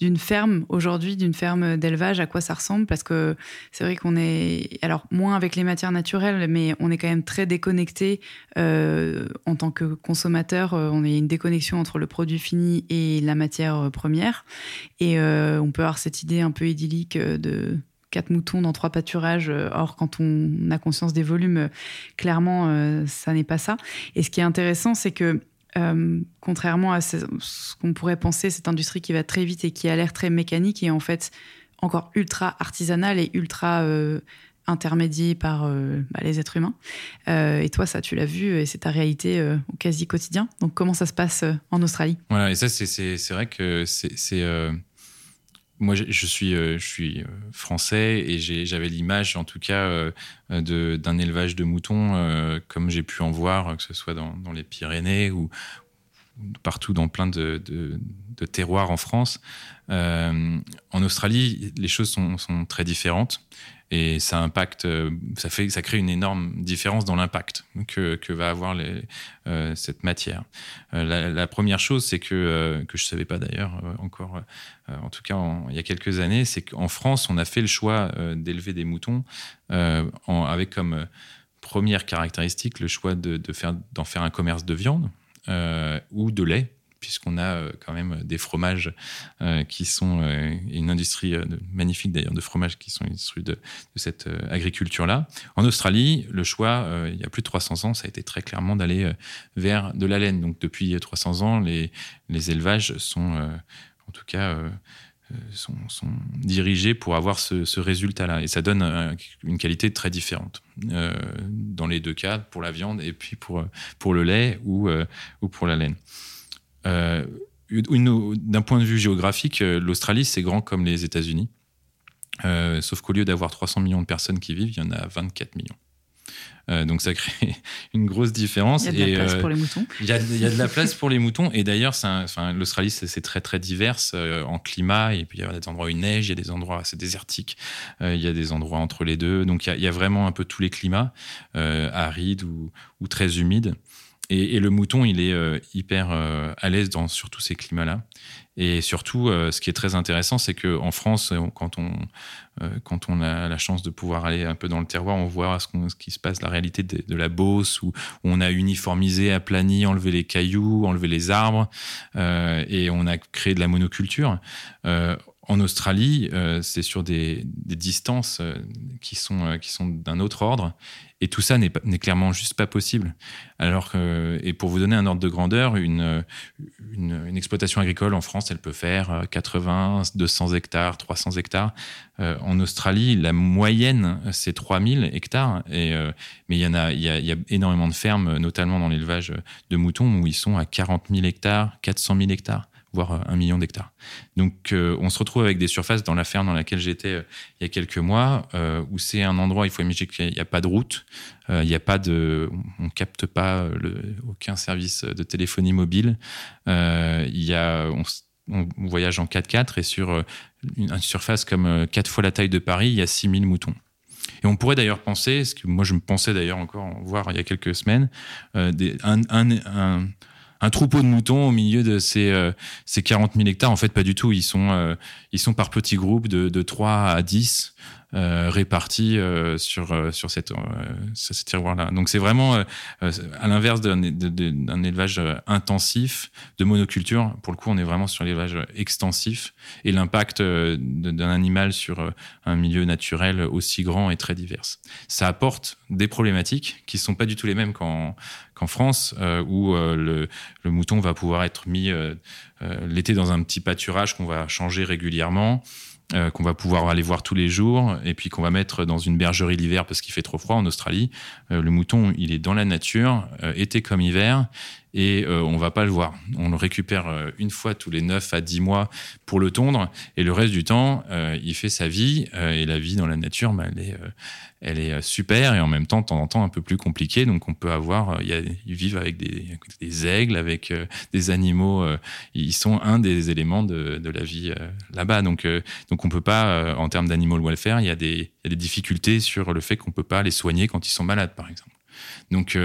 d'une 0.00 0.16
ferme 0.16 0.64
aujourd'hui, 0.68 1.16
d'une 1.16 1.34
ferme 1.34 1.76
d'élevage, 1.76 2.20
à 2.20 2.26
quoi 2.26 2.40
ça 2.40 2.54
ressemble, 2.54 2.86
parce 2.86 3.02
que 3.02 3.36
c'est 3.72 3.84
vrai 3.84 3.96
qu'on 3.96 4.16
est, 4.16 4.78
alors 4.82 5.06
moins 5.10 5.36
avec 5.36 5.56
les 5.56 5.64
matières 5.64 5.92
naturelles, 5.92 6.48
mais 6.48 6.74
on 6.80 6.90
est 6.90 6.98
quand 6.98 7.08
même 7.08 7.24
très 7.24 7.46
déconnecté 7.46 8.20
en 8.56 9.56
tant 9.56 9.70
que 9.70 9.94
consommateur. 9.94 10.72
on 10.72 11.04
a 11.04 11.08
une 11.08 11.28
déconnexion 11.28 11.78
entre 11.78 11.98
le 11.98 12.06
produit 12.06 12.38
fini 12.38 12.84
et 12.88 13.20
la 13.20 13.34
matière 13.34 13.90
première. 13.90 14.44
Et 14.98 15.18
euh, 15.18 15.60
on 15.60 15.70
peut 15.72 15.82
avoir 15.82 15.98
cette 15.98 16.22
idée 16.22 16.40
un 16.40 16.50
peu 16.50 16.68
idyllique 16.68 17.16
euh, 17.16 17.38
de 17.38 17.78
quatre 18.10 18.30
moutons 18.30 18.62
dans 18.62 18.72
trois 18.72 18.90
pâturages. 18.90 19.48
Euh, 19.48 19.68
or, 19.72 19.96
quand 19.96 20.20
on 20.20 20.70
a 20.70 20.78
conscience 20.78 21.12
des 21.12 21.22
volumes, 21.22 21.68
clairement, 22.16 22.50
ça 23.06 23.32
n'est 23.32 23.44
pas 23.44 23.58
ça. 23.58 23.76
Et 24.14 24.22
ce 24.22 24.30
qui 24.30 24.40
est 24.40 24.44
intéressant, 24.44 24.94
c'est 24.94 25.12
que 25.12 25.40
contrairement 26.40 26.92
à 26.92 27.00
ce, 27.00 27.16
qu'on 27.80 27.92
pourrait 27.92 28.16
penser, 28.18 28.50
cette 28.50 28.66
industrie 28.66 29.00
qui 29.00 29.12
va 29.12 29.22
très 29.22 29.44
vite 29.44 29.64
et 29.64 29.70
qui 29.70 29.88
a 29.88 29.94
l'air 29.94 30.12
très 30.12 30.28
mécanique 30.28 30.82
est 30.82 30.90
en 30.90 30.98
fait 30.98 31.30
encore 31.78 32.10
ultra 32.16 32.56
artisanale 32.58 33.20
et 33.20 33.30
ultra 33.34 33.84
intermédié 34.66 35.36
par 35.36 35.68
bah, 35.68 36.20
les 36.22 36.40
êtres 36.40 36.56
humains. 36.56 36.74
et 37.28 37.70
toi, 37.70 37.86
ça, 37.86 38.00
tu 38.00 38.16
l'as 38.16 38.26
vu, 38.26 38.58
et 38.58 38.66
c'est 38.66 38.78
ta 38.78 38.90
réalité 38.90 39.40
au 39.72 39.76
quasi 39.76 40.06
quotidien. 40.06 40.48
Donc, 40.60 40.74
comment 40.74 40.94
ça 40.94 41.06
se 41.06 41.12
passe 41.12 41.44
en 41.70 41.82
Australie? 41.82 42.18
Voilà, 42.28 42.50
et 42.50 42.56
ça, 42.56 42.68
c'est 42.68 43.30
vrai 43.30 43.46
que 43.46 43.84
c'est 43.86 44.44
moi, 45.80 45.94
je 45.94 46.26
suis, 46.26 46.54
euh, 46.54 46.78
euh, 47.00 47.24
français 47.52 48.22
et 48.26 48.38
j'avais 48.38 48.88
l'image, 48.88 49.36
en 49.36 49.44
tout 49.44 49.58
cas, 49.58 50.12
euh, 50.50 50.96
d'un 50.98 51.18
élevage 51.18 51.56
de 51.56 51.64
moutons, 51.64 52.60
comme 52.68 52.90
j'ai 52.90 53.02
pu 53.02 53.22
en 53.22 53.30
voir, 53.30 53.76
que 53.76 53.82
ce 53.82 53.94
soit 53.94 54.14
dans, 54.14 54.52
les 54.52 54.62
Pyrénées 54.62 55.30
ou, 55.30 55.48
partout 56.62 56.92
dans 56.92 57.08
plein 57.08 57.26
de, 57.26 57.62
terroirs 58.52 58.90
en 58.90 58.98
France. 58.98 59.40
en 59.88 60.62
Australie, 60.92 61.72
les 61.76 61.88
choses 61.88 62.10
sont, 62.10 62.36
sont 62.36 62.66
très 62.66 62.84
différentes 62.84 63.40
et 63.90 64.20
ça 64.20 64.38
impacte, 64.38 64.84
euh, 64.84 65.10
ça 65.36 65.50
fait, 65.50 65.68
ça 65.68 65.82
crée 65.82 65.98
une 65.98 66.08
énorme 66.08 66.52
différence 66.62 67.04
dans 67.04 67.16
l'impact 67.16 67.64
que, 67.88 68.14
que, 68.14 68.32
va 68.32 68.50
avoir 68.50 68.76
euh, 69.46 69.74
cette 69.74 70.04
matière. 70.04 70.44
Euh, 70.94 71.32
la, 71.32 71.46
première 71.48 71.80
chose, 71.80 72.04
c'est 72.04 72.20
que 72.20 72.84
que 72.86 72.96
je 72.96 73.04
savais 73.04 73.24
pas 73.24 73.38
d'ailleurs 73.38 73.82
encore, 73.98 74.40
en 74.88 75.10
tout 75.10 75.22
cas 75.22 75.36
il 75.68 75.74
y 75.74 75.78
a 75.78 75.82
quelques 75.82 76.20
années, 76.20 76.44
c'est 76.44 76.62
qu'en 76.62 76.88
France, 76.88 77.28
on 77.30 77.36
a 77.36 77.44
fait 77.44 77.60
le 77.60 77.66
choix 77.66 78.12
d'élever 78.36 78.72
des 78.72 78.84
moutons 78.84 79.24
avec 79.68 80.70
comme 80.70 81.06
première 81.60 82.06
caractéristique 82.06 82.80
le 82.80 82.88
choix 82.88 83.14
de, 83.14 83.36
de 83.36 83.52
faire 83.52 83.74
d'en 83.92 84.04
faire 84.04 84.22
un 84.22 84.30
commerce 84.30 84.64
de 84.64 84.74
viande 84.74 85.10
ou 86.12 86.30
de 86.30 86.42
lait 86.44 86.72
puisqu'on 87.00 87.38
a 87.38 87.54
euh, 87.56 87.72
quand 87.84 87.92
même 87.92 88.22
des 88.22 88.38
fromages 88.38 88.92
euh, 89.40 89.64
qui 89.64 89.84
sont 89.84 90.20
euh, 90.22 90.54
une 90.70 90.90
industrie 90.90 91.34
magnifique 91.72 92.12
d'ailleurs 92.12 92.34
de 92.34 92.40
fromages 92.40 92.78
qui 92.78 92.90
sont 92.90 93.06
issus 93.06 93.42
de, 93.42 93.52
de 93.52 93.58
cette 93.96 94.28
agriculture-là. 94.50 95.26
En 95.56 95.64
Australie, 95.64 96.26
le 96.30 96.44
choix, 96.44 96.86
il 97.08 97.18
y 97.18 97.24
a 97.24 97.30
plus 97.30 97.42
de 97.42 97.44
300 97.44 97.88
ans, 97.88 97.94
ça 97.94 98.04
a 98.04 98.08
été 98.08 98.22
très 98.22 98.42
clairement 98.42 98.76
d'aller 98.76 99.10
vers 99.56 99.94
de 99.94 100.06
la 100.06 100.18
laine. 100.18 100.40
Donc 100.40 100.58
depuis 100.60 100.98
300 100.98 101.42
ans, 101.42 101.60
les, 101.60 101.90
élevages 102.50 102.96
sont 102.98 103.50
en 104.08 104.12
tout 104.12 104.24
cas 104.24 104.56
sont, 105.52 105.74
dirigés 106.36 106.94
pour 106.94 107.16
avoir 107.16 107.38
ce, 107.38 107.64
ce 107.64 107.80
résultat-là. 107.80 108.42
Et 108.42 108.46
ça 108.46 108.62
donne 108.62 109.16
une 109.44 109.58
qualité 109.58 109.92
très 109.92 110.10
différente 110.10 110.62
dans 110.76 111.86
les 111.86 112.00
deux 112.00 112.14
cas, 112.14 112.38
pour 112.38 112.62
la 112.62 112.72
viande 112.72 113.00
et 113.00 113.12
puis 113.12 113.36
pour, 113.36 113.64
pour 113.98 114.14
le 114.14 114.22
lait 114.22 114.60
ou, 114.64 114.90
ou 115.40 115.48
pour 115.48 115.66
la 115.66 115.76
laine. 115.76 115.96
Euh, 116.86 117.26
d'un 117.70 118.62
point 118.62 118.78
de 118.78 118.84
vue 118.84 118.98
géographique, 118.98 119.62
euh, 119.62 119.78
l'Australie, 119.78 120.24
c'est 120.24 120.42
grand 120.42 120.60
comme 120.60 120.84
les 120.84 121.04
États-Unis. 121.04 121.48
Euh, 122.44 122.80
sauf 122.80 123.00
qu'au 123.00 123.12
lieu 123.12 123.24
d'avoir 123.24 123.50
300 123.50 123.80
millions 123.80 124.00
de 124.00 124.06
personnes 124.06 124.40
qui 124.40 124.54
vivent, 124.54 124.70
il 124.70 124.78
y 124.78 124.86
en 124.86 124.90
a 124.90 125.06
24 125.06 125.56
millions. 125.56 125.76
donc 126.86 127.02
ça 127.02 127.12
crée 127.14 127.54
une 127.94 128.06
grosse 128.06 128.32
différence. 128.32 128.86
Il 128.86 128.98
y 128.98 129.02
a 129.02 129.06
de 129.06 129.12
la 129.12 129.24
place 129.24 129.40
pour 129.40 129.48
les 129.48 129.56
moutons. 129.56 129.86
Il 130.00 130.06
y, 130.06 130.12
a, 130.12 130.18
de 130.18 130.58
la 130.58 130.68
place 130.68 130.94
pour 130.94 131.10
les 131.10 131.18
moutons. 131.18 131.50
Et 131.52 131.64
d'ailleurs, 131.64 131.94
l'Australie, 132.54 132.90
c'est 132.90 133.20
très 133.20 133.40
très 133.40 133.58
divers 133.58 133.98
en 134.14 134.58
climat. 134.58 135.14
Et 135.14 135.24
puis 135.24 135.38
il 135.38 135.44
y 135.44 135.44
a 135.44 135.52
des 135.52 135.68
endroits 135.68 135.86
où 135.86 135.90
il 135.90 135.98
neige, 135.98 136.26
il 136.26 136.28
y 136.30 136.32
a 136.32 136.42
des 136.42 136.50
endroits 136.50 136.80
assez 136.80 136.96
désertiques, 136.96 137.56
il 138.00 138.20
y 138.20 138.26
a 138.26 138.32
des 138.32 138.52
endroits 138.52 138.78
entre 138.78 139.04
les 139.04 139.16
deux. 139.16 139.44
Donc 139.44 139.66
il 139.66 139.80
y 139.80 139.86
a, 139.86 139.90
vraiment 139.90 140.26
un 140.26 140.32
peu 140.32 140.44
tous 140.44 140.62
les 140.62 140.70
climats, 140.70 141.12
arides 141.54 142.44
ou, 142.44 142.72
ou, 143.00 143.08
très 143.08 143.38
humides. 143.38 143.74
Et, 144.32 144.60
le 144.60 144.70
mouton, 144.70 145.04
il 145.04 145.20
est 145.20 145.32
euh, 145.32 145.58
hyper 145.74 146.10
euh, 146.12 146.54
à 146.56 146.68
l'aise 146.68 146.88
dans 146.88 147.08
sur 147.08 147.30
tous 147.30 147.40
ces 147.40 147.56
climats-là. 147.56 148.04
Et 148.56 148.80
surtout, 148.80 149.28
euh, 149.28 149.50
ce 149.50 149.60
qui 149.60 149.70
est 149.70 149.72
très 149.72 149.96
intéressant, 149.96 150.38
c'est 150.38 150.54
qu'en 150.54 150.92
France, 150.92 151.32
quand 151.54 151.78
on, 151.78 151.90
quand 152.84 153.08
on 153.08 153.22
a 153.22 153.48
la 153.48 153.58
chance 153.58 153.82
de 153.82 153.90
pouvoir 153.90 154.24
aller 154.24 154.44
un 154.44 154.54
peu 154.54 154.68
dans 154.68 154.78
le 154.78 154.86
terroir, 154.86 155.16
on 155.16 155.26
voit 155.26 155.58
ce, 155.58 155.66
qui 155.96 156.12
se 156.12 156.20
passe, 156.20 156.42
la 156.42 156.48
réalité 156.48 156.84
de, 156.84 157.16
la 157.16 157.28
Beauce, 157.28 157.82
où, 157.82 157.92
on 158.22 158.40
a 158.40 158.52
uniformisé, 158.52 159.32
aplani, 159.32 159.84
enlevé 159.84 160.12
les 160.12 160.24
cailloux, 160.24 160.84
enlevé 160.86 161.08
les 161.08 161.30
arbres, 161.30 161.68
et 162.14 162.90
on 162.90 163.06
a 163.06 163.16
créé 163.18 163.54
de 163.54 163.60
la 163.60 163.68
monoculture. 163.68 164.38
En 164.84 165.60
Australie, 165.60 166.28
c'est 166.60 166.82
sur 166.82 167.02
des, 167.02 167.42
des 167.46 167.76
distances 167.76 168.42
qui 169.00 169.16
sont, 169.16 169.58
qui 169.58 169.70
sont 169.70 169.86
d'un 169.86 170.20
autre 170.20 170.42
ordre. 170.42 170.74
Et 171.22 171.28
tout 171.28 171.42
ça 171.42 171.58
n'est 171.58 171.70
clairement 171.98 172.32
juste 172.32 172.54
pas 172.54 172.66
possible. 172.66 173.14
Alors 173.58 173.90
que, 173.90 174.40
et 174.42 174.54
pour 174.54 174.70
vous 174.70 174.78
donner 174.78 174.96
un 174.96 175.04
ordre 175.04 175.20
de 175.20 175.28
grandeur, 175.28 175.76
une, 175.76 176.24
une, 176.94 177.36
exploitation 177.36 177.82
agricole 177.82 178.14
en 178.14 178.22
France, 178.22 178.50
elle 178.50 178.58
peut 178.58 178.72
faire 178.72 179.24
80, 179.30 180.02
200 180.14 180.54
hectares, 180.54 180.96
300 180.96 181.32
hectares. 181.32 181.74
Euh, 182.20 182.38
en 182.40 182.58
Australie, 182.58 183.16
la 183.16 183.34
moyenne, 183.34 184.18
c'est 184.32 184.54
3000 184.54 185.10
hectares. 185.12 185.62
Et, 185.70 185.92
euh, 185.92 186.10
mais 186.48 186.56
il 186.56 186.60
y, 186.62 186.66
en 186.66 186.72
a, 186.72 186.90
il 186.90 187.00
y 187.00 187.32
a 187.32 187.36
énormément 187.50 187.88
de 187.88 187.94
fermes, 187.94 188.38
notamment 188.38 188.80
dans 188.80 188.88
l'élevage 188.88 189.34
de 189.68 189.76
moutons, 189.76 190.20
où 190.20 190.26
ils 190.26 190.32
sont 190.32 190.56
à 190.56 190.64
40 190.64 191.08
000 191.10 191.26
hectares, 191.26 191.76
400 191.82 192.16
000 192.16 192.30
hectares 192.30 192.69
voire 192.92 193.12
euh, 193.12 193.18
un 193.26 193.36
million 193.36 193.58
d'hectares. 193.58 193.92
Donc, 194.36 194.72
euh, 194.72 194.96
on 195.00 195.10
se 195.10 195.18
retrouve 195.18 195.44
avec 195.44 195.58
des 195.58 195.68
surfaces 195.68 196.02
dans 196.02 196.14
la 196.14 196.24
ferme 196.24 196.46
dans 196.46 196.52
laquelle 196.52 196.78
j'étais 196.78 197.08
euh, 197.08 197.22
il 197.60 197.64
y 197.64 197.66
a 197.66 197.68
quelques 197.68 197.98
mois, 197.98 198.48
où 198.90 198.98
c'est 198.98 199.22
un 199.22 199.38
endroit, 199.38 199.66
il 199.66 199.70
faut 199.70 199.82
imaginer 199.82 200.06
qu'il 200.06 200.30
n'y 200.30 200.40
a, 200.40 200.44
pas 200.44 200.60
de 200.60 200.66
route, 200.66 201.04
il 201.48 201.66
n'y 201.66 201.74
a 201.74 201.80
pas 201.80 201.98
de, 201.98 202.50
on 202.78 202.88
capte 202.88 203.26
pas 203.26 203.68
le, 203.68 204.16
aucun 204.26 204.56
service 204.56 205.04
de 205.04 205.22
téléphonie 205.22 205.72
mobile. 205.72 206.18
il 206.66 207.44
y 207.44 207.54
a, 207.54 207.90
on, 208.48 208.68
voyage 208.78 209.18
en 209.18 209.26
4x4 209.26 209.78
et 209.78 209.82
sur 209.82 210.24
une, 210.76 210.98
surface 210.98 211.44
comme 211.44 211.86
4 211.90 212.08
fois 212.08 212.22
la 212.22 212.30
taille 212.30 212.48
de 212.48 212.58
Paris, 212.58 212.88
il 212.88 212.94
y 212.94 213.02
a 213.02 213.06
6000 213.06 213.46
moutons. 213.46 213.74
Et 214.42 214.46
on 214.46 214.56
pourrait 214.56 214.76
d'ailleurs 214.76 215.02
penser, 215.02 215.44
ce 215.44 215.54
que 215.54 215.66
moi 215.66 215.84
je 215.84 215.94
me 215.94 216.00
pensais 216.00 216.32
d'ailleurs 216.32 216.58
encore 216.58 216.98
voir 217.02 217.30
il 217.30 217.36
y 217.36 217.40
a 217.40 217.44
quelques 217.44 217.74
semaines, 217.74 218.08
des, 218.54 218.96
un 219.02 219.20
un 219.28 220.08
troupeau 220.68 221.00
de 221.00 221.06
moutons 221.06 221.48
au 221.48 221.50
milieu 221.52 221.82
de 221.82 221.98
ces, 221.98 222.30
euh, 222.30 222.52
ces 222.84 223.02
40 223.02 223.32
000 223.34 223.48
hectares. 223.48 223.70
En 223.70 223.76
fait, 223.76 223.92
pas 223.92 224.02
du 224.02 224.14
tout. 224.14 224.30
Ils 224.30 224.42
sont, 224.42 224.70
euh, 224.70 224.94
ils 225.32 225.38
sont 225.38 225.54
par 225.54 225.70
petits 225.70 225.96
groupes 225.96 226.28
de, 226.28 226.50
de 226.50 226.62
3 226.62 227.06
à 227.08 227.22
10. 227.22 227.74
répartis 228.12 229.18
sur, 229.56 230.12
sur 230.12 230.30
cette, 230.32 230.52
ce 231.14 231.44
tiroir-là. 231.44 231.92
Donc 231.92 232.08
c'est 232.08 232.18
vraiment 232.18 232.64
à 233.00 233.46
l'inverse 233.46 233.80
d'un 233.80 234.82
élevage 234.82 235.20
intensif 235.46 236.32
de 236.58 236.64
monoculture. 236.64 237.36
Pour 237.44 237.52
le 237.52 237.56
coup, 237.56 237.70
on 237.70 237.78
est 237.78 237.84
vraiment 237.84 238.08
sur 238.08 238.24
l'élevage 238.24 238.58
extensif 238.74 239.54
et 239.84 239.92
l'impact 239.92 240.42
d'un 240.42 241.30
animal 241.30 241.72
sur 241.72 242.12
un 242.46 242.56
milieu 242.56 242.84
naturel 242.84 243.42
aussi 243.42 243.84
grand 243.84 244.10
est 244.10 244.16
très 244.16 244.34
divers. 244.34 244.80
Ça 245.06 245.28
apporte 245.28 245.78
des 245.88 246.08
problématiques 246.08 246.82
qui 246.86 246.96
ne 246.96 247.00
sont 247.02 247.14
pas 247.14 247.26
du 247.26 247.36
tout 247.36 247.46
les 247.46 247.54
mêmes 247.54 247.72
qu'en 248.60 248.66
France, 248.66 249.14
euh, 249.18 249.42
où 249.48 249.74
euh, 249.74 250.28
le, 250.64 250.70
mouton 250.70 251.00
va 251.00 251.14
pouvoir 251.14 251.44
être 251.44 251.66
mis 251.66 251.90
euh, 251.90 252.14
l'été 252.86 253.14
dans 253.14 253.32
un 253.32 253.42
petit 253.42 253.60
pâturage 253.60 254.16
qu'on 254.16 254.26
va 254.26 254.46
changer 254.48 254.84
régulièrement. 254.84 255.62
qu'on 256.34 256.42
va 256.42 256.54
pouvoir 256.54 256.88
aller 256.88 257.02
voir 257.02 257.22
tous 257.22 257.36
les 257.36 257.48
jours 257.48 257.96
et 258.04 258.14
puis 258.14 258.30
qu'on 258.30 258.42
va 258.42 258.50
mettre 258.50 258.84
dans 258.84 258.98
une 258.98 259.16
bergerie 259.16 259.56
l'hiver 259.56 259.86
parce 259.86 260.00
qu'il 260.00 260.12
fait 260.12 260.22
trop 260.22 260.38
froid 260.38 260.56
en 260.56 260.66
Australie. 260.66 261.10
le 261.50 261.70
mouton, 261.70 262.12
il 262.18 262.32
est 262.32 262.40
dans 262.40 262.52
la 262.52 262.64
nature, 262.64 263.28
été 263.54 263.80
comme 263.80 264.00
hiver, 264.00 264.46
et 264.94 265.24
euh, 265.24 265.42
on 265.42 265.56
va 265.56 265.70
pas 265.70 265.84
le 265.84 265.90
voir. 265.90 266.14
On 266.36 266.48
le 266.48 266.56
récupère 266.56 267.06
euh, 267.06 267.30
une 267.38 267.50
fois 267.50 267.74
tous 267.74 267.90
les 267.90 268.02
9 268.02 268.34
à 268.34 268.40
10 268.40 268.60
mois 268.60 268.90
pour 269.24 269.40
le 269.40 269.50
tondre 269.50 269.90
et 270.16 270.22
le 270.22 270.32
reste 270.32 270.52
du 270.52 270.64
temps, 270.64 271.04
euh, 271.10 271.38
il 271.42 271.54
fait 271.54 271.68
sa 271.68 271.88
vie 271.88 272.26
et 272.34 272.66
la 272.66 272.78
vie 272.78 272.96
dans 272.96 273.06
la 273.06 273.16
nature, 273.16 273.52
bah, 273.52 273.64
elle, 274.60 274.78
est, 274.78 275.02
super 275.02 275.54
et 275.54 275.60
en 275.60 275.66
même 275.66 275.86
temps, 275.86 276.00
de 276.00 276.06
temps 276.06 276.20
en 276.20 276.26
temps, 276.26 276.42
un 276.42 276.48
peu 276.48 276.62
plus 276.62 276.76
compliquée. 276.76 277.26
Donc 277.26 277.48
on 277.48 277.54
peut 277.54 277.70
avoir, 277.70 278.22
y 278.22 278.32
a, 278.32 278.40
ils 278.66 278.74
vivent 278.74 278.96
avec 278.96 279.16
des, 279.16 280.06
aigles, 280.06 280.36
avec 280.36 280.72
des 281.12 281.30
animaux, 281.30 281.86
ils 282.34 282.52
sont 282.52 282.80
un 282.80 282.98
des 282.98 283.30
éléments 283.30 283.62
de, 283.62 284.00
la 284.10 284.24
vie 284.24 284.52
là-bas. 284.92 285.22
Donc, 285.22 285.46
donc 285.90 286.04
on 286.04 286.08
peut 286.08 286.20
pas, 286.20 286.74
en 286.76 286.88
termes 286.88 287.08
d'animal 287.08 287.40
welfare, 287.40 287.80
il 287.80 287.86
y, 287.86 287.90
a 287.90 287.96
des, 287.96 288.32
difficultés 288.44 289.20
sur 289.20 289.52
le 289.52 289.60
fait 289.60 289.76
qu'on 289.76 289.92
peut 289.92 290.02
pas 290.02 290.22
les 290.22 290.30
soigner 290.30 290.66
quand 290.66 290.86
ils 290.86 290.92
sont 290.92 291.04
malades, 291.04 291.34
par 291.34 291.48
exemple. 291.48 291.76
Donc, 292.30 292.56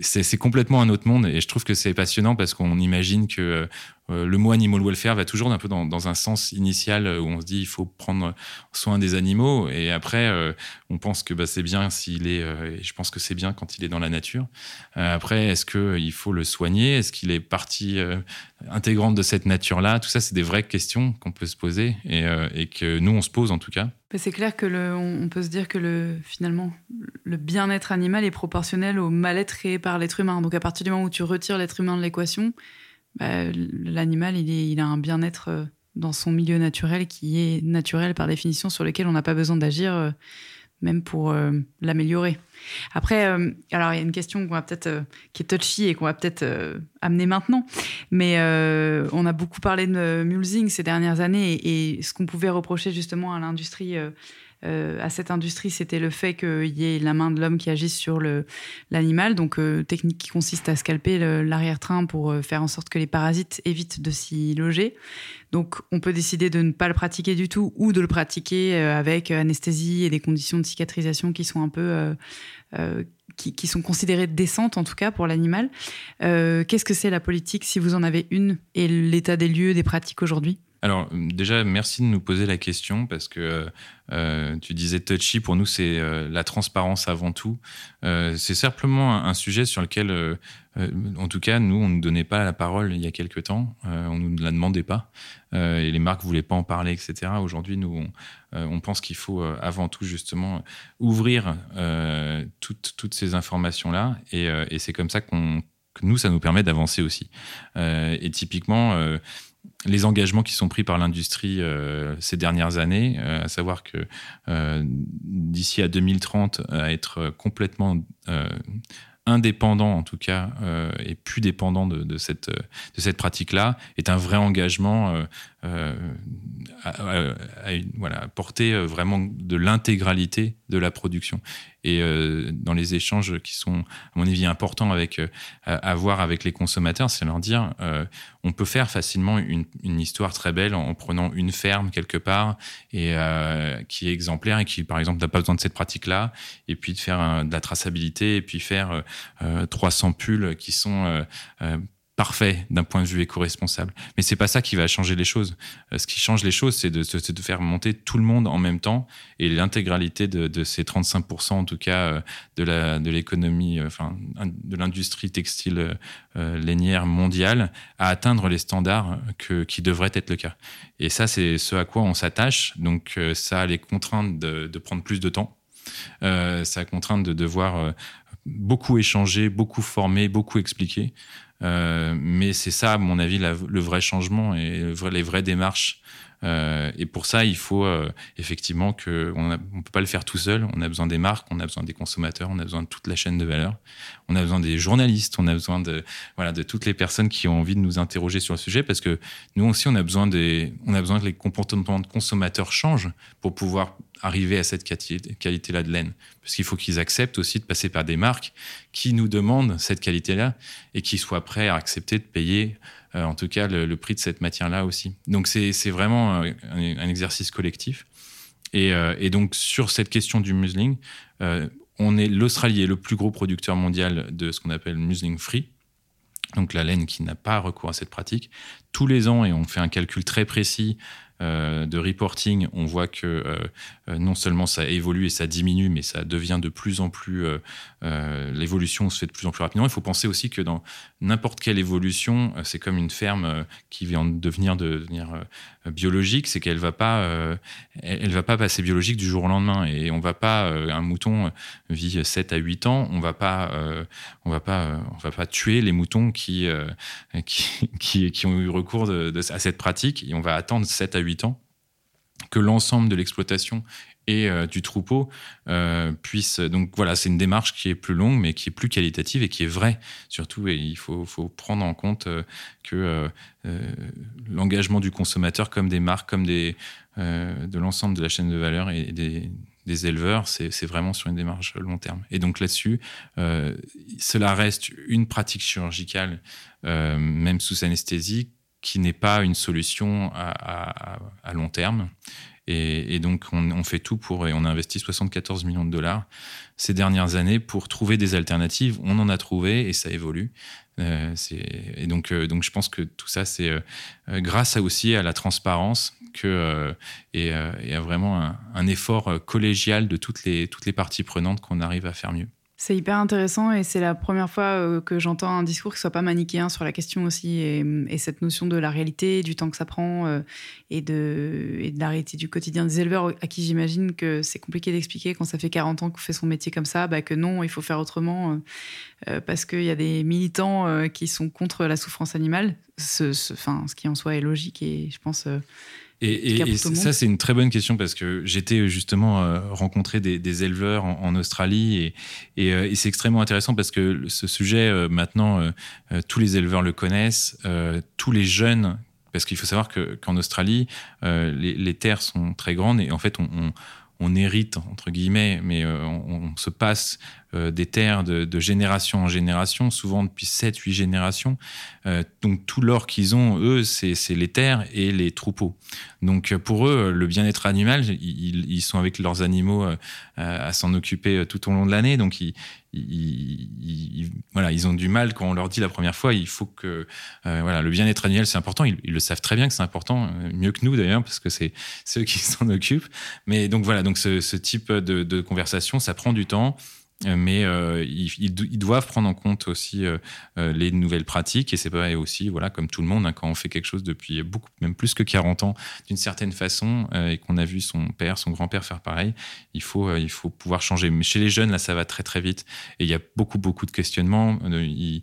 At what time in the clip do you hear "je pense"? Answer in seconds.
12.82-13.10, 302.62-302.90, 335.10-335.48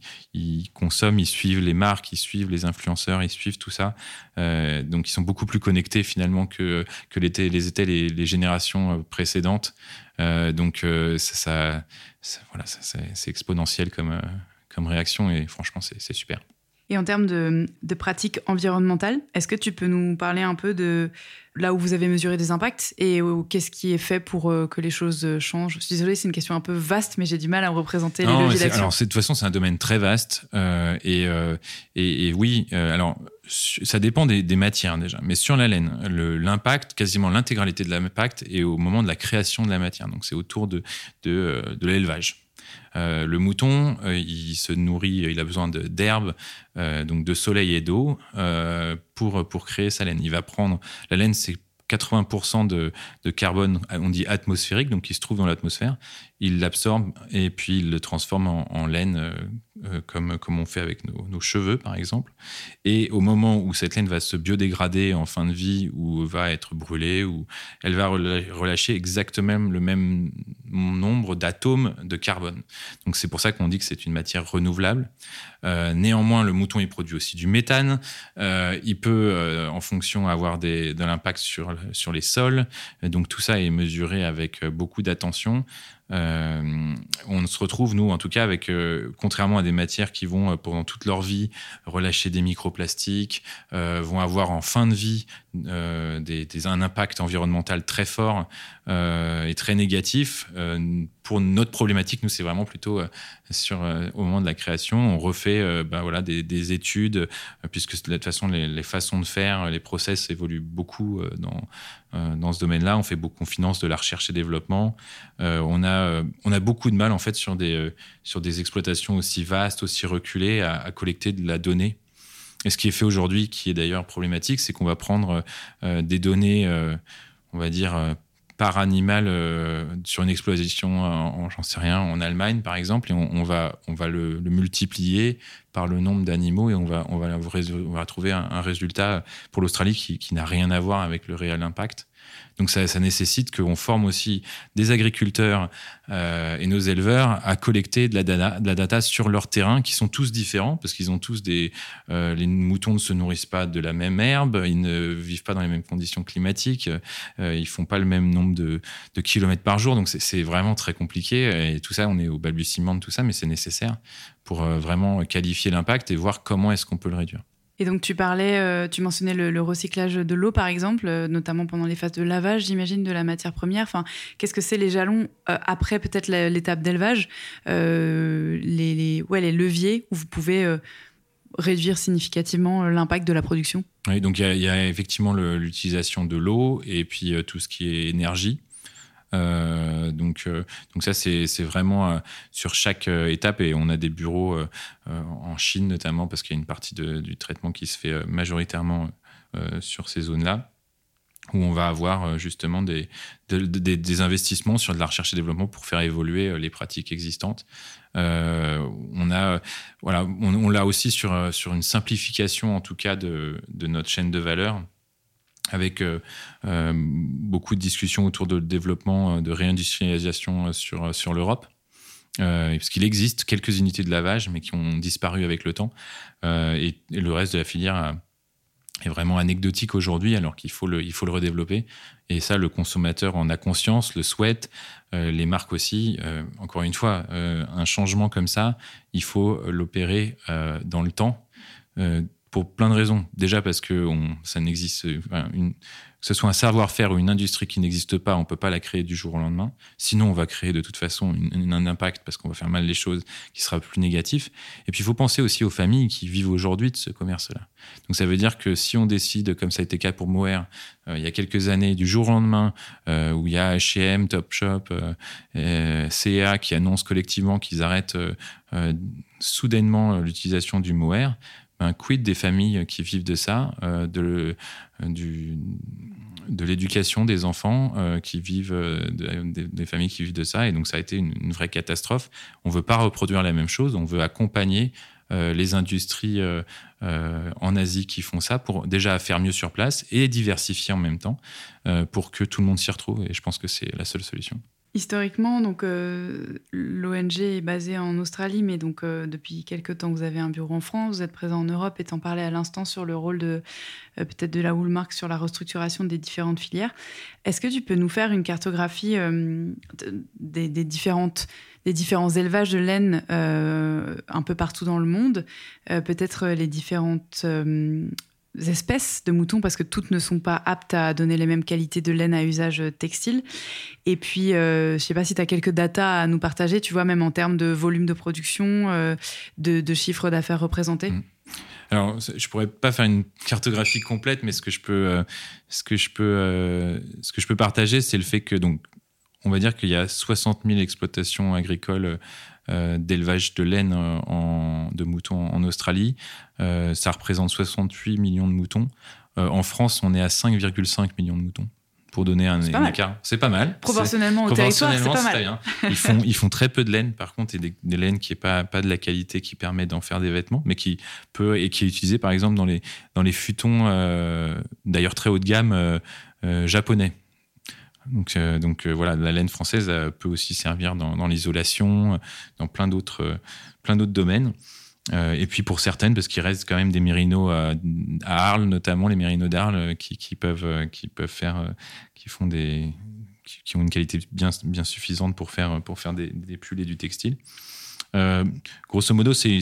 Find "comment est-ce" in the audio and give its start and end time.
166.43-166.85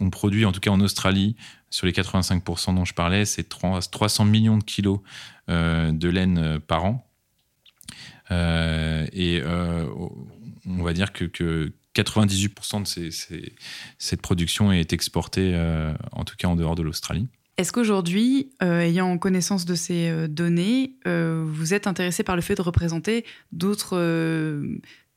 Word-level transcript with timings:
on 0.00 0.10
produit, 0.10 0.44
en 0.44 0.52
tout 0.52 0.60
cas 0.60 0.70
en 0.70 0.80
Australie, 0.80 1.36
sur 1.70 1.86
les 1.86 1.92
85% 1.92 2.74
dont 2.74 2.84
je 2.84 2.94
parlais, 2.94 3.24
c'est 3.24 3.48
300 3.48 4.24
millions 4.24 4.58
de 4.58 4.64
kilos 4.64 5.00
de 5.48 6.08
laine 6.08 6.60
par 6.60 6.84
an. 6.84 7.07
Euh, 8.30 9.06
et 9.12 9.40
euh, 9.42 9.86
on 10.66 10.82
va 10.82 10.92
dire 10.92 11.12
que, 11.12 11.24
que 11.24 11.72
98% 11.94 12.82
de 12.82 13.10
cette 13.98 14.22
production 14.22 14.72
est 14.72 14.92
exportée, 14.92 15.52
euh, 15.54 15.92
en 16.12 16.24
tout 16.24 16.36
cas 16.36 16.48
en 16.48 16.56
dehors 16.56 16.76
de 16.76 16.82
l'Australie. 16.82 17.26
Est-ce 17.56 17.72
qu'aujourd'hui, 17.72 18.50
ayant 18.60 19.18
connaissance 19.18 19.64
de 19.64 19.74
ces 19.74 20.28
données, 20.28 20.94
vous 21.04 21.74
êtes 21.74 21.88
intéressé 21.88 22.22
par 22.22 22.36
le 22.36 22.42
fait 22.42 22.54
de 22.54 22.62
représenter 22.62 23.24
d'autres 23.50 23.98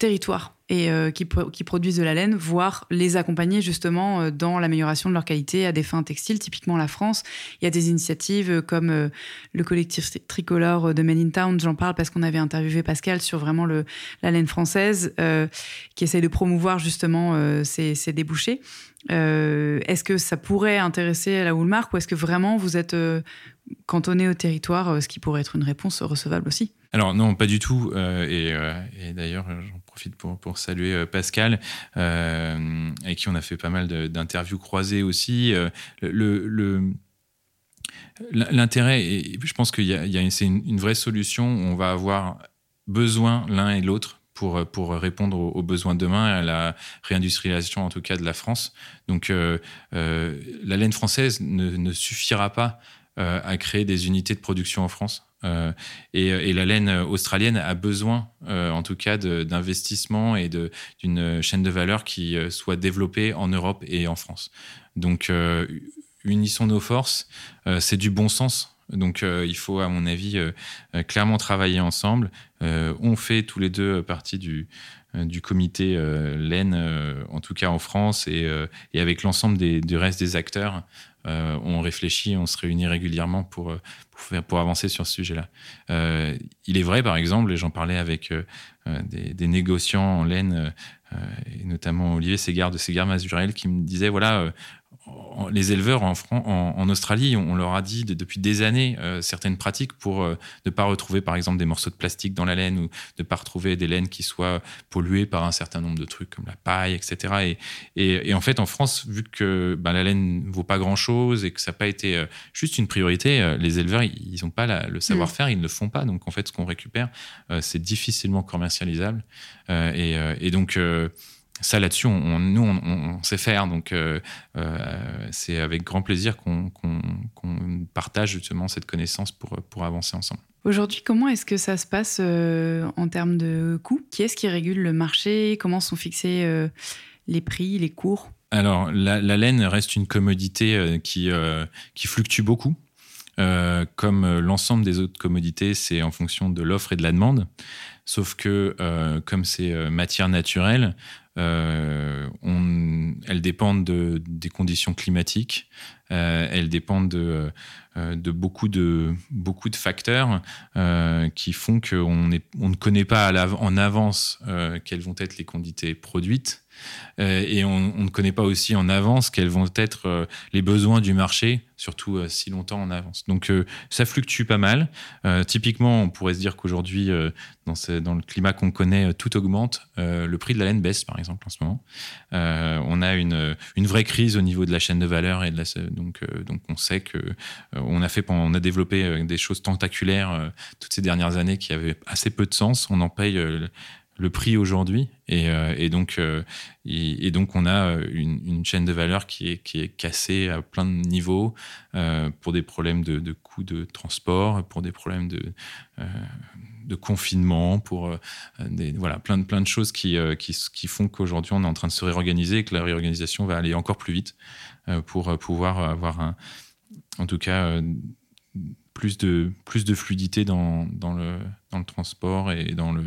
territoire 0.01 0.55
et 0.71 0.89
euh, 0.89 1.11
qui, 1.11 1.25
produisent 1.25 1.97
de 1.97 2.03
la 2.03 2.13
laine, 2.13 2.33
voire 2.33 2.87
les 2.89 3.17
accompagner 3.17 3.61
justement 3.61 4.21
euh, 4.21 4.31
dans 4.31 4.57
l'amélioration 4.57 5.09
de 5.09 5.13
leur 5.13 5.25
qualité 5.25 5.67
à 5.67 5.73
des 5.73 5.83
fins 5.83 6.01
textiles. 6.01 6.39
Typiquement 6.39 6.77
la 6.77 6.87
France, 6.87 7.23
il 7.61 7.65
y 7.65 7.67
a 7.67 7.69
des 7.69 7.89
initiatives 7.89 8.49
euh, 8.49 8.61
comme 8.61 9.11
le 9.53 9.63
collectif 9.63 10.09
tricolore 10.27 10.93
de 10.93 11.03
Men 11.03 11.19
in 11.19 11.29
Town, 11.29 11.59
j'en 11.59 11.75
parle 11.75 11.93
parce 11.93 12.09
qu'on 12.09 12.23
avait 12.23 12.37
interviewé 12.37 12.83
Pascal 12.83 13.21
sur 13.21 13.37
vraiment 13.37 13.65
la 13.65 14.31
laine 14.31 14.47
française, 14.47 15.13
qui 15.95 16.03
essaye 16.03 16.21
de 16.21 16.27
promouvoir 16.27 16.79
justement 16.79 17.63
ces, 17.63 18.13
débouchés. 18.13 18.61
est-ce 19.09 20.03
que 20.03 20.17
ça 20.17 20.37
pourrait 20.37 20.77
intéresser 20.77 21.43
la 21.43 21.53
Woolmark 21.53 21.91
ou 21.93 21.97
est-ce 21.97 22.07
que 22.07 22.15
vraiment 22.15 22.57
vous 22.57 22.77
êtes 22.77 22.95
cantonné 23.85 24.29
au 24.29 24.33
territoire, 24.33 25.01
ce 25.01 25.07
qui 25.07 25.19
pourrait 25.19 25.41
être 25.41 25.55
une 25.55 25.63
réponse 25.63 26.01
recevable 26.01 26.47
aussi? 26.47 26.73
Alors 26.93 27.13
non, 27.13 27.35
pas 27.35 27.47
du 27.47 27.59
tout. 27.59 27.91
et, 27.95 28.53
et 28.99 29.13
d'ailleurs, 29.13 29.45
j'en 29.49 29.80
profite 29.91 30.15
pour, 30.15 30.57
saluer 30.57 30.93
euh, 30.93 31.05
Pascal, 31.05 31.59
euh, 31.97 32.89
avec 33.03 33.17
qui 33.17 33.27
on 33.27 33.35
a 33.35 33.41
fait 33.41 33.57
pas 33.57 33.69
mal 33.69 33.87
d'interviews 34.09 34.57
croisées 34.57 35.03
aussi. 35.03 35.53
Euh, 35.53 35.69
L'intérêt, 38.31 39.23
je 39.43 39.53
pense 39.53 39.71
que 39.71 39.81
c'est 40.29 40.45
une, 40.45 40.79
vraie 40.79 40.95
solution, 40.95 41.45
on 41.45 41.75
va 41.75 41.91
avoir 41.91 42.37
besoin 42.87 43.45
l'un 43.49 43.71
et 43.71 43.81
l'autre 43.81 44.21
pour, 44.33 44.55
répondre 44.91 45.37
aux, 45.37 45.63
besoins 45.63 45.95
de 45.95 45.99
demain 45.99 46.25
à 46.25 46.41
la 46.41 46.75
réindustrialisation 47.03 47.85
en 47.85 47.89
tout 47.89 48.01
cas 48.01 48.17
de 48.17 48.23
la 48.23 48.33
France. 48.33 48.73
Donc 49.07 49.29
la 49.29 50.77
laine 50.77 50.93
française 50.93 51.41
ne 51.41 51.91
suffira 51.93 52.51
pas 52.51 52.79
à 53.17 53.57
créer 53.57 53.85
des 53.85 54.07
unités 54.07 54.35
de 54.35 54.39
production 54.39 54.83
en 54.83 54.87
France. 54.87 55.30
Euh, 55.43 55.71
et, 56.13 56.53
la 56.53 56.65
laine 56.65 56.89
australienne 56.89 57.57
a 57.57 57.73
besoin, 57.73 58.29
euh, 58.47 58.71
en 58.71 58.83
tout 58.83 58.95
cas, 58.95 59.17
d'investissement 59.17 60.35
et 60.35 60.49
d'une 60.49 61.41
chaîne 61.41 61.63
de 61.63 61.69
valeur 61.69 62.03
qui 62.03 62.37
euh, 62.37 62.49
soit 62.49 62.75
développée 62.75 63.33
en 63.33 63.47
Europe 63.47 63.83
et 63.87 64.07
en 64.07 64.15
France. 64.15 64.51
Donc, 64.95 65.31
unissons 66.25 66.67
nos 66.67 66.81
forces. 66.81 67.29
c'est 67.79 67.97
du 67.97 68.09
bon 68.09 68.27
sens. 68.27 68.75
Donc, 68.89 69.23
il 69.23 69.55
faut, 69.55 69.79
à 69.79 69.87
mon 69.87 70.05
avis, 70.05 70.37
clairement 71.07 71.37
travailler 71.37 71.79
ensemble. 71.79 72.29
on 72.59 73.15
fait 73.15 73.43
tous 73.43 73.59
les 73.59 73.69
deux 73.69 74.03
partie 74.03 74.37
du 74.37 74.67
comité 75.41 75.95
laine, 76.37 76.75
en 77.29 77.39
tout 77.39 77.53
cas 77.53 77.69
en 77.69 77.79
France, 77.79 78.27
et, 78.27 78.49
avec 78.93 79.23
l'ensemble 79.23 79.57
du 79.57 79.95
reste 79.95 80.19
des 80.19 80.35
acteurs. 80.35 80.83
On 81.25 81.81
réfléchit, 81.81 82.35
on 82.35 82.45
se 82.45 82.57
réunit 82.57 82.87
régulièrement 82.87 83.43
pour, 83.43 83.75
pour, 84.47 84.59
avancer 84.59 84.87
sur 84.87 85.07
ce 85.07 85.13
sujet-là. 85.13 85.49
Euh, 85.89 86.37
il 86.67 86.77
est 86.77 86.83
vrai, 86.83 87.03
par 87.03 87.15
exemple, 87.15 87.51
et 87.51 87.57
j'en 87.57 87.69
parlais 87.69 87.97
avec 87.97 88.31
euh, 88.31 88.43
euh, 88.87 89.01
des, 89.03 89.47
négociants 89.47 90.19
en 90.19 90.23
laine, 90.23 90.73
et 91.45 91.65
notamment 91.65 92.15
Olivier 92.15 92.37
Ségard 92.37 92.71
de 92.71 92.77
Ségard 92.77 93.05
Mazurel, 93.05 93.53
qui 93.53 93.67
me 93.67 93.83
disait 93.83 94.07
voilà, 94.07 94.53
les 95.51 95.71
éleveurs 95.71 96.03
en, 96.03 96.13
en, 96.31 96.89
Australie, 96.89 97.35
on 97.35 97.55
leur 97.55 97.73
a 97.73 97.81
dit 97.81 98.05
depuis 98.05 98.39
des 98.39 98.61
années 98.61 98.97
euh, 98.99 99.21
certaines 99.21 99.57
pratiques 99.57 99.93
pour 99.93 100.23
euh, 100.23 100.37
ne 100.65 100.71
pas 100.71 100.83
retrouver 100.83 101.21
par 101.21 101.35
exemple 101.35 101.57
des 101.57 101.65
morceaux 101.65 101.89
de 101.89 101.95
plastique 101.95 102.33
dans 102.33 102.45
la 102.45 102.55
laine 102.55 102.77
ou 102.77 102.89
ne 103.19 103.23
pas 103.23 103.35
retrouver 103.35 103.75
des 103.75 103.87
laines 103.87 104.09
qui 104.09 104.23
soient 104.23 104.61
polluées 104.89 105.25
par 105.25 105.43
un 105.43 105.51
certain 105.51 105.81
nombre 105.81 105.97
de 105.97 106.05
trucs 106.05 106.29
comme 106.29 106.45
la 106.45 106.55
paille, 106.55 106.93
etc. 106.93 107.57
Et, 107.95 108.29
et, 108.29 108.33
en 108.33 108.41
fait, 108.41 108.59
en 108.59 108.65
France, 108.65 109.05
vu 109.07 109.23
que 109.23 109.77
ben, 109.79 109.93
la 109.93 110.03
laine 110.03 110.45
ne 110.45 110.51
vaut 110.51 110.63
pas 110.63 110.77
grand-chose 110.77 111.45
et 111.45 111.51
que 111.51 111.61
ça 111.61 111.71
n'a 111.71 111.77
pas 111.77 111.87
été 111.87 112.17
euh, 112.17 112.25
juste 112.53 112.77
une 112.77 112.87
priorité, 112.87 113.55
les 113.59 113.79
éleveurs, 113.79 114.03
ils 114.03 114.39
n'ont 114.43 114.49
pas 114.49 114.87
le 114.87 114.99
savoir-faire, 114.99 115.49
ils 115.49 115.57
ne 115.57 115.63
le 115.63 115.67
font 115.67 115.89
pas. 115.89 116.05
Donc 116.05 116.27
en 116.27 116.31
fait, 116.31 116.47
ce 116.47 116.53
qu'on 116.53 116.65
récupère, 116.65 117.09
c'est 117.61 117.81
difficilement 117.81 118.43
commercialisable. 118.43 119.23
Et, 119.69 120.15
et, 120.39 120.51
donc 120.51 120.77
ça 121.61 121.79
là-dessus, 121.79 122.07
on, 122.07 122.39
nous, 122.39 122.61
on, 122.63 123.21
sait 123.23 123.37
faire. 123.37 123.67
Donc, 123.67 123.91
euh, 123.91 124.19
euh, 124.57 125.27
c'est 125.31 125.57
avec 125.57 125.83
grand 125.83 126.01
plaisir 126.01 126.35
qu'on 126.37 126.71
partage 127.93 128.31
justement 128.31 128.67
cette 128.67 128.85
connaissance 128.85 129.31
pour, 129.31 129.61
pour 129.69 129.85
avancer 129.85 130.17
ensemble. 130.17 130.41
Aujourd'hui, 130.63 131.01
comment 131.03 131.27
est-ce 131.27 131.45
que 131.45 131.57
ça 131.57 131.77
se 131.77 131.87
passe 131.87 132.19
euh, 132.19 132.89
en 132.97 133.07
termes 133.07 133.37
de 133.37 133.79
coûts? 133.81 134.01
Qui 134.11 134.23
est-ce 134.23 134.35
qui 134.35 134.47
régule 134.47 134.79
le 134.79 134.93
marché? 134.93 135.57
Comment 135.59 135.79
sont 135.79 135.95
fixés 135.95 136.45
les 137.27 137.41
prix, 137.41 137.79
les 137.79 137.89
cours? 137.89 138.31
Alors, 138.51 138.91
la, 138.91 139.19
laine 139.37 139.63
reste 139.63 139.95
une 139.95 140.07
commodité 140.07 140.99
qui, 141.03 141.29
qui 141.95 142.07
fluctue 142.07 142.41
beaucoup. 142.41 142.75
comme 143.95 144.39
l'ensemble 144.39 144.83
des 144.83 144.99
autres 144.99 145.19
commodités, 145.19 145.73
c'est 145.73 146.01
en 146.01 146.11
fonction 146.11 146.49
de 146.49 146.61
l'offre 146.61 146.93
et 146.93 146.95
de 146.95 147.03
la 147.03 147.11
demande. 147.11 147.47
Sauf 148.05 148.35
que, 148.35 148.75
comme 149.25 149.45
c'est 149.45 149.89
matière 149.89 150.29
naturelle, 150.29 150.95
on, 151.37 153.15
elles 153.27 153.41
dépendent 153.41 153.83
de, 153.83 154.21
des 154.27 154.49
conditions 154.49 154.93
climatiques, 154.93 155.69
euh, 156.11 156.47
elles 156.51 156.69
dépendent 156.69 157.09
de, 157.09 157.51
euh, 157.97 158.15
de, 158.15 158.31
beaucoup, 158.31 158.67
de 158.67 159.15
beaucoup 159.29 159.69
de 159.69 159.75
facteurs 159.75 160.41
euh, 160.75 161.29
qui 161.29 161.53
font 161.53 161.79
qu'on 161.79 162.29
on 162.59 162.69
ne 162.69 162.75
connaît 162.75 163.05
pas 163.05 163.31
en 163.55 163.77
avance 163.77 164.39
quelles 164.85 165.01
vont 165.01 165.15
être 165.17 165.37
les 165.37 165.45
quantités 165.45 165.95
produites. 165.95 166.60
Euh, 167.19 167.43
et 167.47 167.63
on, 167.63 167.79
ne 167.79 168.09
connaît 168.09 168.31
pas 168.31 168.43
aussi 168.43 168.75
en 168.75 168.89
avance 168.89 169.29
quels 169.29 169.49
vont 169.49 169.69
être 169.75 170.07
euh, 170.07 170.25
les 170.53 170.61
besoins 170.61 171.01
du 171.01 171.13
marché, 171.13 171.61
surtout 171.77 172.17
euh, 172.17 172.27
si 172.27 172.49
longtemps 172.49 172.81
en 172.81 172.91
avance. 172.91 173.23
Donc 173.27 173.51
ça 173.89 174.05
fluctue 174.05 174.43
pas 174.43 174.57
mal. 174.57 174.89
typiquement, 175.47 176.03
on 176.03 176.09
pourrait 176.09 176.33
se 176.33 176.39
dire 176.39 176.55
qu'aujourd'hui, 176.55 177.09
dans, 177.65 178.15
le 178.15 178.21
climat 178.21 178.53
qu'on 178.53 178.71
connaît, 178.71 179.13
tout 179.13 179.35
augmente. 179.37 179.87
le 179.97 180.35
prix 180.37 180.53
de 180.53 180.59
la 180.59 180.65
laine 180.65 180.81
baisse, 180.81 181.03
par 181.03 181.19
exemple, 181.19 181.45
en 181.47 181.49
ce 181.49 181.57
moment. 181.61 181.83
on 182.31 183.01
a 183.01 183.15
une, 183.15 183.55
vraie 183.77 184.03
crise 184.03 184.37
au 184.37 184.41
niveau 184.41 184.65
de 184.65 184.71
la 184.71 184.79
chaîne 184.79 184.99
de 184.99 185.05
valeur 185.05 185.43
et 185.43 185.51
donc, 185.51 186.19
on 186.69 186.77
sait 186.77 187.01
que 187.01 187.17
on 187.75 188.01
a 188.53 188.59
développé 188.59 189.23
des 189.23 189.37
choses 189.37 189.61
tentaculaires 189.61 190.51
toutes 190.79 190.93
ces 190.93 191.01
dernières 191.01 191.37
années 191.37 191.57
qui 191.57 191.73
avaient 191.73 191.97
assez 192.05 192.29
peu 192.29 192.45
de 192.45 192.53
sens. 192.53 192.89
On 192.89 193.01
en 193.01 193.09
paye 193.09 193.37
le 194.21 194.29
prix 194.29 194.55
aujourd'hui. 194.55 195.09
Et, 195.27 195.49
euh, 195.49 195.89
donc, 195.89 196.15
euh, 196.19 196.43
donc, 197.31 197.55
on 197.55 197.65
a 197.65 197.95
une, 198.11 198.63
chaîne 198.63 198.85
de 198.85 198.91
valeur 198.93 199.25
qui 199.25 199.49
est, 199.49 199.87
cassée 199.97 200.49
à 200.49 200.61
plein 200.61 200.85
de 200.85 200.91
niveaux 200.91 201.55
euh, 201.95 202.29
pour 202.41 202.53
des 202.53 202.61
problèmes 202.61 203.03
de, 203.03 203.33
coûts 203.33 203.63
de 203.63 203.83
transport, 203.85 204.63
pour 204.67 204.81
des 204.81 204.91
problèmes 204.91 205.27
de, 205.27 206.95
confinement, 206.95 207.79
pour 207.79 208.15
des, 208.59 208.91
voilà, 208.91 209.17
plein, 209.19 209.37
de, 209.37 209.67
choses 209.67 209.91
qui, 209.91 210.17
qui, 210.37 210.55
qui 210.73 210.87
font 210.87 211.07
qu'aujourd'hui, 211.07 211.53
on 211.53 211.63
est 211.63 211.67
en 211.67 211.73
train 211.73 211.87
de 211.87 211.93
se 211.93 212.05
réorganiser 212.05 212.59
et 212.59 212.63
que 212.63 212.75
la 212.75 212.83
réorganisation 212.83 213.45
va 213.45 213.57
aller 213.57 213.73
encore 213.73 213.97
plus 213.97 214.13
vite 214.13 214.35
pour 215.07 215.37
pouvoir 215.39 215.79
avoir 215.79 216.19
un, 216.19 216.35
en 217.17 217.25
tout 217.25 217.37
cas 217.37 217.81
plus 218.93 219.17
de, 219.17 219.51
plus 219.65 219.85
de 219.85 219.95
fluidité 219.95 220.45
dans, 220.45 220.85
dans, 220.91 221.13
le, 221.13 221.37
dans 221.71 221.79
le 221.79 221.85
transport 221.85 222.51
et 222.51 222.73
dans, 222.73 222.91
le, 222.91 223.03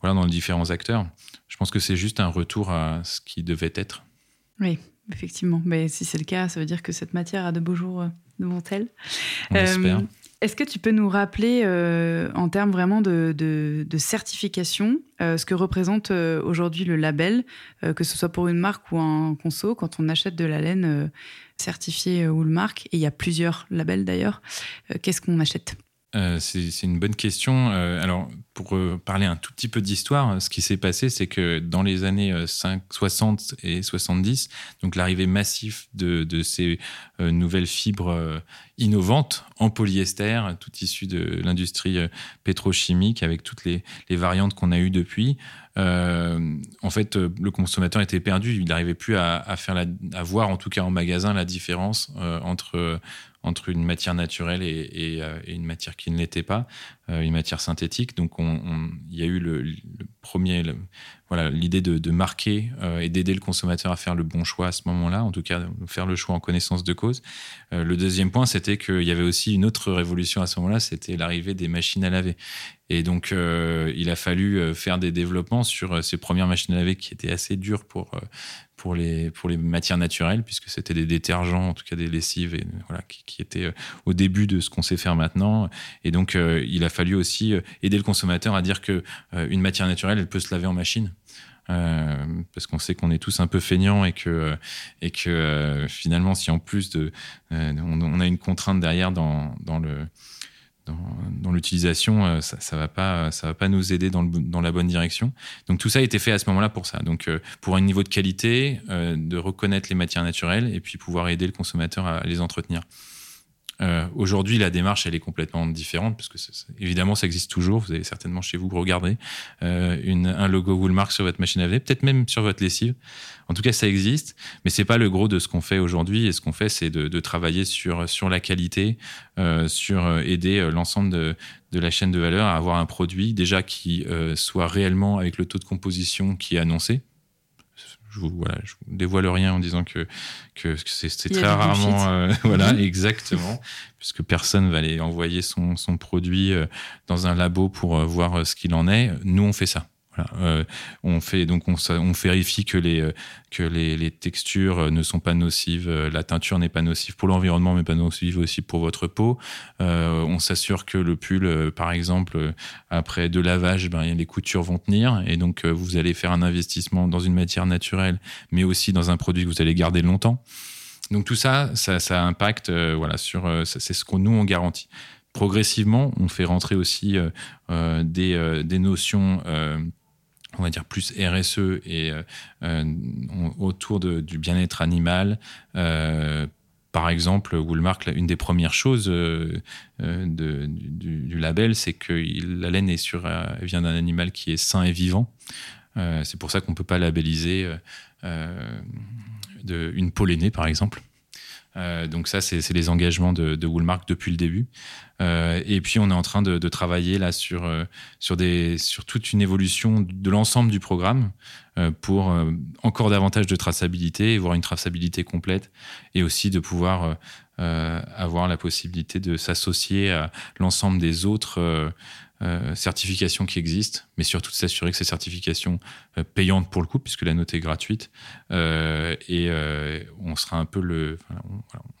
voilà, 0.00 0.14
dans 0.14 0.24
les 0.24 0.30
différents 0.30 0.70
acteurs. 0.70 1.06
Je 1.48 1.56
pense 1.56 1.70
que 1.70 1.78
c'est 1.78 1.96
juste 1.96 2.20
un 2.20 2.28
retour 2.28 2.70
à 2.70 3.02
ce 3.04 3.20
qui 3.20 3.42
devait 3.42 3.72
être. 3.74 4.04
Oui, 4.60 4.78
effectivement. 5.12 5.62
Mais 5.64 5.88
si 5.88 6.04
c'est 6.04 6.18
le 6.18 6.24
cas, 6.24 6.48
ça 6.48 6.60
veut 6.60 6.66
dire 6.66 6.82
que 6.82 6.92
cette 6.92 7.14
matière 7.14 7.46
a 7.46 7.52
de 7.52 7.60
beaux 7.60 7.74
jours 7.74 8.02
euh, 8.02 8.08
devant 8.40 8.62
elle. 8.70 8.88
On 9.50 9.56
euh, 9.56 10.00
est-ce 10.40 10.56
que 10.56 10.64
tu 10.64 10.78
peux 10.78 10.90
nous 10.90 11.08
rappeler, 11.08 11.62
euh, 11.64 12.30
en 12.34 12.48
termes 12.48 12.70
vraiment 12.70 13.02
de, 13.02 13.34
de, 13.36 13.98
certification, 13.98 14.98
euh, 15.20 15.36
ce 15.36 15.44
que 15.44 15.54
représente 15.54 16.10
aujourd'hui 16.10 16.84
le 16.84 16.96
label, 16.96 17.44
que 17.82 18.04
ce 18.04 18.16
soit 18.16 18.30
pour 18.30 18.48
une 18.48 18.58
marque 18.58 18.90
ou 18.90 18.98
un 18.98 19.36
conso, 19.40 19.74
quand 19.74 20.00
on 20.00 20.08
achète 20.08 20.34
de 20.36 20.46
la 20.46 20.60
laine 20.60 21.10
certifiée 21.60 22.28
ou 22.28 22.42
le 22.42 22.50
marque, 22.50 22.86
et 22.86 22.96
il 22.96 23.00
y 23.00 23.06
a 23.06 23.10
plusieurs 23.10 23.66
labels 23.70 24.04
d'ailleurs, 24.04 24.42
qu'est-ce 25.02 25.20
qu'on 25.20 25.38
achète? 25.40 25.76
Euh, 26.16 26.40
c'est 26.40 26.82
une 26.82 26.98
bonne 26.98 27.14
question. 27.14 27.70
Euh, 27.70 28.02
alors, 28.02 28.28
pour 28.52 28.74
euh, 28.74 29.00
parler 29.02 29.26
un 29.26 29.36
tout 29.36 29.52
petit 29.52 29.68
peu 29.68 29.80
d'histoire, 29.80 30.42
ce 30.42 30.50
qui 30.50 30.60
s'est 30.60 30.76
passé, 30.76 31.08
c'est 31.08 31.28
que 31.28 31.60
dans 31.60 31.82
les 31.82 32.02
années 32.02 32.34
5, 32.46 32.82
60 32.90 33.54
et 33.62 33.82
70, 33.82 34.48
donc 34.82 34.96
l'arrivée 34.96 35.28
massive 35.28 35.86
de 35.94 36.42
ces 36.42 36.78
nouvelles 37.20 37.66
fibres 37.66 38.42
innovantes 38.78 39.44
en 39.60 39.70
polyester, 39.70 40.40
tout 40.58 40.72
issu 40.80 41.06
de 41.06 41.40
l'industrie 41.44 41.98
pétrochimique, 42.42 43.22
avec 43.22 43.44
toutes 43.44 43.64
les, 43.64 43.84
variantes 44.10 44.54
qu'on 44.54 44.72
a 44.72 44.78
eues 44.78 44.90
depuis, 44.90 45.36
en 45.76 46.90
fait, 46.90 47.16
le 47.16 47.50
consommateur 47.50 48.02
était 48.02 48.20
perdu. 48.20 48.54
Il 48.54 48.64
n'arrivait 48.64 48.94
plus 48.94 49.16
à, 49.16 49.54
faire 49.56 49.74
la, 49.74 49.86
voir, 50.22 50.48
en 50.48 50.56
tout 50.56 50.70
cas 50.70 50.82
en 50.82 50.90
magasin, 50.90 51.34
la 51.34 51.44
différence 51.44 52.12
entre 53.42 53.68
une 53.68 53.84
matière 53.84 54.14
naturelle 54.14 54.62
et, 54.62 55.18
euh, 55.22 55.40
une 55.46 55.64
matière 55.64 55.96
qui 55.96 56.10
ne 56.10 56.18
l'était 56.18 56.42
pas, 56.42 56.66
euh, 57.08 57.20
une 57.20 57.32
matière 57.32 57.60
synthétique. 57.60 58.16
Donc, 58.16 58.32
il 58.38 59.16
y 59.18 59.22
a 59.22 59.26
eu 59.26 59.38
le, 59.38 59.64
premier, 60.20 60.62
voilà, 61.30 61.48
l'idée 61.48 61.80
de, 61.80 62.10
marquer 62.10 62.70
euh, 62.82 62.98
et 62.98 63.08
d'aider 63.08 63.32
le 63.32 63.40
consommateur 63.40 63.92
à 63.92 63.96
faire 63.96 64.14
le 64.14 64.24
bon 64.24 64.44
choix 64.44 64.66
à 64.66 64.72
ce 64.72 64.82
moment-là, 64.86 65.24
en 65.24 65.30
tout 65.30 65.42
cas 65.42 65.62
faire 65.86 66.06
le 66.06 66.16
choix 66.16 66.34
en 66.34 66.40
connaissance 66.40 66.84
de 66.84 66.92
cause. 66.92 67.22
le 67.70 67.96
deuxième 67.96 68.30
point, 68.30 68.46
c'était 68.46 68.76
qu'il 68.76 69.02
y 69.02 69.10
avait 69.10 69.22
aussi 69.22 69.54
une 69.54 69.64
autre 69.64 69.92
révolution 69.92 70.42
à 70.42 70.46
ce 70.46 70.58
moment-là, 70.60 70.80
c'était 70.80 71.16
l'arrivée 71.16 71.54
des 71.54 71.68
machines 71.68 72.04
à 72.04 72.10
laver. 72.10 72.36
Et 72.88 73.04
donc, 73.04 73.32
il 73.32 74.10
a 74.10 74.16
fallu 74.16 74.74
faire 74.74 74.98
des 74.98 75.12
développements 75.12 75.62
sur 75.62 76.02
ces 76.02 76.16
premières 76.16 76.48
machines 76.48 76.74
à 76.74 76.78
laver 76.78 76.96
qui 76.96 77.14
étaient 77.14 77.30
assez 77.30 77.56
dures 77.56 77.84
pour, 77.84 78.10
pour 78.80 78.94
les, 78.94 79.30
pour 79.30 79.50
les 79.50 79.58
matières 79.58 79.98
naturelles, 79.98 80.42
puisque 80.42 80.70
c'était 80.70 80.94
des 80.94 81.04
détergents, 81.04 81.68
en 81.68 81.74
tout 81.74 81.84
cas 81.84 81.96
des 81.96 82.06
lessives, 82.06 82.54
et, 82.54 82.64
voilà, 82.88 83.02
qui, 83.08 83.42
étaient 83.42 83.66
euh, 83.66 83.72
au 84.06 84.14
début 84.14 84.46
de 84.46 84.58
ce 84.60 84.70
qu'on 84.70 84.80
sait 84.80 84.96
faire 84.96 85.16
maintenant. 85.16 85.68
Et 86.02 86.10
donc, 86.10 86.34
euh, 86.34 86.64
il 86.66 86.82
a 86.82 86.88
fallu 86.88 87.14
aussi 87.14 87.52
euh, 87.52 87.60
aider 87.82 87.98
le 87.98 88.02
consommateur 88.02 88.54
à 88.54 88.62
dire 88.62 88.80
que 88.80 89.04
une 89.34 89.60
matière 89.60 89.86
naturelle, 89.86 90.18
elle 90.18 90.30
peut 90.30 90.40
se 90.40 90.54
laver 90.54 90.66
en 90.66 90.72
machine. 90.72 91.12
parce 91.66 92.66
qu'on 92.66 92.78
sait 92.78 92.94
qu'on 92.94 93.10
est 93.10 93.18
tous 93.18 93.38
un 93.40 93.46
peu 93.46 93.60
feignants 93.60 94.06
et 94.06 94.12
que, 94.12 94.56
et 95.02 95.10
que 95.10 95.84
finalement, 95.88 96.34
si 96.34 96.50
en 96.50 96.58
plus 96.58 96.88
de, 96.88 97.12
on, 97.50 98.00
on, 98.00 98.18
a 98.18 98.26
une 98.26 98.38
contrainte 98.38 98.80
derrière 98.80 99.12
dans, 99.12 99.54
dans 99.60 99.78
le, 99.78 100.06
dans, 101.30 101.52
l'utilisation, 101.52 102.24
euh, 102.24 102.40
ça, 102.40 102.58
ça 102.60 102.76
va 102.76 102.88
pas, 102.88 103.30
ça 103.30 103.48
va 103.48 103.54
pas 103.54 103.68
nous 103.68 103.92
aider 103.92 104.10
dans, 104.10 104.22
dans, 104.22 104.60
la 104.60 104.72
bonne 104.72 104.86
direction. 104.86 105.32
Donc 105.68 105.78
tout 105.78 105.88
ça 105.88 105.98
a 105.98 106.02
été 106.02 106.18
fait 106.18 106.32
à 106.32 106.38
ce 106.38 106.48
moment-là 106.48 106.68
pour 106.68 106.86
ça. 106.86 106.98
Donc 106.98 107.28
euh, 107.28 107.40
pour 107.60 107.76
un 107.76 107.80
niveau 107.80 108.02
de 108.02 108.08
qualité, 108.08 108.80
euh, 108.88 109.16
de 109.18 109.36
reconnaître 109.36 109.88
les 109.88 109.94
matières 109.94 110.24
naturelles 110.24 110.74
et 110.74 110.80
puis 110.80 110.98
pouvoir 110.98 111.28
aider 111.28 111.46
le 111.46 111.52
consommateur 111.52 112.06
à 112.06 112.22
les 112.24 112.40
entretenir. 112.40 112.82
Euh, 113.80 114.06
Aujourd'hui, 114.14 114.58
la 114.58 114.70
démarche, 114.70 115.06
elle 115.06 115.14
est 115.14 115.20
complètement 115.20 115.66
différente, 115.66 116.16
parce 116.16 116.28
que 116.28 116.38
évidemment, 116.78 117.14
ça 117.14 117.26
existe 117.26 117.50
toujours. 117.50 117.80
Vous 117.80 117.92
avez 117.92 118.04
certainement 118.04 118.42
chez 118.42 118.56
vous 118.56 118.68
regardé 118.68 119.16
euh, 119.62 119.98
une, 120.02 120.26
un 120.26 120.48
logo 120.48 120.74
Woolmark 120.74 121.12
sur 121.12 121.24
votre 121.24 121.40
machine 121.40 121.60
à 121.60 121.64
laver, 121.64 121.80
peut-être 121.80 122.02
même 122.02 122.28
sur 122.28 122.42
votre 122.42 122.62
lessive. 122.62 122.94
En 123.48 123.54
tout 123.54 123.62
cas, 123.62 123.72
ça 123.72 123.88
existe, 123.88 124.36
mais 124.64 124.70
c'est 124.70 124.84
pas 124.84 124.96
le 124.96 125.10
gros 125.10 125.26
de 125.26 125.40
ce 125.40 125.48
qu'on 125.48 125.60
fait 125.60 125.78
aujourd'hui. 125.78 126.26
Et 126.26 126.32
ce 126.32 126.40
qu'on 126.40 126.52
fait, 126.52 126.68
c'est 126.68 126.88
de, 126.88 127.08
de, 127.08 127.20
travailler 127.20 127.64
sur 127.64 128.08
sur 128.08 128.28
la 128.28 128.38
qualité, 128.38 128.96
euh, 129.38 129.66
sur 129.66 130.06
euh, 130.06 130.22
aider 130.22 130.58
euh, 130.58 130.70
l'ensemble 130.70 131.10
de, 131.10 131.34
de 131.72 131.80
la 131.80 131.90
chaîne 131.90 132.12
de 132.12 132.20
valeur 132.20 132.46
à 132.46 132.56
avoir 132.56 132.76
un 132.76 132.86
produit 132.86 133.34
déjà 133.34 133.62
qui 133.62 134.04
euh, 134.06 134.36
soit 134.36 134.68
réellement 134.68 135.18
avec 135.18 135.38
le 135.38 135.46
taux 135.46 135.58
de 135.58 135.64
composition 135.64 136.36
qui 136.36 136.56
est 136.56 136.58
annoncé 136.58 137.00
je 138.10 138.20
vous, 138.20 138.30
voilà, 138.34 138.58
je 138.64 138.72
vous 138.72 138.96
dévoile 138.96 139.26
rien 139.26 139.52
en 139.52 139.60
disant 139.60 139.84
que, 139.84 140.06
que, 140.54 140.76
c'est 140.84 141.08
très 141.30 141.46
rarement. 141.46 142.08
Euh, 142.08 142.32
voilà, 142.44 142.72
mhm. 142.72 142.80
exactement. 142.80 143.60
Puisque 143.98 144.22
personne 144.22 144.70
va 144.70 144.78
aller 144.78 145.00
envoyer 145.00 145.42
son, 145.42 145.76
son 145.76 145.96
produit 145.96 146.52
euh, 146.52 146.66
dans 147.06 147.26
un 147.26 147.34
labo 147.34 147.68
pour 147.68 147.98
euh, 147.98 148.04
voir 148.04 148.46
ce 148.46 148.54
qu'il 148.54 148.74
en 148.74 148.88
est. 148.88 149.12
Nous, 149.24 149.42
on 149.42 149.52
fait 149.52 149.66
ça. 149.66 149.86
Euh, 150.40 150.64
on 151.02 151.20
fait 151.20 151.46
donc 151.46 151.64
on, 151.68 152.12
vérifie 152.12 152.64
que 152.64 152.76
les 152.76 153.00
euh, 153.00 153.12
que 153.50 153.62
les, 153.62 154.10
textures 154.10 154.78
euh, 154.78 154.90
ne 154.90 155.02
sont 155.02 155.20
pas 155.20 155.34
nocives, 155.34 155.90
la 155.90 156.22
teinture 156.24 156.58
n'est 156.58 156.68
pas 156.68 156.82
nocive 156.82 157.16
pour 157.16 157.28
l'environnement, 157.28 157.74
mais 157.74 157.84
pas 157.84 157.94
nocive 157.94 158.38
aussi 158.38 158.62
pour 158.62 158.80
votre 158.80 159.06
peau. 159.06 159.38
on 159.78 160.38
s'assure 160.38 160.84
que 160.84 160.98
le 160.98 161.16
pull, 161.16 161.72
par 161.72 161.92
exemple, 161.92 162.52
après 162.90 163.28
deux 163.28 163.42
lavages, 163.42 163.88
ben, 163.88 164.02
les 164.02 164.26
coutures 164.26 164.62
vont 164.62 164.78
tenir, 164.78 165.22
et 165.26 165.36
donc 165.36 165.64
vous 165.64 165.96
allez 165.96 166.14
faire 166.14 166.32
un 166.32 166.42
investissement 166.42 167.08
dans 167.08 167.20
une 167.20 167.34
matière 167.34 167.66
naturelle, 167.66 168.20
mais 168.50 168.64
aussi 168.64 168.92
dans 168.92 169.10
un 169.10 169.16
produit 169.16 169.44
que 169.44 169.48
vous 169.48 169.62
allez 169.62 169.74
garder 169.74 170.02
longtemps. 170.02 170.42
Donc 171.10 171.24
tout 171.24 171.34
ça, 171.34 171.70
ça, 171.74 171.98
ça 171.98 172.22
impacte, 172.24 172.70
voilà, 172.70 173.16
sur, 173.16 173.48
c'est 173.64 173.92
ce 173.92 174.04
que 174.04 174.16
nous 174.16 174.32
on 174.32 174.44
garantit 174.44 174.88
progressivement, 175.32 176.12
on 176.18 176.28
fait 176.28 176.44
rentrer 176.44 176.74
aussi 176.74 177.16
euh, 177.70 178.02
des, 178.02 178.62
des, 178.64 178.78
notions 178.78 179.40
on 180.58 180.62
va 180.62 180.70
dire 180.70 180.84
plus 180.84 181.12
RSE 181.12 181.80
et 181.84 182.10
euh, 182.10 182.22
euh, 182.62 182.84
autour 183.58 184.00
du 184.00 184.38
bien-être 184.38 184.82
animal. 184.82 185.38
Euh, 185.76 186.46
par 186.92 187.08
exemple, 187.08 187.54
Woolmark, 187.54 188.08
une 188.08 188.26
des 188.26 188.36
premières 188.36 188.74
choses 188.74 189.06
du, 189.06 189.62
label, 191.38 191.76
c'est 191.76 191.92
que 191.92 192.12
la 192.60 192.70
laine 192.70 192.88
est 192.88 192.96
sur, 192.96 193.30
vient 193.62 193.82
d'un 193.82 193.94
animal 193.94 194.32
qui 194.32 194.50
est 194.50 194.56
sain 194.56 194.82
et 194.82 194.90
vivant. 194.90 195.32
c'est 195.94 196.36
pour 196.36 196.50
ça 196.50 196.60
qu'on 196.60 196.72
ne 196.72 196.76
peut 196.76 196.82
pas 196.82 196.98
labelliser 196.98 197.72
une 198.24 200.10
peau 200.10 200.24
lainée, 200.26 200.50
par 200.50 200.66
exemple. 200.66 201.00
Euh, 201.76 202.06
donc 202.06 202.28
ça, 202.28 202.40
c'est 202.40 202.72
les 202.72 202.88
engagements 202.88 203.32
de, 203.32 203.66
Woolmark 203.66 204.08
depuis 204.08 204.30
le 204.30 204.36
début. 204.36 204.66
Euh, 205.20 205.62
et 205.66 205.80
puis 205.80 205.98
on 205.98 206.10
est 206.10 206.14
en 206.14 206.22
train 206.22 206.42
de, 206.42 206.58
travailler 206.68 207.18
là 207.18 207.32
sur 207.32 207.64
euh, 207.64 207.84
sur 208.18 209.04
toute 209.04 209.32
une 209.32 209.42
évolution 209.42 210.00
de 210.00 210.30
l'ensemble 210.30 210.70
du 210.70 210.80
programme 210.80 211.32
pour 212.02 212.30
encore 212.82 213.08
davantage 213.08 213.46
de 213.46 213.56
traçabilité, 213.56 214.36
voire 214.36 214.52
une 214.52 214.60
traçabilité 214.60 215.24
complète, 215.24 215.72
et 216.14 216.22
aussi 216.22 216.50
de 216.50 216.60
pouvoir 216.60 217.16
avoir 217.56 218.48
la 218.48 218.58
possibilité 218.58 219.18
de 219.18 219.38
s'associer 219.38 220.10
à 220.10 220.30
l'ensemble 220.58 220.98
des 220.98 221.24
autres 221.24 221.92
euh, 222.42 222.74
certifications 222.74 223.44
qui 223.44 223.58
existent, 223.58 224.00
mais 224.16 224.24
surtout 224.24 224.50
de 224.50 224.56
s'assurer 224.56 224.90
que 224.92 224.96
ces 224.96 225.04
certifications 225.04 225.78
euh, 226.16 226.24
payantes 226.24 226.70
pour 226.70 226.80
le 226.80 226.88
coup, 226.88 226.98
puisque 226.98 227.20
la 227.20 227.34
note 227.34 227.52
est 227.52 227.60
gratuite, 227.60 228.10
euh, 228.50 229.14
et 229.28 229.50
on 230.18 230.36
sera 230.36 230.56
un 230.56 230.64
peu 230.64 230.80
le, 230.80 231.18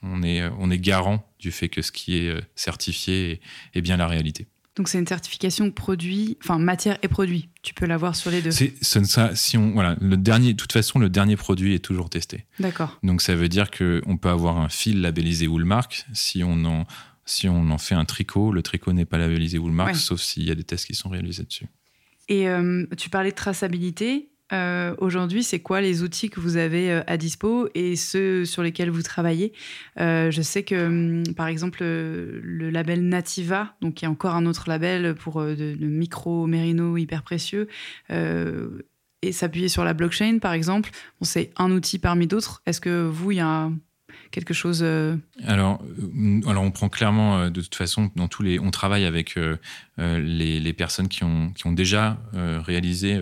on, 0.02 0.22
est, 0.22 0.42
on 0.58 0.70
est 0.70 0.78
garant 0.78 1.28
du 1.38 1.52
fait 1.52 1.68
que 1.68 1.82
ce 1.82 1.92
qui 1.92 2.16
est 2.16 2.34
certifié 2.54 3.40
est, 3.74 3.80
bien 3.82 3.98
la 3.98 4.06
réalité. 4.06 4.46
Donc 4.76 4.88
c'est 4.88 4.98
une 4.98 5.06
certification 5.06 5.70
produit, 5.70 6.38
enfin 6.42 6.58
matière 6.58 6.96
et 7.02 7.08
produit. 7.08 7.50
Tu 7.60 7.74
peux 7.74 7.84
l'avoir 7.84 8.16
sur 8.16 8.30
les 8.30 8.40
deux. 8.40 8.50
C'est 8.50 8.72
ça. 8.80 9.34
Si 9.34 9.58
on 9.58 9.72
voilà, 9.72 9.96
le 10.00 10.16
dernier, 10.16 10.52
de 10.52 10.56
toute 10.56 10.72
façon, 10.72 10.98
le 10.98 11.10
dernier 11.10 11.36
produit 11.36 11.74
est 11.74 11.84
toujours 11.84 12.08
testé. 12.08 12.46
D'accord. 12.60 12.98
Donc 13.02 13.20
ça 13.20 13.34
veut 13.34 13.48
dire 13.48 13.70
que 13.70 14.00
on 14.06 14.16
peut 14.16 14.30
avoir 14.30 14.56
un 14.56 14.70
fil 14.70 15.02
labellisé 15.02 15.48
Woolmark 15.48 16.06
si 16.14 16.42
on 16.44 16.64
en 16.64 16.86
si 17.24 17.48
on 17.48 17.70
en 17.70 17.78
fait 17.78 17.94
un 17.94 18.04
tricot, 18.04 18.52
le 18.52 18.62
tricot 18.62 18.92
n'est 18.92 19.04
pas 19.04 19.18
labellisé 19.18 19.58
Woolmark, 19.58 19.94
sauf 19.96 20.20
s'il 20.20 20.44
y 20.44 20.50
a 20.50 20.54
des 20.54 20.64
tests 20.64 20.86
qui 20.86 20.94
sont 20.94 21.08
réalisés 21.08 21.44
dessus. 21.44 21.66
Et 22.28 22.48
euh, 22.48 22.86
tu 22.96 23.10
parlais 23.10 23.30
de 23.30 23.36
traçabilité. 23.36 24.30
Euh, 24.52 24.94
aujourd'hui, 24.98 25.44
c'est 25.44 25.60
quoi 25.60 25.80
les 25.80 26.02
outils 26.02 26.28
que 26.28 26.40
vous 26.40 26.56
avez 26.56 26.90
euh, 26.90 27.02
à 27.06 27.16
dispo 27.16 27.68
et 27.74 27.94
ceux 27.94 28.44
sur 28.44 28.62
lesquels 28.62 28.90
vous 28.90 29.02
travaillez? 29.02 29.52
Je 29.96 30.40
sais 30.42 30.62
que, 30.62 30.86
hum, 30.86 31.34
par 31.34 31.48
exemple, 31.48 31.82
le 31.82 32.70
label 32.70 33.08
Nativa, 33.08 33.76
donc 33.80 33.94
qui 33.94 34.04
est 34.04 34.08
encore 34.08 34.34
un 34.34 34.46
autre 34.46 34.68
label 34.68 35.14
pour 35.14 35.42
de, 35.42 35.76
micro 35.80 36.46
mérino 36.46 36.96
hyper 36.96 37.22
précieux, 37.22 37.68
et 39.22 39.32
s'appuyer 39.32 39.68
sur 39.68 39.84
la 39.84 39.92
blockchain, 39.92 40.38
par 40.38 40.52
exemple, 40.52 40.90
c'est 41.20 41.52
un 41.56 41.70
outil 41.72 41.98
parmi 41.98 42.26
d'autres. 42.26 42.62
Est-ce 42.64 42.80
que 42.80 43.06
vous, 43.06 43.32
il 43.32 43.36
y 43.36 43.40
a 43.40 43.70
quelque 44.30 44.54
chose 44.54 44.80
euh, 44.82 45.16
alors, 45.44 45.82
euh, 45.82 46.40
alors, 46.48 46.62
on 46.62 46.70
prend 46.70 46.88
clairement, 46.88 47.38
euh, 47.38 47.50
de 47.50 47.60
toute 47.60 47.74
façon, 47.74 48.10
dans 48.16 48.28
tous 48.28 48.42
les, 48.42 48.58
on 48.58 48.70
travaille 48.70 49.04
avec 49.04 49.38
les, 49.98 50.72
personnes 50.72 51.08
qui 51.08 51.24
ont, 51.24 51.50
qui 51.50 51.66
ont 51.66 51.72
déjà 51.72 52.18
réalisé 52.32 53.20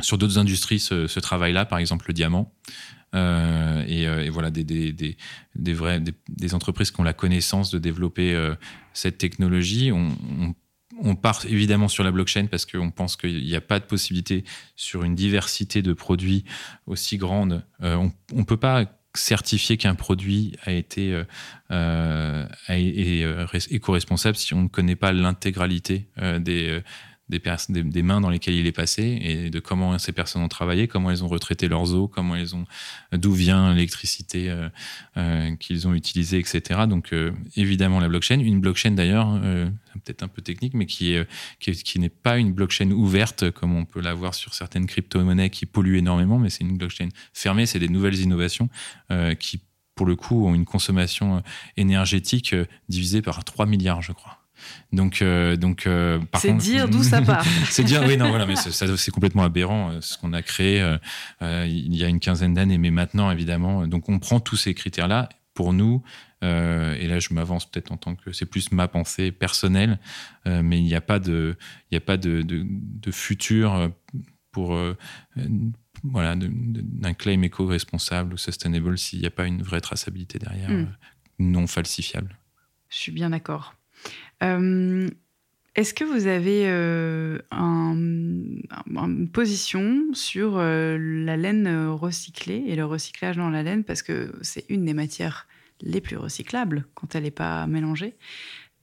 sur 0.00 0.18
d'autres 0.18 0.38
industries 0.38 0.78
ce, 0.78 1.18
travail-là, 1.18 1.64
par 1.64 1.78
exemple 1.78 2.06
le 2.08 2.14
diamant. 2.14 2.52
et, 3.14 4.28
voilà 4.30 4.50
des, 4.50 4.64
des, 4.64 4.92
des, 4.92 5.16
des, 5.56 6.54
entreprises 6.54 6.90
qui 6.90 7.00
ont 7.00 7.04
la 7.04 7.14
connaissance 7.14 7.70
de 7.70 7.78
développer 7.78 8.52
cette 8.92 9.18
technologie. 9.18 9.90
On, 9.92 10.14
on, 11.00 11.16
part 11.16 11.44
évidemment 11.46 11.88
sur 11.88 12.04
la 12.04 12.12
blockchain 12.12 12.46
parce 12.46 12.66
qu'on 12.66 12.90
pense 12.90 13.16
qu'il 13.16 13.42
n'y 13.42 13.56
a 13.56 13.60
pas 13.60 13.80
de 13.80 13.86
possibilité 13.86 14.44
sur 14.76 15.02
une 15.02 15.14
diversité 15.14 15.82
de 15.82 15.94
produits 15.94 16.44
aussi 16.86 17.16
grande. 17.16 17.64
on 17.80 18.12
ne 18.32 18.44
peut 18.44 18.58
pas 18.58 18.86
certifier 19.14 19.76
qu'un 19.76 19.94
produit 19.94 20.52
a 20.64 20.72
été 20.72 21.12
euh, 21.12 21.24
euh, 21.70 22.46
euh 22.70 23.46
éco-responsable 23.70 24.36
si 24.36 24.54
on 24.54 24.62
ne 24.62 24.68
connaît 24.68 24.96
pas 24.96 25.12
l'intégralité 25.12 26.06
euh, 26.20 26.38
des, 26.38 26.82
des, 27.38 28.02
mains 28.02 28.20
dans 28.20 28.30
lesquelles 28.30 28.54
il 28.54 28.66
est 28.66 28.72
passé 28.72 29.18
et 29.20 29.50
de 29.50 29.60
comment 29.60 29.98
ces 29.98 30.12
personnes 30.12 30.42
ont 30.42 30.48
travaillé, 30.48 30.88
comment 30.88 31.10
elles 31.10 31.24
ont 31.24 31.28
retraité 31.28 31.68
leurs 31.68 31.94
eaux, 31.94 32.08
comment 32.08 32.36
elles 32.36 32.54
ont, 32.54 32.66
d'où 33.12 33.32
vient 33.32 33.74
l'électricité 33.74 34.50
euh, 34.50 34.68
euh, 35.16 35.56
qu'ils 35.56 35.88
ont 35.88 35.94
utilisée, 35.94 36.38
etc. 36.38 36.82
Donc 36.88 37.12
euh, 37.12 37.32
évidemment 37.56 38.00
la 38.00 38.08
blockchain, 38.08 38.40
une 38.40 38.60
blockchain 38.60 38.92
d'ailleurs, 38.92 39.40
peut-être 40.04 40.22
un 40.22 40.28
peu 40.28 40.42
technique, 40.42 40.74
mais 40.74 40.86
qui 40.86 41.12
est 41.14 41.26
qui, 41.60 41.72
qui 41.72 41.98
n'est 41.98 42.08
pas 42.08 42.38
une 42.38 42.52
blockchain 42.52 42.90
ouverte 42.90 43.50
comme 43.50 43.74
on 43.74 43.84
peut 43.84 44.00
l'avoir 44.00 44.34
sur 44.34 44.54
certaines 44.54 44.86
crypto-monnaies 44.86 45.50
qui 45.50 45.66
polluent 45.66 45.98
énormément, 45.98 46.38
mais 46.38 46.50
c'est 46.50 46.64
une 46.64 46.76
blockchain 46.76 47.08
fermée, 47.32 47.66
c'est 47.66 47.78
des 47.78 47.88
nouvelles 47.88 48.20
innovations 48.20 48.68
qui 49.38 49.60
pour 49.94 50.06
le 50.06 50.16
coup 50.16 50.46
ont 50.46 50.54
une 50.54 50.64
consommation 50.64 51.42
énergétique 51.76 52.54
divisée 52.88 53.22
par 53.22 53.44
3 53.44 53.66
milliards, 53.66 54.02
je 54.02 54.12
crois. 54.12 54.41
Donc, 54.92 55.22
euh, 55.22 55.56
donc 55.56 55.86
euh, 55.86 56.20
c'est 56.34 56.52
dire 56.56 56.88
d'où 56.88 57.02
ça 57.02 57.22
part. 57.22 57.44
c'est 57.70 57.84
dire, 57.84 58.02
oui, 58.06 58.16
non, 58.16 58.28
voilà, 58.28 58.46
mais 58.46 58.56
c'est 58.56 59.10
complètement 59.10 59.42
aberrant 59.42 59.90
euh, 59.90 60.00
ce 60.00 60.18
qu'on 60.18 60.32
a 60.32 60.42
créé 60.42 60.78
il 61.40 61.96
y 61.96 62.04
a 62.04 62.08
une 62.08 62.20
quinzaine 62.20 62.54
d'années, 62.54 62.78
mais 62.78 62.90
maintenant, 62.90 63.30
évidemment. 63.30 63.86
Donc, 63.86 64.08
on 64.08 64.18
prend 64.18 64.40
tous 64.40 64.56
ces 64.56 64.74
critères-là. 64.74 65.28
Pour 65.54 65.74
nous, 65.74 66.02
et 66.40 67.06
là, 67.06 67.18
je 67.18 67.34
m'avance 67.34 67.70
peut-être 67.70 67.92
en 67.92 67.98
tant 67.98 68.14
que 68.14 68.32
c'est 68.32 68.46
plus 68.46 68.72
ma 68.72 68.88
pensée 68.88 69.32
personnelle, 69.32 69.98
mais 70.46 70.78
il 70.78 70.84
n'y 70.84 70.94
a 70.94 71.02
pas 71.02 71.18
de, 71.18 71.56
il 71.90 71.94
n'y 71.94 71.98
a 71.98 72.00
pas 72.00 72.16
de, 72.16 72.40
de, 72.40 73.10
futur 73.10 73.90
pour 74.50 74.74
voilà 76.04 76.34
d'un 76.36 77.12
claim 77.12 77.42
éco-responsable 77.42 78.32
ou 78.32 78.36
sustainable 78.38 78.96
s'il 78.96 79.20
n'y 79.20 79.26
a 79.26 79.30
pas 79.30 79.44
une 79.44 79.62
vraie 79.62 79.82
traçabilité 79.82 80.38
derrière, 80.38 80.70
hmm. 80.70 80.88
non 81.38 81.66
falsifiable. 81.66 82.38
Je 82.88 82.98
suis 82.98 83.12
bien 83.12 83.30
d'accord. 83.30 83.74
Euh, 84.42 85.08
Est-ce 85.74 85.94
que 85.94 86.04
vous 86.04 86.26
avez 86.26 86.64
euh, 86.66 87.38
une 87.50 89.28
position 89.32 90.12
sur 90.12 90.58
euh, 90.58 90.98
la 90.98 91.36
laine 91.36 91.88
recyclée 91.88 92.64
et 92.66 92.76
le 92.76 92.84
recyclage 92.84 93.36
dans 93.36 93.50
la 93.50 93.62
laine? 93.62 93.84
Parce 93.84 94.02
que 94.02 94.32
c'est 94.42 94.64
une 94.68 94.84
des 94.84 94.94
matières 94.94 95.46
les 95.80 96.00
plus 96.00 96.16
recyclables 96.16 96.86
quand 96.94 97.14
elle 97.14 97.24
n'est 97.24 97.30
pas 97.30 97.66
mélangée. 97.66 98.14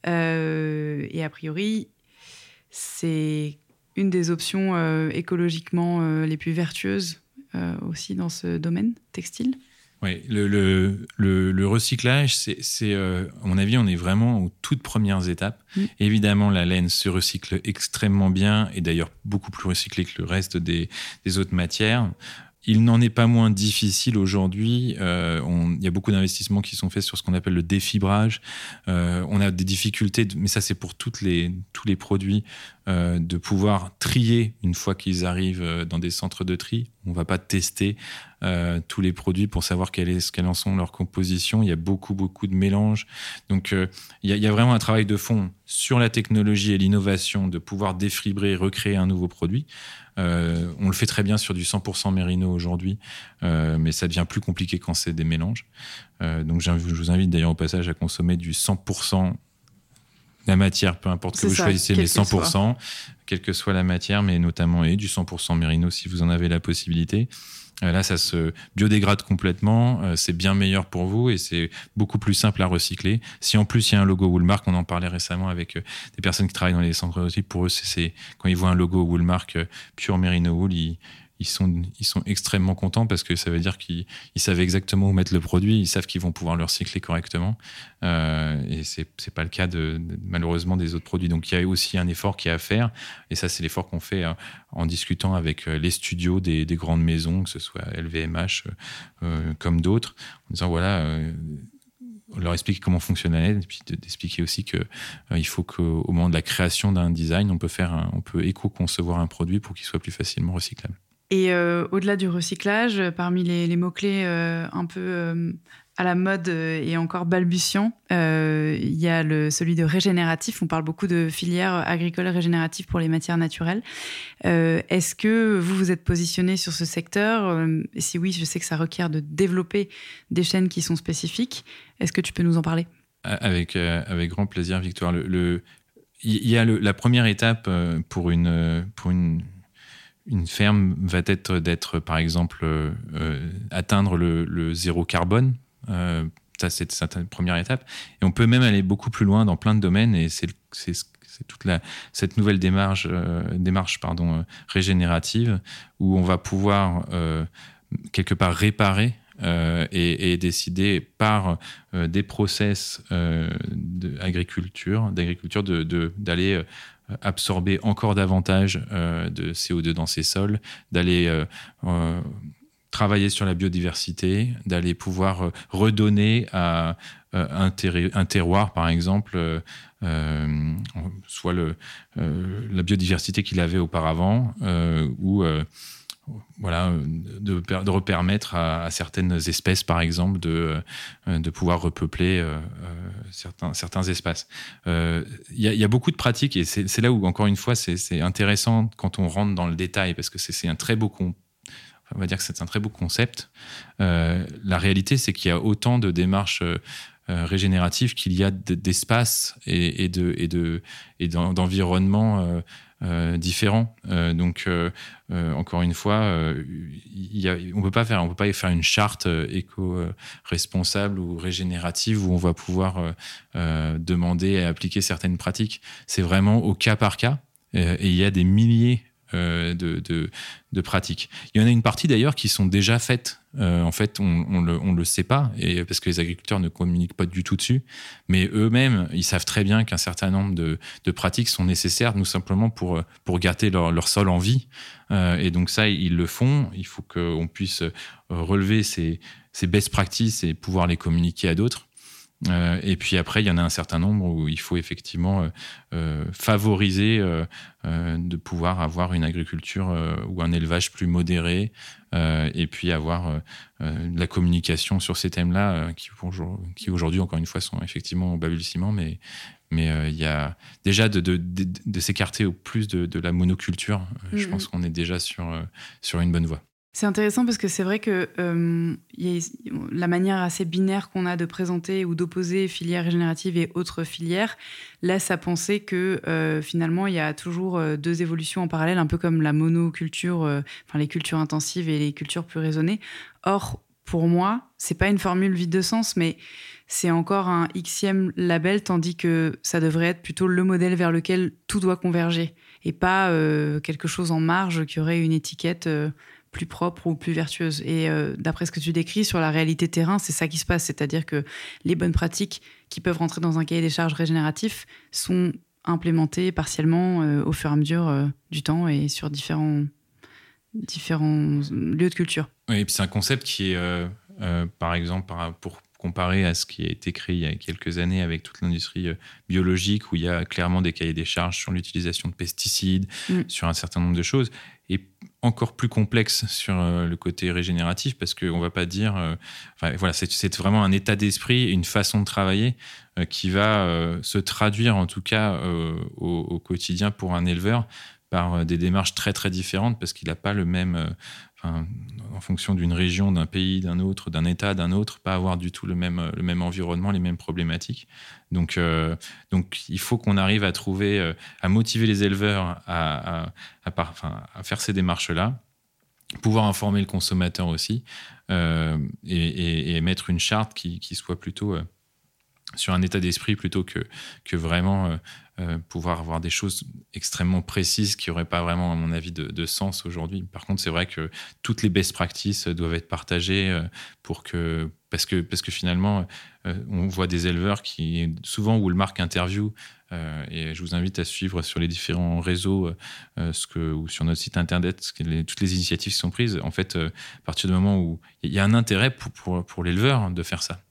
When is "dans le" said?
199.55-199.75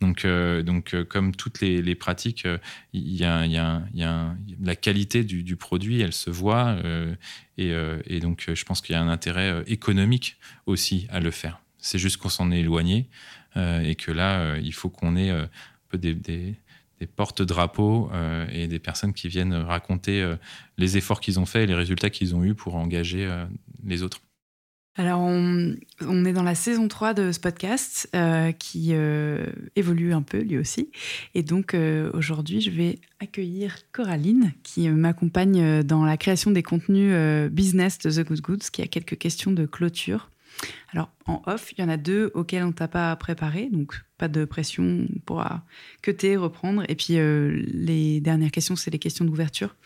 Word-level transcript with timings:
Donc, 0.00 0.24
euh, 0.24 0.62
donc 0.62 0.94
euh, 0.94 1.04
comme 1.04 1.34
toutes 1.34 1.60
les, 1.60 1.94
pratiques, 1.94 2.46
la 2.94 4.76
qualité 4.76 5.24
du, 5.24 5.56
produit, 5.56 6.00
elle 6.00 6.12
se 6.12 6.30
voit. 6.30 6.76
Euh, 6.84 7.14
et, 7.56 8.20
donc, 8.20 8.48
je 8.52 8.64
pense 8.64 8.80
qu'il 8.80 8.94
y 8.94 8.96
a 8.96 9.02
un 9.02 9.08
intérêt 9.08 9.64
économique 9.66 10.36
aussi 10.66 11.06
à 11.10 11.20
le 11.20 11.30
faire. 11.30 11.60
C'est 11.78 11.98
juste 11.98 12.18
qu'on 12.18 12.28
s'en 12.28 12.50
est 12.50 12.60
éloigné 12.60 13.08
et 13.56 13.96
que 13.96 14.12
là, 14.12 14.56
il 14.58 14.72
faut 14.72 14.88
qu'on 14.88 15.16
ait 15.16 15.32
peu 15.88 15.98
des, 15.98 16.14
des, 16.14 16.56
porte-drapeaux 17.16 18.10
et 18.52 18.68
des 18.68 18.78
personnes 18.78 19.12
qui 19.12 19.28
viennent 19.28 19.54
raconter 19.54 20.34
les 20.76 20.96
efforts 20.96 21.20
qu'ils 21.20 21.40
ont 21.40 21.46
faits 21.46 21.64
et 21.64 21.66
les 21.66 21.74
résultats 21.74 22.10
qu'ils 22.10 22.36
ont 22.36 22.44
eus 22.44 22.54
pour 22.54 22.76
engager 22.76 23.28
les 23.84 24.02
autres. 24.04 24.20
Alors, 24.98 25.20
on, 25.20 26.24
est 26.24 26.32
dans 26.32 26.42
la 26.42 26.56
saison 26.56 26.88
3 26.88 27.14
de 27.14 27.30
ce 27.30 27.38
podcast 27.38 28.10
euh, 28.16 28.50
qui 28.50 28.88
euh, 28.90 29.46
évolue 29.76 30.12
un 30.12 30.22
peu 30.22 30.40
lui 30.40 30.58
aussi. 30.58 30.90
Et 31.36 31.44
donc, 31.44 31.72
euh, 31.72 32.10
aujourd'hui, 32.14 32.60
je 32.60 32.72
vais 32.72 32.98
accueillir 33.20 33.76
Coraline 33.92 34.52
qui 34.64 34.88
m'accompagne 34.88 35.84
dans 35.84 36.04
la 36.04 36.16
création 36.16 36.50
des 36.50 36.64
contenus 36.64 37.14
business 37.48 37.98
de 37.98 38.10
The 38.10 38.26
Good 38.26 38.40
Goods, 38.40 38.70
qui 38.72 38.82
a 38.82 38.88
quelques 38.88 39.16
questions 39.16 39.52
de 39.52 39.66
clôture. 39.66 40.30
Alors, 40.92 41.10
en 41.26 41.42
off, 41.46 41.72
il 41.72 41.80
y 41.80 41.84
en 41.84 41.88
a 41.88 41.96
deux 41.96 42.30
auxquels 42.34 42.64
on 42.64 42.72
t'a 42.72 42.88
pas 42.88 43.14
préparé, 43.16 43.68
donc 43.70 43.94
pas 44.16 44.28
de 44.28 44.44
pression, 44.44 45.06
on 45.14 45.18
pourra 45.20 45.62
que 46.02 46.36
reprendre. 46.36 46.82
Et 46.88 46.94
puis, 46.94 47.18
euh, 47.18 47.62
les 47.66 48.20
dernières 48.20 48.50
questions, 48.50 48.74
c'est 48.74 48.90
les 48.90 48.98
questions 48.98 49.24
d'ouverture. 49.24 49.76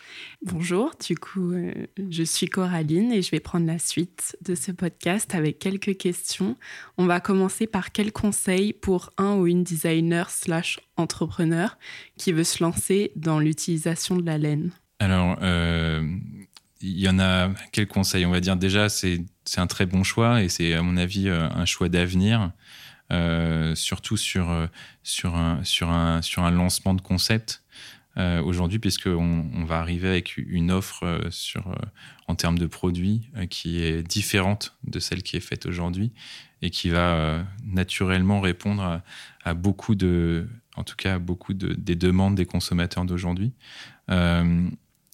Bonjour, 0.42 0.92
du 1.06 1.16
coup, 1.16 1.52
euh, 1.52 1.72
je 2.10 2.22
suis 2.22 2.46
Coraline 2.46 3.12
et 3.12 3.20
je 3.20 3.30
vais 3.30 3.40
prendre 3.40 3.66
la 3.66 3.78
suite 3.78 4.36
de 4.42 4.54
ce 4.54 4.72
podcast 4.72 5.34
avec 5.34 5.58
quelques 5.58 5.96
questions. 5.96 6.56
On 6.98 7.06
va 7.06 7.20
commencer 7.20 7.66
par 7.66 7.92
quel 7.92 8.12
conseil 8.12 8.72
pour 8.72 9.10
un 9.18 9.34
ou 9.34 9.46
une 9.46 9.64
designer 9.64 10.30
slash 10.30 10.80
entrepreneur 10.96 11.76
qui 12.16 12.32
veut 12.32 12.44
se 12.44 12.62
lancer 12.62 13.12
dans 13.16 13.38
l'utilisation 13.38 14.16
de 14.16 14.24
la 14.24 14.38
laine? 14.38 14.70
Alors, 14.98 15.36
euh, 15.42 16.00
il 16.80 16.98
y 16.98 17.08
en 17.08 17.18
a 17.18 17.50
quel 17.72 17.86
conseil? 17.86 18.24
On 18.24 18.30
va 18.30 18.40
dire 18.40 18.56
déjà, 18.56 18.88
c'est 18.88 19.24
un 19.56 19.66
très 19.66 19.86
bon 19.86 20.04
choix 20.04 20.42
et 20.42 20.48
c'est 20.48 20.74
à 20.74 20.82
mon 20.82 20.96
avis 20.96 21.28
euh, 21.28 21.48
un 21.50 21.64
choix 21.64 21.88
d'avenir, 21.88 22.52
euh, 23.10 23.74
surtout 23.74 24.16
sur, 24.16 24.50
euh, 24.50 24.66
sur, 25.02 25.34
un, 25.34 26.50
lancement 26.50 26.94
de 26.94 27.00
concept. 27.00 27.62
aujourd'hui, 28.16 28.78
puisqu'on 28.78 29.50
on 29.54 29.64
va 29.64 29.78
arriver 29.78 30.08
avec 30.08 30.36
une 30.36 30.70
offre 30.70 31.04
en 32.28 32.34
termes 32.34 32.58
de 32.58 32.66
produits 32.66 33.30
qui 33.48 33.82
est 33.82 34.02
différente 34.02 34.76
de 34.84 35.00
celle 35.00 35.22
qui 35.22 35.36
est 35.36 35.40
faite 35.40 35.66
aujourd'hui 35.66 36.12
et 36.60 36.70
qui 36.70 36.90
va 36.90 37.44
naturellement 37.64 38.40
répondre 38.40 39.00
à, 39.44 39.54
beaucoup 39.54 39.94
de, 39.94 40.46
en 40.76 40.84
tout 40.84 40.96
cas, 40.96 41.18
beaucoup 41.18 41.54
de, 41.54 41.72
des 41.72 41.96
demandes 41.96 42.34
des 42.34 42.46
consommateurs 42.46 43.06
d'aujourd'hui 43.06 43.54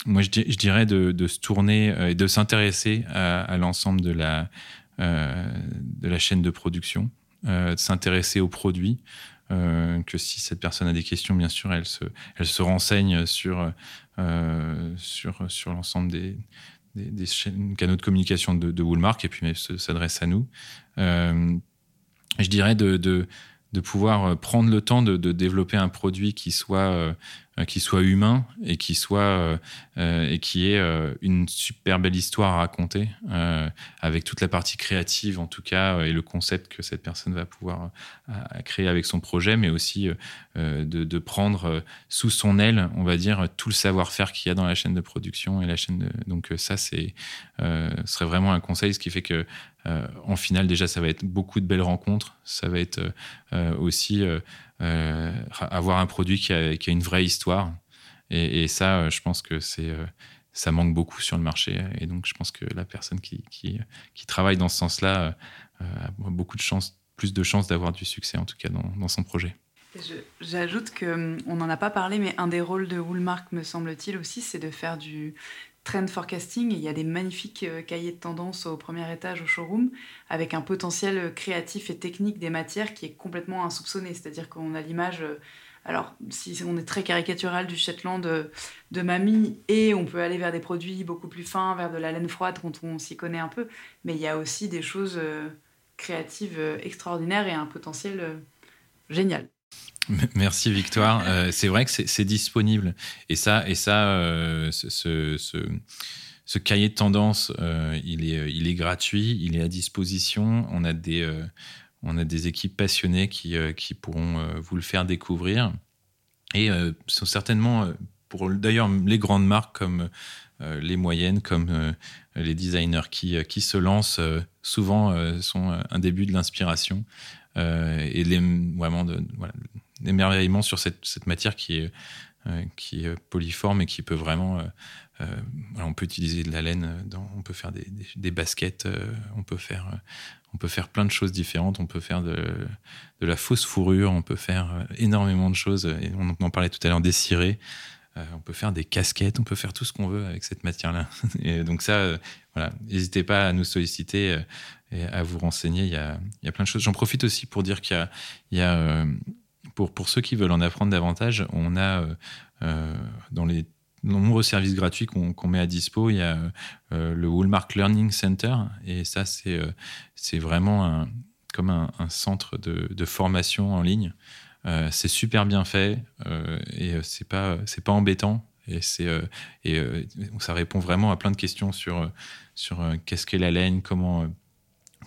moi, 0.07 0.23
je, 0.23 0.29
dirais 0.29 0.87
de, 0.87 1.27
se 1.27 1.39
tourner 1.39 1.91
euh, 1.91 2.11
et 2.11 2.15
de 2.15 2.27
s'intéresser 2.27 3.05
à, 3.09 3.57
l'ensemble 3.59 4.01
de 4.01 4.13
la, 4.13 4.49
euh, 5.01 5.45
de 5.81 6.09
la 6.09 6.19
chaîne 6.19 6.43
de 6.43 6.51
production, 6.51 7.11
euh, 7.47 7.75
de 7.75 7.79
s'intéresser 7.79 8.41
aux 8.41 8.49
produits. 8.49 8.99
que 9.49 10.19
si 10.19 10.41
cette 10.41 10.61
personne 10.61 10.89
a 10.89 10.93
des 10.93 11.03
questions, 11.03 11.35
bien 11.35 11.49
sûr, 11.49 11.73
elle 11.73 11.87
se, 11.87 12.05
elle 12.37 12.47
se 12.47 12.63
renseigne 12.63 13.27
sur, 13.27 13.73
sur, 14.97 15.51
sur 15.51 15.73
l'ensemble 15.73 16.13
des, 16.13 16.37
des, 16.95 17.25
canaux 17.77 17.97
de 17.97 18.03
communication 18.03 18.55
de, 18.55 18.83
Woolmark 18.83 19.25
et 19.25 19.29
puis 19.29 19.55
s'adresse 19.55 20.23
à 20.23 20.27
nous. 20.27 20.47
je 20.99 22.49
dirais 22.49 22.75
de, 22.75 23.27
de, 23.73 23.81
pouvoir 23.81 24.39
prendre 24.39 24.71
le 24.71 24.81
temps 24.81 25.03
de, 25.03 25.33
développer 25.33 25.77
un 25.77 25.89
produit 25.89 26.35
qui 26.35 26.51
soit 26.51 27.15
euh, 27.59 27.65
qui 27.65 27.81
soit 27.81 28.03
humain 28.03 28.45
et 28.63 28.77
qui 28.77 28.95
soit 28.95 29.21
euh, 29.21 29.57
euh, 29.97 30.31
et 30.31 30.39
qui 30.39 30.71
ait 30.71 30.81
une 31.23 31.49
super 31.49 31.99
belle 31.99 32.15
histoire 32.15 32.55
à 32.55 32.57
raconter 32.59 33.09
avec 34.01 34.25
toute 34.25 34.41
la 34.41 34.49
partie 34.49 34.77
créative 34.77 35.39
en 35.39 35.47
tout 35.47 35.63
cas 35.63 36.01
et 36.01 36.13
le 36.13 36.23
concept 36.23 36.69
que 36.69 36.83
cette 36.83 37.03
personne 37.03 37.35
va 37.35 37.45
pouvoir 37.45 37.91
créer 38.65 38.89
avec 38.89 39.05
son 39.05 39.21
projet, 39.21 39.57
mais 39.57 39.71
aussi 39.71 40.11
de, 40.55 41.19
prendre 41.19 41.83
sous 42.09 42.31
son 42.31 42.59
aile, 42.59 42.89
on 42.97 43.03
va 43.03 43.17
dire, 43.17 43.49
tout 43.57 43.69
le 43.69 43.75
savoir-faire 43.75 44.33
qu'il 44.33 44.49
y 44.51 44.53
a 44.53 44.55
dans 44.55 44.67
la 44.67 44.75
chaîne 44.75 44.95
de 44.95 45.01
production 45.01 45.61
et 45.63 45.67
la 45.67 45.77
chaîne. 45.77 46.11
Donc 46.27 46.53
ça, 46.57 46.77
c'est 46.77 47.15
serait 48.05 48.25
vraiment 48.25 48.53
un 48.53 48.61
conseil, 48.61 48.95
ce 48.95 48.99
qui 48.99 49.11
fait 49.11 49.23
que 49.23 49.47
en 50.25 50.37
finale, 50.37 50.67
déjà, 50.67 50.87
ça 50.87 51.01
va 51.01 51.09
être 51.09 51.25
beaucoup 51.25 51.61
de 51.61 51.67
belles 51.67 51.83
rencontres. 51.83 52.37
Ça 52.45 52.69
va 52.69 52.79
être 52.79 53.01
aussi 53.79 54.25
euh, 54.81 55.33
avoir 55.59 55.99
un 55.99 56.07
produit 56.07 56.39
qui 56.39 56.53
a, 56.53 56.73
une 56.87 57.03
vraie 57.03 57.25
histoire. 57.25 57.73
Et, 58.31 58.69
ça, 58.69 59.01
euh, 59.01 59.11
je 59.11 59.21
pense 59.23 59.43
que 59.43 59.59
euh, 59.81 60.07
ça 60.53 60.71
manque 60.71 60.95
beaucoup 60.95 61.21
sur 61.21 61.37
le 61.37 61.43
marché. 61.43 61.83
Et 61.99 62.07
donc, 62.07 62.27
je 62.27 62.35
pense 62.35 62.53
que 62.53 62.65
la 62.75 62.85
personne 62.85 63.21
qui, 63.21 63.43
qui, 63.51 63.81
travaille 64.27 64.57
dans 64.57 64.69
ce 64.69 64.77
sens-là 64.77 65.37
a 65.81 66.11
beaucoup 66.17 66.57
de 66.57 66.63
chance, 66.63 67.01
plus 67.17 67.33
de 67.33 67.43
chances 67.43 67.67
d'avoir 67.67 67.91
du 67.91 68.05
succès, 68.05 68.39
en 68.39 68.45
tout 68.45 68.57
cas, 68.57 68.69
dans, 68.69 68.93
dans 68.97 69.09
son 69.09 69.25
projet. 69.25 69.57
J'ajoute 70.41 70.93
qu'on 70.97 71.39
hum, 71.47 71.59
n'en 71.59 71.69
a 71.69 71.77
pas 71.77 71.91
parlé, 71.91 72.19
mais 72.19 72.35
un 72.37 72.47
des 72.47 72.61
rôles 72.61 72.87
de 72.87 72.99
Woolmark, 72.99 73.51
me 73.53 73.65
semble-t-il 73.65 74.17
aussi, 74.17 74.43
c'est 74.43 74.59
de 74.59 74.71
faire 74.71 74.99
du 74.99 75.35
trend 75.85 76.07
forecasting. 76.09 76.73
il 76.73 76.79
y 76.79 76.89
a 76.89 76.93
des 76.93 77.05
magnifiques 77.05 77.67
cahiers 77.87 78.13
de 78.13 78.19
tendance 78.19 78.67
au 78.67 78.77
premier 78.77 79.11
étage 79.13 79.43
au 79.43 79.47
showroom 79.47 79.91
avec 80.29 80.55
un 80.55 80.61
potentiel 80.61 81.33
créatif 81.35 81.91
et 81.91 81.99
technique 81.99 82.39
des 82.39 82.51
matières 82.51 82.95
qui 82.95 83.07
est 83.07 83.13
complètement 83.13 83.65
insoupçonné. 83.65 84.13
C'est-à-dire 84.15 84.49
qu'on 84.49 84.75
a 84.75 84.81
l'image 84.81 85.25
alors, 85.89 86.15
si 86.29 86.63
on 86.67 86.77
est 86.77 86.85
très 86.85 87.03
caricatural 87.03 87.67
du 87.67 87.75
Shetland 87.77 88.21
de, 88.23 88.51
de, 88.91 89.03
mamie, 89.03 89.63
et 89.69 89.95
on 89.95 90.05
peut 90.05 90.21
aller 90.21 90.37
vers 90.37 90.53
des 90.53 90.61
produits 90.61 91.03
beaucoup 91.03 91.29
plus 91.29 91.45
fins, 91.45 91.75
vers 91.77 91.91
de 91.91 91.97
la 91.97 92.13
laine 92.13 92.29
froide 92.29 92.59
quand 92.61 92.85
on 92.85 92.99
s'y 92.99 93.17
connaît 93.17 93.39
un 93.39 93.49
peu, 93.49 93.69
mais 94.05 94.15
il 94.15 94.21
y 94.21 94.27
a 94.27 94.37
aussi 94.37 94.69
des 94.69 94.83
choses 94.83 95.17
euh, 95.17 95.49
créatives 95.97 96.59
euh, 96.59 96.79
extraordinaires 96.83 97.49
et 97.49 97.53
un 97.53 97.67
potentiel 97.67 98.21
euh, 98.21 98.35
génial. 99.09 99.49
Merci 100.35 100.73
Victoire. 100.73 101.25
c'est 101.53 101.69
vrai 101.69 101.85
que 101.85 101.91
c'est 101.91 102.25
disponible. 102.25 102.95
Et 103.29 103.37
ça, 103.37 103.69
et 103.69 103.75
ça 103.75 104.71
ce, 104.71 105.37
ce, 105.37 106.59
cahier 106.59 106.89
de 106.89 106.95
tendance, 106.95 107.53
il, 108.05 108.25
est, 108.25 108.51
il 108.51 108.69
est 108.69 108.75
gratuit, 108.75 109.39
il 109.41 109.57
est 109.57 109.63
à 109.63 109.69
disposition. 109.69 110.67
On 110.71 110.85
a 110.85 110.95
des 110.95 111.31
on 112.03 112.17
a 112.19 112.25
des 112.25 112.47
équipes 112.47 112.77
passionnées 112.77 113.29
qui, 113.29 113.57
euh, 113.57 113.73
qui 113.73 113.95
pourront 113.95 114.39
euh, 114.39 114.61
vous 114.61 114.77
le 114.77 114.83
faire 114.83 115.05
découvrir. 115.05 115.73
Et 116.55 116.71
euh, 116.71 116.93
sont 117.07 117.27
certainement, 117.27 117.89
pour 118.29 118.49
d'ailleurs 118.51 118.89
les 118.89 119.19
grandes 119.19 119.47
marques 119.47 119.77
comme 119.77 120.09
les 120.61 120.97
moyennes, 120.97 121.41
comme 121.41 121.95
les 122.35 122.53
designers 122.53 123.09
qui, 123.13 123.37
qui 123.45 123.61
se 123.61 123.77
lancent, 123.77 124.21
souvent 124.61 125.41
sont 125.41 125.81
un 125.89 125.99
début 126.01 126.27
de 126.27 126.33
l'inspiration 126.33 127.05
et 127.59 128.25
les, 128.25 128.41
vraiment 128.77 129.05
de, 129.05 129.21
l'émerveillement 130.03 130.63
sur 130.63 130.79
cette, 130.79 131.27
matière 131.27 131.57
qui 131.57 131.79
est, 131.79 131.93
qui 132.77 133.05
est 133.05 133.19
polyforme 133.31 133.81
et 133.83 133.87
qui 133.87 134.03
peut 134.03 134.15
vraiment 134.15 134.63
on 135.77 135.93
peut 135.93 136.05
utiliser 136.05 136.45
de 136.45 136.53
la 136.53 136.63
laine, 136.63 137.05
on 137.37 137.43
peut 137.43 137.53
faire 137.53 137.73
des, 137.73 138.31
baskets, 138.31 138.89
on 139.37 139.43
peut 139.43 139.57
faire 139.57 140.01
on 140.55 140.59
peut 140.59 140.69
faire 140.69 140.89
plein 140.89 141.05
de 141.05 141.11
choses 141.11 141.33
différentes. 141.33 141.81
On 141.81 141.87
peut 141.87 142.01
faire 142.01 142.23
de, 142.23 142.37
la 143.21 143.37
fausse 143.37 143.65
fourrure, 143.65 144.11
on 144.13 144.23
peut 144.23 144.37
faire 144.37 144.73
euh, 144.73 144.85
énormément 144.97 145.51
de 145.51 145.55
choses. 145.55 145.87
Et 145.87 146.13
on 146.19 146.31
en 146.45 146.51
parlait 146.51 146.71
tout 146.71 146.79
à 146.83 146.89
l'heure 146.89 147.01
des 147.01 147.13
cirés. 147.13 147.59
Euh, 148.17 148.25
on 148.35 148.41
peut 148.41 148.53
faire 148.53 148.73
des 148.73 148.85
casquettes, 148.85 149.39
on 149.39 149.45
peut 149.45 149.55
faire 149.55 149.73
tout 149.73 149.85
ce 149.85 149.93
qu'on 149.93 150.09
veut 150.09 150.27
avec 150.27 150.45
cette 150.45 150.65
matière-là. 150.65 151.09
Et 151.43 151.65
donc 151.65 151.83
ça, 151.83 151.93
euh, 151.93 152.19
voilà, 152.55 152.73
n'hésitez 152.87 153.23
pas 153.23 153.49
à 153.49 153.53
nous 153.53 153.65
solliciter 153.65 154.39
et 154.91 155.05
à 155.05 155.23
vous 155.23 155.39
renseigner. 155.39 155.85
Il 155.85 155.91
y 155.91 155.97
a, 155.97 156.53
plein 156.53 156.65
de 156.65 156.69
choses. 156.69 156.83
J'en 156.83 156.93
profite 156.93 157.25
aussi 157.25 157.47
pour 157.47 157.63
dire 157.63 157.81
qu'il 157.81 158.09
y 158.53 158.61
a, 158.61 159.07
pour, 159.75 159.93
pour 159.93 160.09
ceux 160.09 160.21
qui 160.21 160.37
veulent 160.37 160.53
en 160.53 160.61
apprendre 160.61 160.91
davantage, 160.91 161.47
on 161.53 161.77
a 161.77 162.05
dans 163.31 163.45
les 163.45 163.67
nombreux 164.03 164.43
services 164.43 164.75
gratuits 164.75 165.07
qu'on 165.07 165.49
met 165.49 165.59
à 165.59 165.67
dispo. 165.67 166.11
Il 166.11 166.17
y 166.17 166.23
a 166.23 166.39
euh, 166.93 167.15
le 167.15 167.29
Walmart 167.29 167.69
Learning 167.75 168.11
Center, 168.11 168.55
et 168.85 169.05
ça, 169.05 169.25
c'est 169.25 169.59
euh, 169.59 170.41
vraiment 170.41 171.07
comme 171.55 171.71
un, 171.71 171.91
centre 172.09 172.57
de, 172.59 173.05
formation 173.05 173.75
en 173.75 173.83
ligne. 173.83 174.13
Euh, 174.67 174.89
c'est 174.91 175.09
super 175.09 175.47
bien 175.47 175.65
fait 175.65 175.99
et 176.73 176.95
c'est 177.03 177.27
pas 177.29 177.59
pas 177.85 177.93
embêtant 177.93 178.45
et 178.67 178.83
c'est 178.83 179.07
et 179.65 179.81
ça 180.41 180.53
répond 180.53 180.81
vraiment 180.81 181.13
à 181.13 181.17
plein 181.17 181.31
de 181.31 181.37
questions 181.37 181.73
sur 181.73 182.11
sur 182.55 182.85
qu'est-ce 183.07 183.25
qu'est 183.25 183.39
la 183.39 183.51
laine, 183.51 183.83
comment 183.83 184.27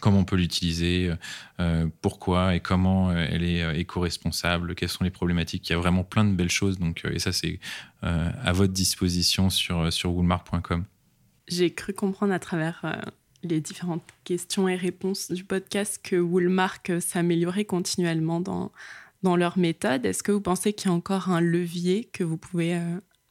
comment 0.01 0.19
on 0.19 0.25
peut 0.25 0.35
l'utiliser, 0.35 1.13
euh, 1.61 1.87
pourquoi 2.01 2.55
et 2.55 2.59
comment 2.59 3.09
euh, 3.09 3.25
elle 3.29 3.43
est 3.43 3.63
euh, 3.63 3.73
éco-responsable, 3.73 4.75
quelles 4.75 4.89
sont 4.89 5.05
les 5.05 5.11
problématiques. 5.11 5.69
Il 5.69 5.71
y 5.71 5.75
a 5.75 5.79
vraiment 5.79 6.03
plein 6.03 6.25
de 6.25 6.33
belles 6.33 6.49
choses. 6.49 6.77
Donc, 6.79 7.05
et 7.09 7.19
ça, 7.19 7.31
c'est 7.31 7.59
à 8.01 8.51
votre 8.51 8.73
disposition 8.73 9.51
sur, 9.51 9.93
sur 9.93 10.11
woolmark.com. 10.11 10.85
J'ai 11.47 11.71
cru 11.71 11.93
comprendre 11.93 12.33
à 12.33 12.39
travers 12.39 12.99
les 13.43 13.61
différentes 13.61 14.03
questions 14.23 14.67
et 14.67 14.75
réponses 14.75 15.31
du 15.31 15.43
podcast 15.43 15.99
que 16.03 16.15
Woolmark 16.15 16.91
s'améliorait 16.99 17.65
continuellement 17.65 18.39
dans, 18.39 18.71
dans 19.21 19.35
leur 19.35 19.59
méthode. 19.59 20.03
Est-ce 20.03 20.23
que 20.23 20.31
vous 20.31 20.41
pensez 20.41 20.73
qu'il 20.73 20.89
y 20.89 20.93
a 20.93 20.95
encore 20.95 21.29
un 21.29 21.41
levier 21.41 22.05
que 22.05 22.23
vous 22.23 22.37
pouvez 22.37 22.79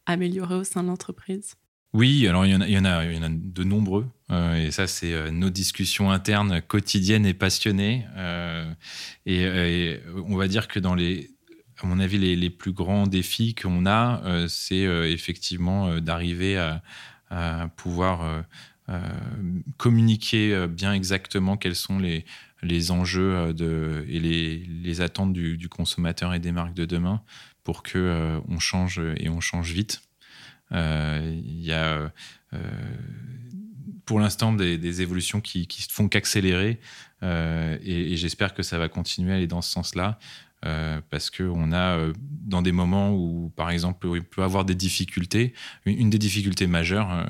améliorer 0.07 0.55
au 0.55 0.65
sein 0.65 0.85
de 0.85 0.89
l'entreprise? 0.89 1.57
Oui, 1.93 2.29
alors 2.29 2.47
il 2.47 2.53
y 2.53 2.55
en 2.55 2.61
a, 2.61 2.69
il 2.69 2.73
y 2.73 2.79
en 3.19 3.23
a, 3.23 3.29
de 3.29 3.65
nombreux. 3.65 4.07
Euh, 4.31 4.55
et 4.55 4.71
ça, 4.71 4.87
c'est 4.87 5.13
euh, 5.13 5.31
nos 5.33 5.51
discussions 5.51 6.13
internes 6.13 6.63
quotidiennes 6.63 7.27
et 7.27 7.35
passionnées. 7.35 8.07
Euh, 8.17 8.73
et, 9.27 9.99
on 10.29 10.37
va 10.37 10.47
dire 10.47 10.69
que 10.69 10.79
dans 10.79 10.95
les, 10.95 11.31
à 11.83 11.87
mon 11.87 11.99
avis, 11.99 12.19
les, 12.19 12.51
plus 12.51 12.73
grands 12.73 13.09
défis 13.09 13.57
qu'on 13.57 13.87
a, 13.87 14.23
c'est 14.49 14.83
effectivement 15.11 15.99
d'arriver 16.01 16.57
à, 16.59 17.69
pouvoir 17.77 18.45
communiquer 19.77 20.67
bien 20.69 20.93
exactement 20.93 21.57
quels 21.57 21.77
sont 21.77 21.99
les, 21.99 22.25
les 22.63 22.91
enjeux 22.91 23.55
et 24.09 24.19
les, 24.19 24.59
les 24.59 25.01
attentes 25.01 25.33
du, 25.33 25.57
du, 25.57 25.69
consommateur 25.69 26.35
et 26.35 26.41
des 26.41 26.53
marques 26.53 26.75
de 26.75 26.85
demain 26.85 27.23
pour 27.63 27.83
que 27.83 28.41
on 28.49 28.59
change 28.59 29.01
et 29.17 29.29
on 29.29 29.41
change 29.41 29.73
vite. 29.73 30.03
Il 30.73 31.61
y 31.61 31.73
a 31.73 32.11
pour 34.11 34.19
l'instant 34.19 34.53
des, 34.53 35.03
évolutions 35.03 35.41
qui, 35.41 35.69
qui 35.69 35.87
font 35.89 36.09
qu'accélérer. 36.09 36.81
Euh, 37.23 37.79
et, 37.81 38.17
j'espère 38.17 38.55
que 38.55 38.65
ça 38.65 38.77
va 38.77 38.89
continuer 38.89 39.33
à 39.33 39.37
aller 39.37 39.47
dans 39.47 39.63
ce 39.63 39.71
sens-là. 39.71 40.19
Euh, 40.67 41.01
parce 41.11 41.31
qu'on 41.31 41.71
a 41.71 41.97
euh, 41.97 42.13
dans 42.19 42.61
des 42.61 42.73
moments 42.73 43.15
où, 43.15 43.53
par 43.55 43.71
exemple, 43.71 44.09
il 44.13 44.25
peut 44.25 44.43
avoir 44.43 44.65
des 44.65 44.75
difficultés. 44.75 45.55
Une, 45.87 46.11
des 46.11 46.19
difficultés 46.19 46.67
majeures, 46.67 47.25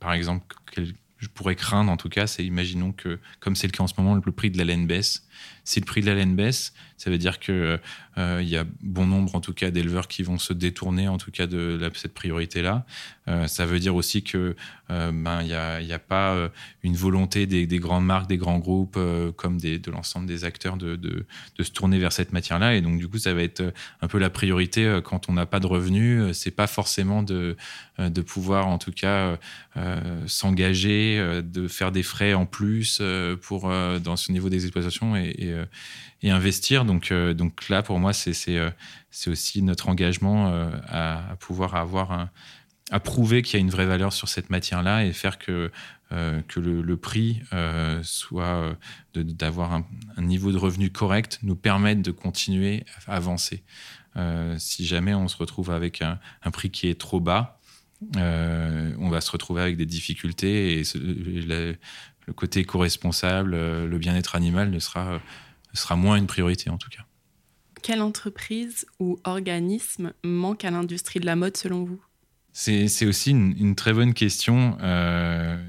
par 0.00 0.14
exemple, 0.14 0.46
que 0.72 0.80
je 1.18 1.28
pourrais 1.28 1.56
craindre 1.56 1.92
en 1.92 1.98
tout 1.98 2.08
cas, 2.08 2.26
c'est 2.26 2.42
imaginons 2.42 2.92
que, 2.92 3.20
comme 3.38 3.54
c'est 3.54 3.66
le 3.66 3.72
cas 3.72 3.82
en 3.84 3.86
ce 3.86 3.94
moment, 3.98 4.14
le 4.14 4.32
prix 4.32 4.50
de 4.50 4.56
la 4.56 4.64
laine 4.64 4.86
baisse. 4.86 5.27
Si 5.64 5.80
le 5.80 5.84
prix 5.84 6.00
de 6.00 6.06
la 6.06 6.14
laine 6.14 6.34
baisse, 6.34 6.72
ça 6.98 7.10
veut 7.10 7.18
dire 7.18 7.38
que 7.38 7.78
euh, 8.18 8.40
il 8.42 8.48
y 8.48 8.56
a 8.56 8.64
bon 8.82 9.06
nombre, 9.06 9.36
en 9.36 9.40
tout 9.40 9.54
cas, 9.54 9.70
d'éleveurs 9.70 10.08
qui 10.08 10.24
vont 10.24 10.38
se 10.38 10.52
détourner, 10.52 11.06
en 11.06 11.18
tout 11.18 11.30
cas, 11.30 11.46
de 11.46 11.90
cette 11.94 12.14
priorité-là. 12.14 12.84
Euh, 13.28 13.46
ça 13.46 13.66
veut 13.66 13.78
dire 13.78 13.94
aussi 13.94 14.22
que 14.22 14.56
euh, 14.90 15.12
ben 15.12 15.42
il 15.42 15.86
n'y 15.86 15.92
a, 15.92 15.98
pas 15.98 16.50
une 16.82 16.96
volonté 16.96 17.46
des, 17.46 17.66
grandes 17.78 18.06
marques, 18.06 18.28
des 18.28 18.38
grands 18.38 18.58
groupes, 18.58 18.98
comme 19.36 19.60
de 19.60 19.90
l'ensemble 19.90 20.26
des 20.26 20.44
acteurs, 20.44 20.76
de, 20.76 21.26
se 21.60 21.70
tourner 21.70 21.98
vers 21.98 22.12
cette 22.12 22.32
matière-là. 22.32 22.74
Et 22.74 22.80
donc, 22.80 22.98
du 22.98 23.06
coup, 23.06 23.18
ça 23.18 23.34
va 23.34 23.42
être 23.42 23.62
un 24.00 24.08
peu 24.08 24.18
la 24.18 24.30
priorité 24.30 25.00
quand 25.04 25.28
on 25.28 25.34
n'a 25.34 25.46
pas 25.46 25.60
de 25.60 25.66
revenus. 25.66 26.32
C'est 26.32 26.50
pas 26.50 26.66
forcément 26.66 27.22
de, 27.22 27.56
pouvoir, 28.26 28.66
en 28.66 28.78
tout 28.78 28.92
cas, 28.92 29.38
s'engager, 30.26 31.42
de 31.44 31.68
faire 31.68 31.92
des 31.92 32.02
frais 32.02 32.34
en 32.34 32.46
plus 32.46 33.02
pour 33.42 33.68
dans 33.68 34.16
ce 34.16 34.32
niveau 34.32 34.48
des 34.48 34.64
exploitations 34.64 35.14
et, 35.28 35.54
et 36.22 36.30
investir. 36.30 36.84
Donc, 36.84 37.12
donc 37.12 37.68
là, 37.68 37.82
pour 37.82 37.98
moi, 37.98 38.12
euh, 38.26 38.70
c'est 39.10 39.30
aussi 39.30 39.62
notre 39.62 39.88
engagement 39.88 40.52
euh, 40.52 40.70
à, 40.88 41.36
pouvoir 41.40 41.74
avoir 41.74 42.12
un, 42.12 42.30
à 42.90 43.00
prouver 43.00 43.42
qu'il 43.42 43.54
y 43.54 43.56
a 43.56 43.60
une 43.60 43.70
vraie 43.70 43.86
valeur 43.86 44.12
sur 44.12 44.28
cette 44.28 44.50
matière-là 44.50 45.04
et 45.04 45.12
faire 45.12 45.38
que, 45.38 45.70
euh, 46.12 46.40
que 46.48 46.60
le, 46.60 46.96
prix 46.96 47.42
soit 48.02 48.76
d'avoir 49.14 49.72
un, 49.74 50.22
niveau 50.22 50.52
de 50.52 50.58
revenu 50.58 50.90
correct, 50.90 51.38
nous 51.42 51.56
permette 51.56 52.02
de 52.02 52.10
continuer 52.10 52.84
à 53.06 53.16
avancer. 53.16 53.62
si 54.56 54.86
jamais 54.86 55.14
on 55.14 55.28
se 55.28 55.36
retrouve 55.36 55.70
avec 55.70 56.02
un, 56.02 56.18
prix 56.50 56.70
qui 56.70 56.88
est 56.88 56.98
trop 56.98 57.20
bas, 57.20 57.60
on 58.16 59.08
va 59.08 59.20
se 59.20 59.30
retrouver 59.30 59.62
avec 59.62 59.76
des 59.76 59.86
difficultés 59.86 60.80
et 60.80 60.84
le, 62.28 62.32
côté 62.34 62.64
co-responsable, 62.64 63.50
le 63.52 63.98
bien-être 63.98 64.36
animal 64.36 64.70
ne 64.70 64.78
sera, 64.78 65.20
sera 65.72 65.96
moins 65.96 66.16
une 66.16 66.26
priorité 66.26 66.70
en 66.70 66.78
tout 66.78 66.90
cas. 66.90 67.04
Quelle 67.82 68.02
entreprise 68.02 68.86
ou 68.98 69.18
organisme 69.24 70.12
manque 70.24 70.64
à 70.64 70.70
l'industrie 70.70 71.20
de 71.20 71.26
la 71.26 71.36
mode 71.36 71.56
selon 71.56 71.84
vous? 71.84 72.00
C'est 72.52 73.06
aussi 73.06 73.30
une, 73.30 73.76
très 73.76 73.92
bonne 73.92 74.14
question. 74.14 74.76
Euh, 74.80 75.62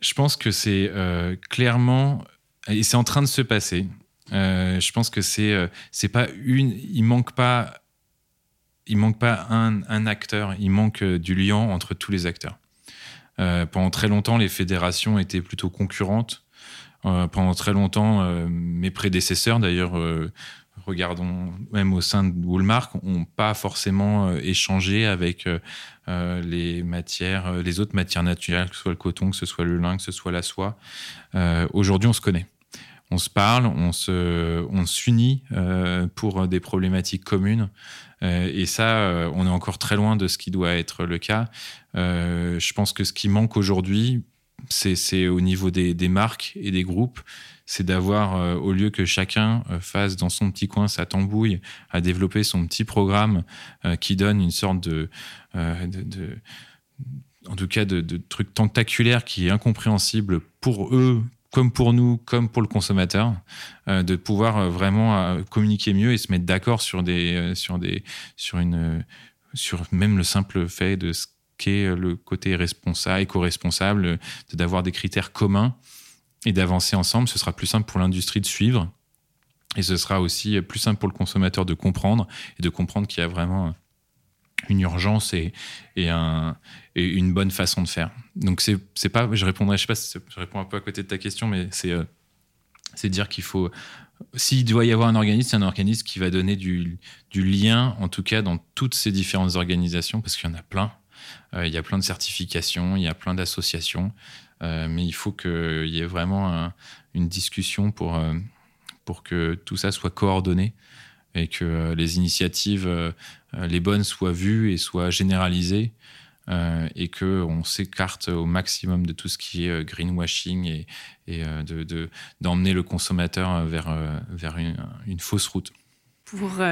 je 0.00 0.14
pense 0.14 0.36
que 0.36 0.50
c'est 0.50 0.90
euh, 0.90 1.36
clairement, 1.50 2.24
et 2.66 2.82
c'est 2.82 2.96
en 2.96 3.04
train 3.04 3.20
de 3.20 3.26
se 3.26 3.42
passer. 3.42 3.86
Euh, 4.32 4.80
je 4.80 4.92
pense 4.92 5.10
que 5.10 5.20
c'est 5.20 5.54
c'est 5.92 6.08
pas 6.08 6.28
une, 6.42 6.70
il 6.70 7.02
manque 7.02 7.32
pas, 7.32 7.82
il 8.86 8.96
manque 8.96 9.18
pas 9.18 9.46
un, 9.50 9.82
un 9.82 10.06
acteur, 10.06 10.54
il 10.58 10.70
manque 10.70 11.04
du 11.04 11.34
lien 11.34 11.56
entre 11.56 11.92
tous 11.92 12.10
les 12.10 12.24
acteurs. 12.24 12.58
Pendant 13.36 13.90
très 13.90 14.08
longtemps, 14.08 14.38
les 14.38 14.48
fédérations 14.48 15.18
étaient 15.18 15.40
plutôt 15.40 15.70
concurrentes. 15.70 16.44
pendant 17.02 17.54
très 17.54 17.72
longtemps, 17.72 18.24
mes 18.48 18.90
prédécesseurs, 18.90 19.58
d'ailleurs, 19.58 19.94
regardons 20.86 21.52
même 21.72 21.92
au 21.92 22.00
sein 22.00 22.24
de 22.24 22.46
Walmart, 22.46 22.90
n'ont 23.02 23.24
pas 23.24 23.54
forcément 23.54 24.28
euh, 24.28 24.38
échangé 24.42 25.06
avec 25.06 25.46
euh, 25.46 25.58
euh, 26.08 26.40
les 26.42 26.82
matières, 26.82 27.52
les 27.62 27.80
autres 27.80 27.94
matières 27.94 28.22
naturelles, 28.22 28.70
que 28.70 28.76
ce 28.76 28.82
soit 28.82 28.92
le 28.92 28.96
coton, 28.96 29.30
que 29.30 29.36
ce 29.36 29.46
soit 29.46 29.64
le 29.64 29.78
lin, 29.78 29.96
que 29.96 30.02
ce 30.02 30.12
soit 30.12 30.32
la 30.32 30.42
soie. 30.42 30.76
Aujourd'hui, 31.72 32.08
on 32.08 32.12
se 32.12 32.20
connaît. 32.20 32.46
On 33.14 33.18
se 33.18 33.30
parle, 33.30 33.66
on 33.66 33.92
se, 33.92 34.66
on 34.70 34.86
s'unit 34.86 35.44
pour 36.16 36.48
des 36.48 36.60
problématiques 36.60 37.24
communes. 37.24 37.70
et 38.22 38.66
ça, 38.66 39.30
on 39.34 39.46
est 39.46 39.50
encore 39.50 39.78
très 39.78 39.96
loin 39.96 40.16
de 40.16 40.26
ce 40.26 40.36
qui 40.36 40.50
doit 40.50 40.74
être 40.74 41.04
le 41.04 41.18
cas. 41.18 41.48
je 41.94 42.72
pense 42.72 42.92
que 42.92 43.04
ce 43.04 43.12
qui 43.12 43.28
manque 43.28 43.56
aujourd'hui, 43.56 44.24
c'est 44.68 45.28
au 45.28 45.40
niveau 45.40 45.70
des, 45.70 46.08
marques 46.08 46.52
et 46.56 46.70
des 46.70 46.82
groupes, 46.82 47.20
c'est 47.66 47.84
d'avoir, 47.84 48.36
euh, 48.36 48.54
au 48.56 48.72
lieu 48.72 48.90
que 48.90 49.04
chacun 49.04 49.62
euh, 49.70 49.80
fasse 49.80 50.16
dans 50.16 50.28
son 50.28 50.50
petit 50.50 50.68
coin 50.68 50.88
sa 50.88 51.06
tambouille, 51.06 51.60
à 51.90 52.00
développer 52.00 52.44
son 52.44 52.66
petit 52.66 52.84
programme 52.84 53.44
euh, 53.84 53.96
qui 53.96 54.16
donne 54.16 54.40
une 54.40 54.50
sorte 54.50 54.80
de, 54.80 55.08
en 55.54 57.56
tout 57.56 57.68
cas, 57.68 57.84
de, 57.84 58.00
de 58.00 58.16
truc 58.16 58.54
tentaculaire 58.54 59.24
qui 59.24 59.46
est 59.46 59.50
incompréhensible 59.50 60.40
pour 60.60 60.94
eux, 60.94 61.22
comme 61.54 61.70
pour 61.70 61.92
nous, 61.92 62.16
comme 62.16 62.48
pour 62.48 62.62
le 62.62 62.68
consommateur, 62.68 63.32
de 63.86 64.16
pouvoir 64.16 64.68
vraiment 64.70 65.40
communiquer 65.50 65.94
mieux 65.94 66.12
et 66.12 66.18
se 66.18 66.32
mettre 66.32 66.44
d'accord 66.44 66.82
sur 66.82 67.04
des, 67.04 67.54
sur 67.54 67.78
des, 67.78 68.02
sur 68.36 68.58
une, 68.58 69.04
sur 69.52 69.82
même 69.92 70.18
le 70.18 70.24
simple 70.24 70.66
fait 70.66 70.96
de 70.96 71.12
ce 71.12 71.28
qu'est 71.56 71.94
le 71.94 72.16
côté 72.16 72.56
responsable, 72.56 73.20
éco-responsable, 73.20 74.18
d'avoir 74.52 74.82
des 74.82 74.90
critères 74.90 75.30
communs 75.32 75.76
et 76.44 76.52
d'avancer 76.52 76.96
ensemble. 76.96 77.28
Ce 77.28 77.38
sera 77.38 77.52
plus 77.52 77.68
simple 77.68 77.86
pour 77.86 78.00
l'industrie 78.00 78.40
de 78.40 78.46
suivre. 78.46 78.90
Et 79.76 79.82
ce 79.82 79.96
sera 79.96 80.20
aussi 80.20 80.60
plus 80.60 80.80
simple 80.80 80.98
pour 80.98 81.08
le 81.08 81.14
consommateur 81.14 81.64
de 81.64 81.74
comprendre 81.74 82.26
et 82.58 82.62
de 82.62 82.68
comprendre 82.68 83.06
qu'il 83.06 83.20
y 83.20 83.24
a 83.24 83.28
vraiment 83.28 83.74
une 84.68 84.80
urgence 84.80 85.34
et, 85.34 85.52
et, 85.96 86.08
un, 86.08 86.56
et, 86.94 87.06
une 87.06 87.32
bonne 87.32 87.50
façon 87.50 87.82
de 87.82 87.88
faire. 87.88 88.10
Donc 88.36 88.60
c'est 88.60 89.08
pas, 89.08 89.28
je 89.32 89.44
répondrai, 89.44 89.76
je 89.76 89.82
sais 89.82 89.86
pas 89.86 89.94
si 89.94 90.18
je 90.28 90.40
réponds 90.40 90.60
un 90.60 90.64
peu 90.64 90.76
à 90.76 90.80
côté 90.80 91.02
de 91.02 91.08
ta 91.08 91.18
question, 91.18 91.46
mais 91.46 91.68
c'est 91.70 91.90
euh, 91.90 92.04
c'est 92.94 93.08
dire 93.08 93.28
qu'il 93.28 93.44
faut, 93.44 93.70
s'il 94.34 94.64
doit 94.64 94.84
y 94.84 94.92
avoir 94.92 95.08
un 95.08 95.14
organisme, 95.14 95.50
c'est 95.50 95.56
un 95.56 95.62
organisme 95.62 96.04
qui 96.06 96.18
va 96.18 96.30
donner 96.30 96.56
du, 96.56 96.98
lien, 97.34 97.96
en 97.98 98.08
tout 98.08 98.22
cas 98.22 98.42
dans 98.42 98.58
toutes 98.74 98.94
ces 98.94 99.12
différentes 99.12 99.56
organisations, 99.56 100.20
parce 100.20 100.36
qu'il 100.36 100.48
y 100.48 100.52
en 100.52 100.56
a 100.56 100.62
plein. 100.62 100.92
Euh, 101.54 101.66
il 101.66 101.72
y 101.72 101.76
a 101.76 101.82
plein 101.82 101.98
de 101.98 102.04
certifications, 102.04 102.96
il 102.96 103.02
y 103.02 103.08
a 103.08 103.14
plein 103.14 103.34
d'associations. 103.34 104.12
Euh, 104.62 104.86
mais 104.88 105.04
il 105.04 105.12
faut 105.12 105.32
qu'il 105.32 105.88
y 105.88 106.00
ait 106.00 106.06
vraiment 106.06 106.72
une 107.12 107.28
discussion 107.28 107.90
pour, 107.90 108.14
que 109.24 109.54
tout 109.54 109.76
ça 109.76 109.90
soit 109.90 110.10
coordonné 110.10 110.74
et 111.34 111.48
que 111.48 111.92
les 111.94 112.16
initiatives, 112.16 112.88
les 113.68 113.80
bonnes, 113.80 114.04
soient 114.04 114.32
vues 114.32 114.72
et 114.72 114.76
soient 114.76 115.10
généralisées. 115.10 115.92
et 116.94 117.08
qu'on 117.08 117.64
s'écarte 117.64 118.28
au 118.28 118.44
maximum 118.44 119.06
de 119.06 119.12
tout 119.12 119.28
ce 119.28 119.38
qui 119.38 119.66
est 119.66 119.84
greenwashing 119.84 120.66
et, 120.66 120.86
et 121.26 121.42
de, 121.42 122.10
d'emmener 122.40 122.74
le 122.74 122.82
consommateur 122.82 123.64
vers, 123.64 124.22
vers 124.28 124.58
une, 124.58 125.20
fausse 125.20 125.46
route. 125.46 125.72
Pour 126.26 126.62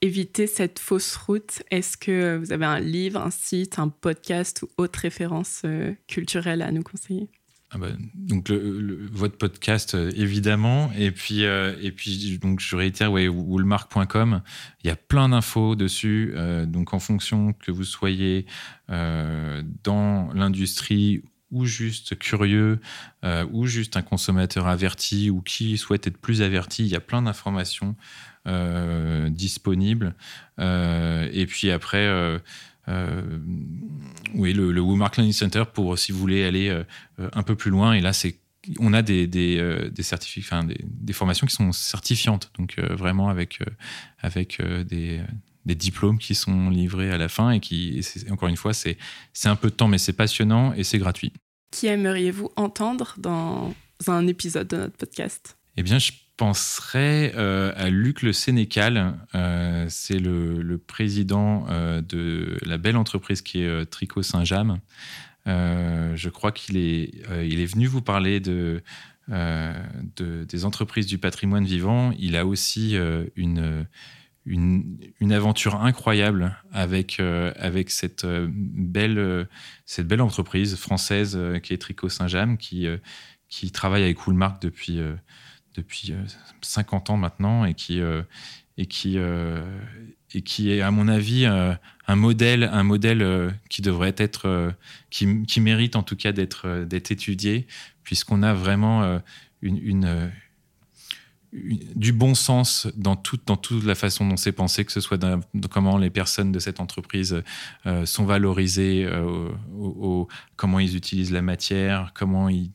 éviter 0.00 0.46
cette 0.46 0.78
fausse 0.78 1.14
route, 1.16 1.62
est-ce 1.70 1.96
que 1.98 2.38
vous 2.38 2.52
avez 2.52 2.64
un 2.64 2.80
livre, 2.80 3.20
un 3.20 3.30
site, 3.30 3.78
un 3.78 3.88
podcast 3.88 4.62
ou 4.62 4.68
autre 4.78 5.00
référence 5.00 5.62
culturelle 6.06 6.62
à 6.62 6.72
nous 6.72 6.82
conseiller? 6.82 7.28
Ah 7.70 7.76
bah, 7.76 7.88
donc 8.14 8.50
votre 8.50 9.36
podcast 9.36 9.94
euh, 9.94 10.10
évidemment. 10.16 10.90
Et 10.96 11.10
puis 11.10 11.44
euh, 11.44 11.74
et 11.82 11.92
puis 11.92 12.38
donc 12.40 12.60
je 12.60 12.76
réitère 12.76 13.12
ouais 13.12 13.28
woolmark.com 13.28 14.40
il 14.82 14.86
y 14.86 14.90
a 14.90 14.96
plein 14.96 15.28
d'infos 15.28 15.76
dessus 15.76 16.32
euh, 16.34 16.64
donc 16.64 16.94
en 16.94 16.98
fonction 16.98 17.52
que 17.52 17.70
vous 17.70 17.84
soyez 17.84 18.46
dans 18.88 20.32
l'industrie 20.32 21.22
ou 21.50 21.66
juste 21.66 22.18
curieux 22.18 22.80
ou 23.52 23.66
juste 23.66 23.98
un 23.98 24.02
consommateur 24.02 24.66
averti 24.66 25.28
ou 25.28 25.42
qui 25.42 25.76
souhaite 25.76 26.06
être 26.06 26.16
plus 26.16 26.40
averti 26.40 26.84
il 26.84 26.88
y 26.88 26.96
a 26.96 27.00
plein 27.00 27.20
d'informations 27.20 27.96
disponibles. 29.28 30.14
Et 30.58 31.46
puis 31.46 31.70
après 31.70 32.06
euh, 32.06 32.38
oui, 34.34 34.52
le, 34.52 34.72
le 34.72 34.80
Womark 34.80 35.16
Learning 35.16 35.32
Center 35.32 35.64
pour 35.72 35.98
si 35.98 36.12
vous 36.12 36.18
voulez 36.18 36.44
aller 36.44 36.68
euh, 36.68 36.84
un 37.32 37.42
peu 37.42 37.56
plus 37.56 37.70
loin. 37.70 37.92
Et 37.94 38.00
là, 38.00 38.12
c'est 38.12 38.38
on 38.80 38.92
a 38.92 39.02
des, 39.02 39.26
des, 39.26 39.58
euh, 39.58 39.88
des, 39.88 40.02
certificats, 40.02 40.62
des, 40.62 40.80
des, 40.84 41.12
formations 41.12 41.46
qui 41.46 41.54
sont 41.54 41.72
certifiantes, 41.72 42.50
donc 42.58 42.78
vraiment 42.78 43.28
avec, 43.28 43.60
avec 44.18 44.60
des, 44.60 45.22
des, 45.64 45.74
diplômes 45.74 46.18
qui 46.18 46.34
sont 46.34 46.68
livrés 46.68 47.10
à 47.10 47.16
la 47.16 47.28
fin 47.28 47.52
et 47.52 47.60
qui, 47.60 48.04
encore 48.30 48.48
une 48.48 48.56
fois, 48.56 48.74
c'est 48.74 48.98
un 49.44 49.56
peu 49.56 49.70
de 49.70 49.74
temps, 49.74 49.88
mais 49.88 49.96
c'est 49.96 50.12
passionnant 50.12 50.74
et 50.74 50.84
c'est 50.84 50.98
gratuit. 50.98 51.32
Qui 51.70 51.86
aimeriez-vous 51.86 52.50
entendre 52.56 53.14
dans 53.16 53.74
un 54.06 54.26
épisode 54.26 54.68
de 54.68 54.76
notre 54.76 54.96
podcast? 54.96 55.56
Eh 55.76 55.82
bien, 55.82 55.98
je 55.98 56.12
penserais 56.38 57.32
euh, 57.36 57.72
à 57.76 57.90
Luc 57.90 58.22
Le 58.22 58.32
Sénécal. 58.32 59.18
Euh, 59.34 59.86
c'est 59.90 60.18
le, 60.18 60.78
président 60.78 61.66
euh, 61.68 62.00
de 62.00 62.56
la 62.64 62.78
belle 62.78 62.96
entreprise 62.96 63.42
qui 63.42 63.60
est 63.60 63.84
Tricot 63.86 64.22
Saint-James. 64.22 64.78
je 65.46 66.28
crois 66.28 66.52
qu'il 66.52 66.78
est, 66.78 67.10
il 67.44 67.60
est 67.60 67.66
venu 67.66 67.86
vous 67.86 68.02
parler 68.02 68.40
de, 68.40 68.82
des 69.28 70.64
entreprises 70.64 71.06
du 71.06 71.18
patrimoine 71.18 71.64
vivant. 71.64 72.12
Il 72.18 72.36
a 72.36 72.46
aussi 72.46 72.96
une, 73.34 73.86
une, 74.46 75.32
aventure 75.32 75.82
incroyable 75.82 76.56
avec, 76.72 77.20
avec 77.20 77.90
cette, 77.90 78.24
belle, 78.26 79.48
cette 79.86 80.06
belle 80.06 80.22
entreprise 80.22 80.76
française 80.76 81.36
qui 81.64 81.74
est 81.74 81.78
Tricot 81.78 82.08
Saint-James, 82.08 82.56
qui, 82.58 82.86
qui 83.48 83.72
travaille 83.72 84.04
avec 84.04 84.24
Woolmark 84.24 84.62
depuis 84.62 85.00
depuis 85.78 86.12
50 86.60 87.08
euh, 87.08 87.12
ans 87.12 87.16
maintenant 87.16 87.64
et 87.64 87.74
qui, 87.74 88.00
euh, 88.00 88.22
et 88.76 88.86
qui, 88.86 89.14
euh, 89.16 89.62
et 90.34 90.42
qui 90.42 90.72
est, 90.72 90.80
à 90.80 90.90
mon 90.90 91.08
avis, 91.08 91.46
un 91.46 92.16
modèle, 92.16 92.64
un 92.64 92.82
modèle 92.82 93.54
qui 93.70 93.80
devrait 93.82 94.14
être, 94.18 94.74
qui, 95.10 95.42
qui, 95.44 95.60
mérite 95.60 95.96
en 95.96 96.02
tout 96.02 96.16
cas 96.16 96.32
d'être 96.32 96.86
étudié, 97.10 97.66
puisqu'on 98.02 98.42
a 98.42 98.52
vraiment 98.52 99.20
une, 99.62 100.30
du 101.52 102.12
bon 102.12 102.34
sens 102.34 102.88
dans 102.94 103.16
toute, 103.16 103.46
dans 103.46 103.56
toute 103.56 103.84
la 103.84 103.94
façon 103.94 104.28
dont 104.28 104.36
c'est 104.36 104.52
pensé, 104.52 104.84
que 104.84 104.92
ce 104.92 105.00
soit 105.00 105.16
dans, 105.16 105.40
comment 105.70 105.96
les 105.96 106.10
personnes 106.10 106.52
de 106.52 106.58
cette 106.58 106.78
entreprise 106.80 107.42
sont 108.04 108.24
valorisées, 108.26 109.08
comment 110.56 110.78
ils 110.78 110.94
utilisent 110.94 111.32
la 111.32 111.42
matière, 111.42 112.12
comment 112.14 112.50
ils 112.50 112.70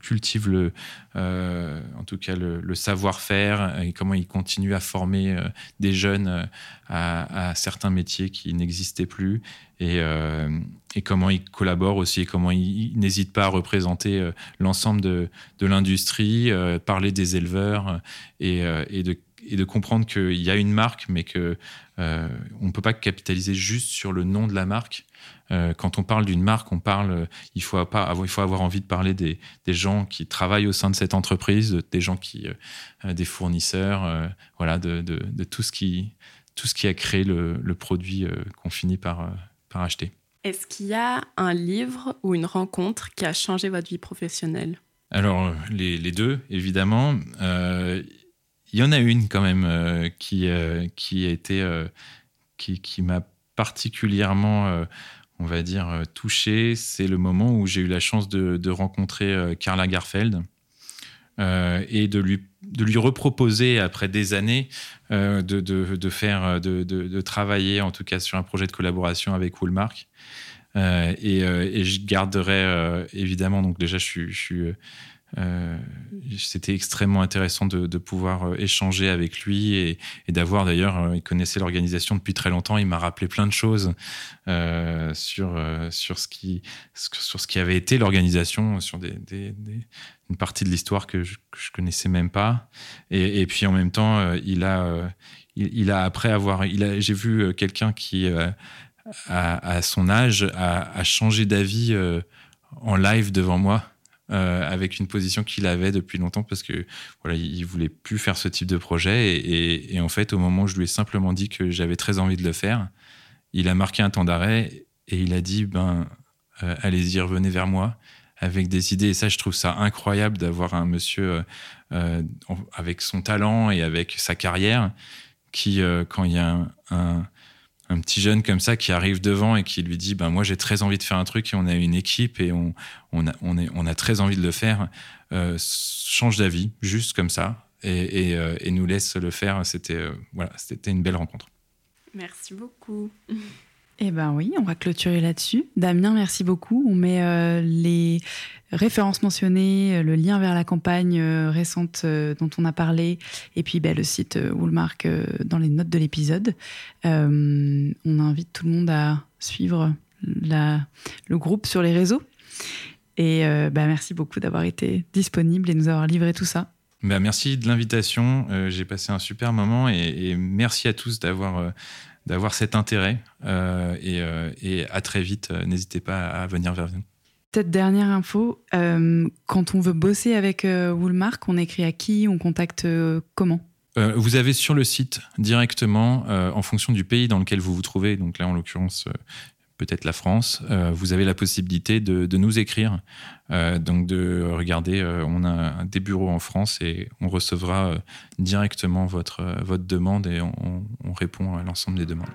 cultive 0.00 0.48
le, 0.48 0.72
euh, 1.16 1.80
en 1.98 2.04
tout 2.04 2.18
cas 2.18 2.34
le, 2.34 2.74
savoir-faire 2.74 3.80
et 3.82 3.92
comment 3.92 4.14
il 4.14 4.26
continue 4.26 4.74
à 4.74 4.80
former 4.80 5.36
euh, 5.36 5.42
des 5.78 5.92
jeunes 5.92 6.28
euh, 6.28 6.44
à, 6.88 7.54
certains 7.54 7.90
métiers 7.90 8.30
qui 8.30 8.52
n'existaient 8.54 9.06
plus 9.06 9.42
et, 9.78 10.02
comment 11.04 11.30
il 11.30 11.42
collabore 11.44 11.96
aussi 11.96 12.22
et 12.22 12.26
comment 12.26 12.50
il, 12.50 12.92
n'hésite 12.96 13.32
pas 13.32 13.44
à 13.44 13.48
représenter 13.48 14.30
l'ensemble 14.58 15.00
de, 15.00 15.30
l'industrie, 15.60 16.50
parler 16.84 17.12
des 17.12 17.36
éleveurs 17.36 18.00
et, 18.40 18.62
de 19.02 19.64
comprendre 19.64 20.04
qu'il 20.04 20.34
y 20.34 20.50
a 20.50 20.56
une 20.56 20.72
marque, 20.72 21.06
mais 21.08 21.24
euh, 22.00 22.28
on 22.60 22.66
ne 22.66 22.72
peut 22.72 22.80
pas 22.80 22.94
capitaliser 22.94 23.54
juste 23.54 23.88
sur 23.88 24.12
le 24.12 24.24
nom 24.24 24.46
de 24.46 24.54
la 24.54 24.64
marque. 24.64 25.04
Euh, 25.50 25.74
quand 25.74 25.98
on 25.98 26.02
parle 26.02 26.24
d'une 26.24 26.42
marque, 26.42 26.70
on 26.72 26.80
parle, 26.80 27.28
il 27.54 27.62
faut 27.62 27.84
pas, 27.84 28.12
il 28.16 28.28
faut 28.28 28.40
avoir 28.40 28.60
envie 28.60 28.80
de 28.80 28.86
parler 28.86 29.14
des, 29.14 29.38
des, 29.64 29.74
gens 29.74 30.04
qui 30.04 30.26
travaillent 30.26 30.66
au 30.66 30.72
sein 30.72 30.90
de 30.90 30.96
cette 30.96 31.14
entreprise, 31.14 31.78
des 31.90 32.00
gens 32.00 32.16
qui, 32.16 32.46
euh, 33.04 33.12
des 33.12 33.24
fournisseurs, 33.24 34.30
voilà, 34.58 34.78
de, 34.78 35.00
de, 35.00 35.16
de, 35.16 35.44
tout 35.44 35.62
ce 35.62 35.72
qui, 35.72 36.14
tout 36.54 36.66
ce 36.66 36.74
qui 36.74 36.86
a 36.86 36.94
créé 36.94 37.24
le, 37.24 37.58
le 37.62 37.74
produit 37.74 38.26
qu'on 38.56 38.70
finit 38.70 38.96
par, 38.98 39.32
par 39.68 39.82
acheter. 39.82 40.12
Est-ce 40.44 40.66
qu'il 40.66 40.86
y 40.86 40.94
a 40.94 41.22
un 41.36 41.52
livre 41.52 42.16
ou 42.22 42.34
une 42.34 42.46
rencontre 42.46 43.10
qui 43.14 43.26
a 43.26 43.32
changé 43.32 43.68
votre 43.68 43.88
vie 43.88 43.98
professionnelle? 43.98 44.78
Alors, 45.10 45.52
les, 45.70 45.98
les, 45.98 46.12
deux, 46.12 46.40
évidemment. 46.48 47.16
Euh, 47.42 48.02
il 48.72 48.78
y 48.78 48.82
en 48.82 48.92
a 48.92 48.98
une 48.98 49.28
quand 49.28 49.40
même 49.40 49.64
euh, 49.64 50.08
qui, 50.18 50.48
euh, 50.48 50.86
qui 50.96 51.26
a 51.26 51.30
été, 51.30 51.60
euh, 51.60 51.88
qui, 52.56 52.80
qui 52.80 53.02
m'a 53.02 53.22
particulièrement, 53.56 54.86
on 55.40 55.46
va 55.46 55.62
dire, 55.62 56.02
touché. 56.14 56.76
C'est 56.76 57.06
le 57.06 57.18
moment 57.18 57.52
où 57.52 57.66
j'ai 57.66 57.80
eu 57.80 57.86
la 57.86 58.00
chance 58.00 58.28
de, 58.28 58.70
rencontrer 58.70 59.56
Karl 59.58 59.78
Lagerfeld 59.78 60.42
et 61.38 62.08
de 62.08 62.18
lui, 62.18 62.44
de 62.62 62.98
reproposer 62.98 63.78
après 63.78 64.08
des 64.08 64.34
années 64.34 64.68
de, 65.10 67.20
travailler 67.20 67.80
en 67.80 67.90
tout 67.90 68.04
cas 68.04 68.20
sur 68.20 68.38
un 68.38 68.42
projet 68.42 68.66
de 68.66 68.72
collaboration 68.72 69.34
avec 69.34 69.60
Woolmark. 69.60 70.08
et, 70.76 71.84
je 71.84 72.04
garderai 72.04 73.06
évidemment, 73.12 73.62
donc 73.62 73.78
déjà 73.78 73.98
je 73.98 74.28
suis 74.28 74.74
c'était 76.38 76.74
extrêmement 76.74 77.22
intéressant 77.22 77.66
de, 77.66 77.98
pouvoir 77.98 78.58
échanger 78.58 79.08
avec 79.08 79.40
lui 79.40 79.74
et, 79.74 79.98
d'avoir 80.28 80.64
d'ailleurs, 80.64 81.14
il 81.14 81.22
connaissait 81.22 81.60
l'organisation 81.60 82.16
depuis 82.16 82.34
très 82.34 82.50
longtemps. 82.50 82.78
Il 82.78 82.86
m'a 82.86 82.98
rappelé 82.98 83.28
plein 83.28 83.46
de 83.46 83.52
choses 83.52 83.94
sur 85.14 85.60
sur 85.90 86.18
ce 86.18 86.28
qui 86.28 86.62
sur 86.94 87.40
ce 87.40 87.46
qui 87.46 87.58
avait 87.58 87.76
été 87.76 87.98
l'organisation, 87.98 88.80
sur 88.80 88.98
une 88.98 90.36
partie 90.36 90.64
de 90.64 90.68
l'histoire 90.68 91.06
que 91.06 91.22
je, 91.22 91.36
que 91.50 91.58
je 91.58 91.70
connaissais 91.72 92.08
même 92.08 92.30
pas. 92.30 92.70
Et, 93.10 93.46
puis 93.46 93.66
en 93.66 93.72
même 93.72 93.90
temps, 93.90 94.34
il 94.34 94.64
a 94.64 95.12
il, 95.56 95.90
a 95.90 96.04
après 96.04 96.30
avoir, 96.30 96.64
j'ai 96.64 97.14
vu 97.14 97.54
quelqu'un 97.54 97.92
qui 97.92 98.28
à, 99.28 99.82
son 99.82 100.08
âge, 100.08 100.50
a, 100.54 101.04
changé 101.04 101.46
d'avis 101.46 101.92
euh, 101.92 102.20
en 102.80 102.96
live 102.96 103.32
devant 103.32 103.58
moi. 103.58 103.84
Euh, 104.32 104.70
avec 104.70 105.00
une 105.00 105.08
position 105.08 105.42
qu'il 105.42 105.66
avait 105.66 105.90
depuis 105.90 106.16
longtemps 106.16 106.44
parce 106.44 106.62
que 106.62 106.86
voilà, 107.24 107.36
il 107.36 107.64
voulait 107.64 107.88
plus 107.88 108.16
faire 108.16 108.36
ce 108.36 108.46
type 108.46 108.68
de 108.68 108.76
projet 108.76 109.40
et, 109.44 110.00
en 110.00 110.08
fait, 110.08 110.32
au 110.32 110.38
moment 110.38 110.62
où 110.62 110.66
je 110.68 110.76
lui 110.76 110.84
ai 110.84 110.86
simplement 110.86 111.32
dit 111.32 111.48
que 111.48 111.72
j'avais 111.72 111.96
très 111.96 112.20
envie 112.20 112.36
de 112.36 112.44
le 112.44 112.52
faire, 112.52 112.90
il 113.52 113.66
a 113.68 113.74
marqué 113.74 114.04
un 114.04 114.10
temps 114.10 114.24
d'arrêt 114.24 114.84
et 115.08 115.20
il 115.20 115.34
a 115.34 115.40
dit 115.40 115.66
ben 115.66 116.06
euh, 116.62 116.76
allez-y, 116.80 117.20
revenez 117.20 117.50
vers 117.50 117.66
moi 117.66 117.96
avec 118.36 118.68
des 118.68 118.92
idées. 118.92 119.08
Et 119.08 119.14
ça, 119.14 119.28
je 119.28 119.36
trouve 119.36 119.54
ça 119.54 119.74
incroyable 119.74 120.38
d'avoir 120.38 120.74
un 120.74 120.86
monsieur 120.86 121.44
avec 122.72 123.00
son 123.00 123.22
talent 123.22 123.72
et 123.72 123.82
avec 123.82 124.14
sa 124.16 124.36
carrière 124.36 124.92
qui, 125.50 125.82
quand 126.08 126.22
il 126.22 126.32
y 126.32 126.38
a 126.38 126.68
un 126.90 127.26
petit 127.98 128.20
jeune 128.20 128.42
comme 128.42 128.60
ça 128.60 128.76
qui 128.76 128.92
arrive 128.92 129.20
devant 129.20 129.56
et 129.56 129.64
qui 129.64 129.82
lui 129.82 129.98
dit 129.98 130.14
ben 130.14 130.30
moi 130.30 130.44
j'ai 130.44 130.56
très 130.56 130.82
envie 130.82 130.98
de 130.98 131.02
faire 131.02 131.16
un 131.16 131.24
truc 131.24 131.52
et 131.52 131.56
on 131.56 131.66
a 131.66 131.74
une 131.74 131.94
équipe 131.94 132.40
et 132.40 132.52
on, 132.52 132.74
on, 133.12 133.26
a, 133.26 133.32
on, 133.42 133.58
est, 133.58 133.68
on 133.74 133.86
a 133.86 133.94
très 133.94 134.20
envie 134.20 134.36
de 134.36 134.42
le 134.42 134.52
faire 134.52 134.88
euh, 135.32 135.56
change 135.58 136.36
d'avis 136.36 136.70
juste 136.82 137.14
comme 137.14 137.30
ça 137.30 137.66
et, 137.82 138.30
et, 138.30 138.36
euh, 138.36 138.56
et, 138.60 138.70
nous 138.70 138.86
laisse 138.86 139.16
le 139.16 139.30
faire 139.30 139.66
c'était 139.66 139.94
euh, 139.94 140.12
voilà 140.32 140.52
c'était 140.56 140.90
une 140.90 141.02
belle 141.02 141.16
rencontre 141.16 141.48
merci 142.14 142.54
beaucoup 142.54 143.10
eh 144.02 144.10
ben 144.10 144.32
oui, 144.32 144.54
on 144.58 144.62
va 144.62 144.74
clôturer 144.74 145.20
là-dessus. 145.20 145.66
Damien, 145.76 146.14
merci 146.14 146.42
beaucoup. 146.42 146.82
On 146.88 146.94
met 146.94 147.22
euh, 147.22 147.60
les 147.60 148.20
références 148.72 149.22
mentionnées, 149.22 149.98
euh, 149.98 150.02
le 150.02 150.14
lien 150.14 150.38
vers 150.38 150.54
la 150.54 150.64
campagne 150.64 151.18
euh, 151.20 151.50
récente 151.50 152.04
dont 152.04 152.50
on 152.58 152.64
a 152.64 152.72
parlé, 152.72 153.18
et 153.56 153.62
puis 153.62 153.80
ben, 153.80 153.96
le 153.96 154.04
site 154.04 154.38
Woolmark 154.52 155.06
dans 155.44 155.58
les 155.58 155.68
notes 155.68 155.88
de 155.88 155.98
l'épisode. 155.98 156.54
on 157.04 157.92
invite 158.04 158.52
tout 158.52 158.66
le 158.66 158.72
monde 158.72 158.90
à 158.90 159.24
suivre 159.38 159.92
le 160.22 161.38
groupe 161.38 161.66
sur 161.66 161.82
les 161.82 161.92
réseaux. 161.92 162.22
Et 163.16 163.40
ben, 163.42 163.86
merci 163.86 164.14
beaucoup 164.14 164.40
d'avoir 164.40 164.64
été 164.64 165.04
disponible 165.12 165.70
et 165.70 165.74
nous 165.74 165.88
avoir 165.88 166.06
livré 166.06 166.32
tout 166.32 166.44
ça. 166.44 166.72
Ben, 167.02 167.18
merci 167.20 167.56
de 167.56 167.66
l'invitation. 167.68 168.46
J'ai 168.68 168.84
passé 168.84 169.12
un 169.12 169.18
super 169.18 169.52
moment 169.52 169.88
et, 169.88 170.30
et 170.30 170.36
merci 170.36 170.88
à 170.88 170.92
tous 170.92 171.20
d'avoir 172.26 172.54
cet 172.54 172.74
intérêt. 172.74 173.18
Euh, 173.44 173.96
euh, 174.04 174.52
et, 174.62 174.86
à 174.90 175.00
très 175.00 175.22
vite, 175.22 175.48
euh, 175.50 175.64
n'hésitez 175.64 176.00
pas 176.00 176.28
à 176.28 176.46
venir 176.46 176.72
vers 176.74 176.90
nous. 176.90 177.02
Peut-être 177.52 177.70
dernière 177.70 178.08
info, 178.08 178.64
quand 178.72 179.74
on 179.74 179.80
veut 179.80 179.92
bosser 179.92 180.34
avec 180.34 180.64
Woolmark, 180.64 181.48
on 181.48 181.56
écrit 181.56 181.82
à 181.84 181.90
qui 181.90 182.28
On 182.28 182.38
contacte 182.38 182.86
comment? 183.34 183.60
Vous 183.96 184.36
avez 184.36 184.52
sur 184.52 184.72
le 184.72 184.84
site 184.84 185.20
directement, 185.36 186.24
en 186.28 186.62
fonction 186.62 186.92
du 186.92 187.02
pays 187.02 187.26
dans 187.26 187.40
lequel 187.40 187.58
vous 187.58 187.74
vous 187.74 187.82
trouvez, 187.82 188.16
donc 188.16 188.38
là 188.38 188.46
en 188.46 188.52
l'occurrence 188.52 189.08
peut-être 189.80 190.04
la 190.04 190.12
France, 190.12 190.62
euh, 190.70 190.90
vous 190.92 191.14
avez 191.14 191.24
la 191.24 191.34
possibilité 191.34 192.00
de, 192.00 192.36
nous 192.36 192.58
écrire. 192.58 193.00
Euh, 193.50 193.78
donc 193.78 194.06
de 194.06 194.46
regarder, 194.50 195.00
euh, 195.00 195.24
on 195.26 195.42
a 195.42 195.84
des 195.84 196.00
bureaux 196.00 196.28
en 196.28 196.38
France 196.38 196.78
et 196.82 197.08
on 197.20 197.28
recevra 197.28 197.94
directement 198.38 199.06
votre, 199.06 199.42
votre 199.64 199.84
demande 199.84 200.26
et 200.26 200.40
on, 200.40 200.84
on 201.04 201.12
répond 201.14 201.56
à 201.56 201.62
l'ensemble 201.62 201.98
des 201.98 202.06
demandes. 202.06 202.28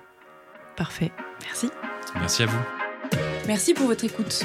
Parfait. 0.76 1.12
Merci. 1.44 1.70
Merci 2.16 2.42
à 2.42 2.46
vous. 2.46 2.58
Merci 3.46 3.74
pour 3.74 3.86
votre 3.86 4.04
écoute. 4.04 4.44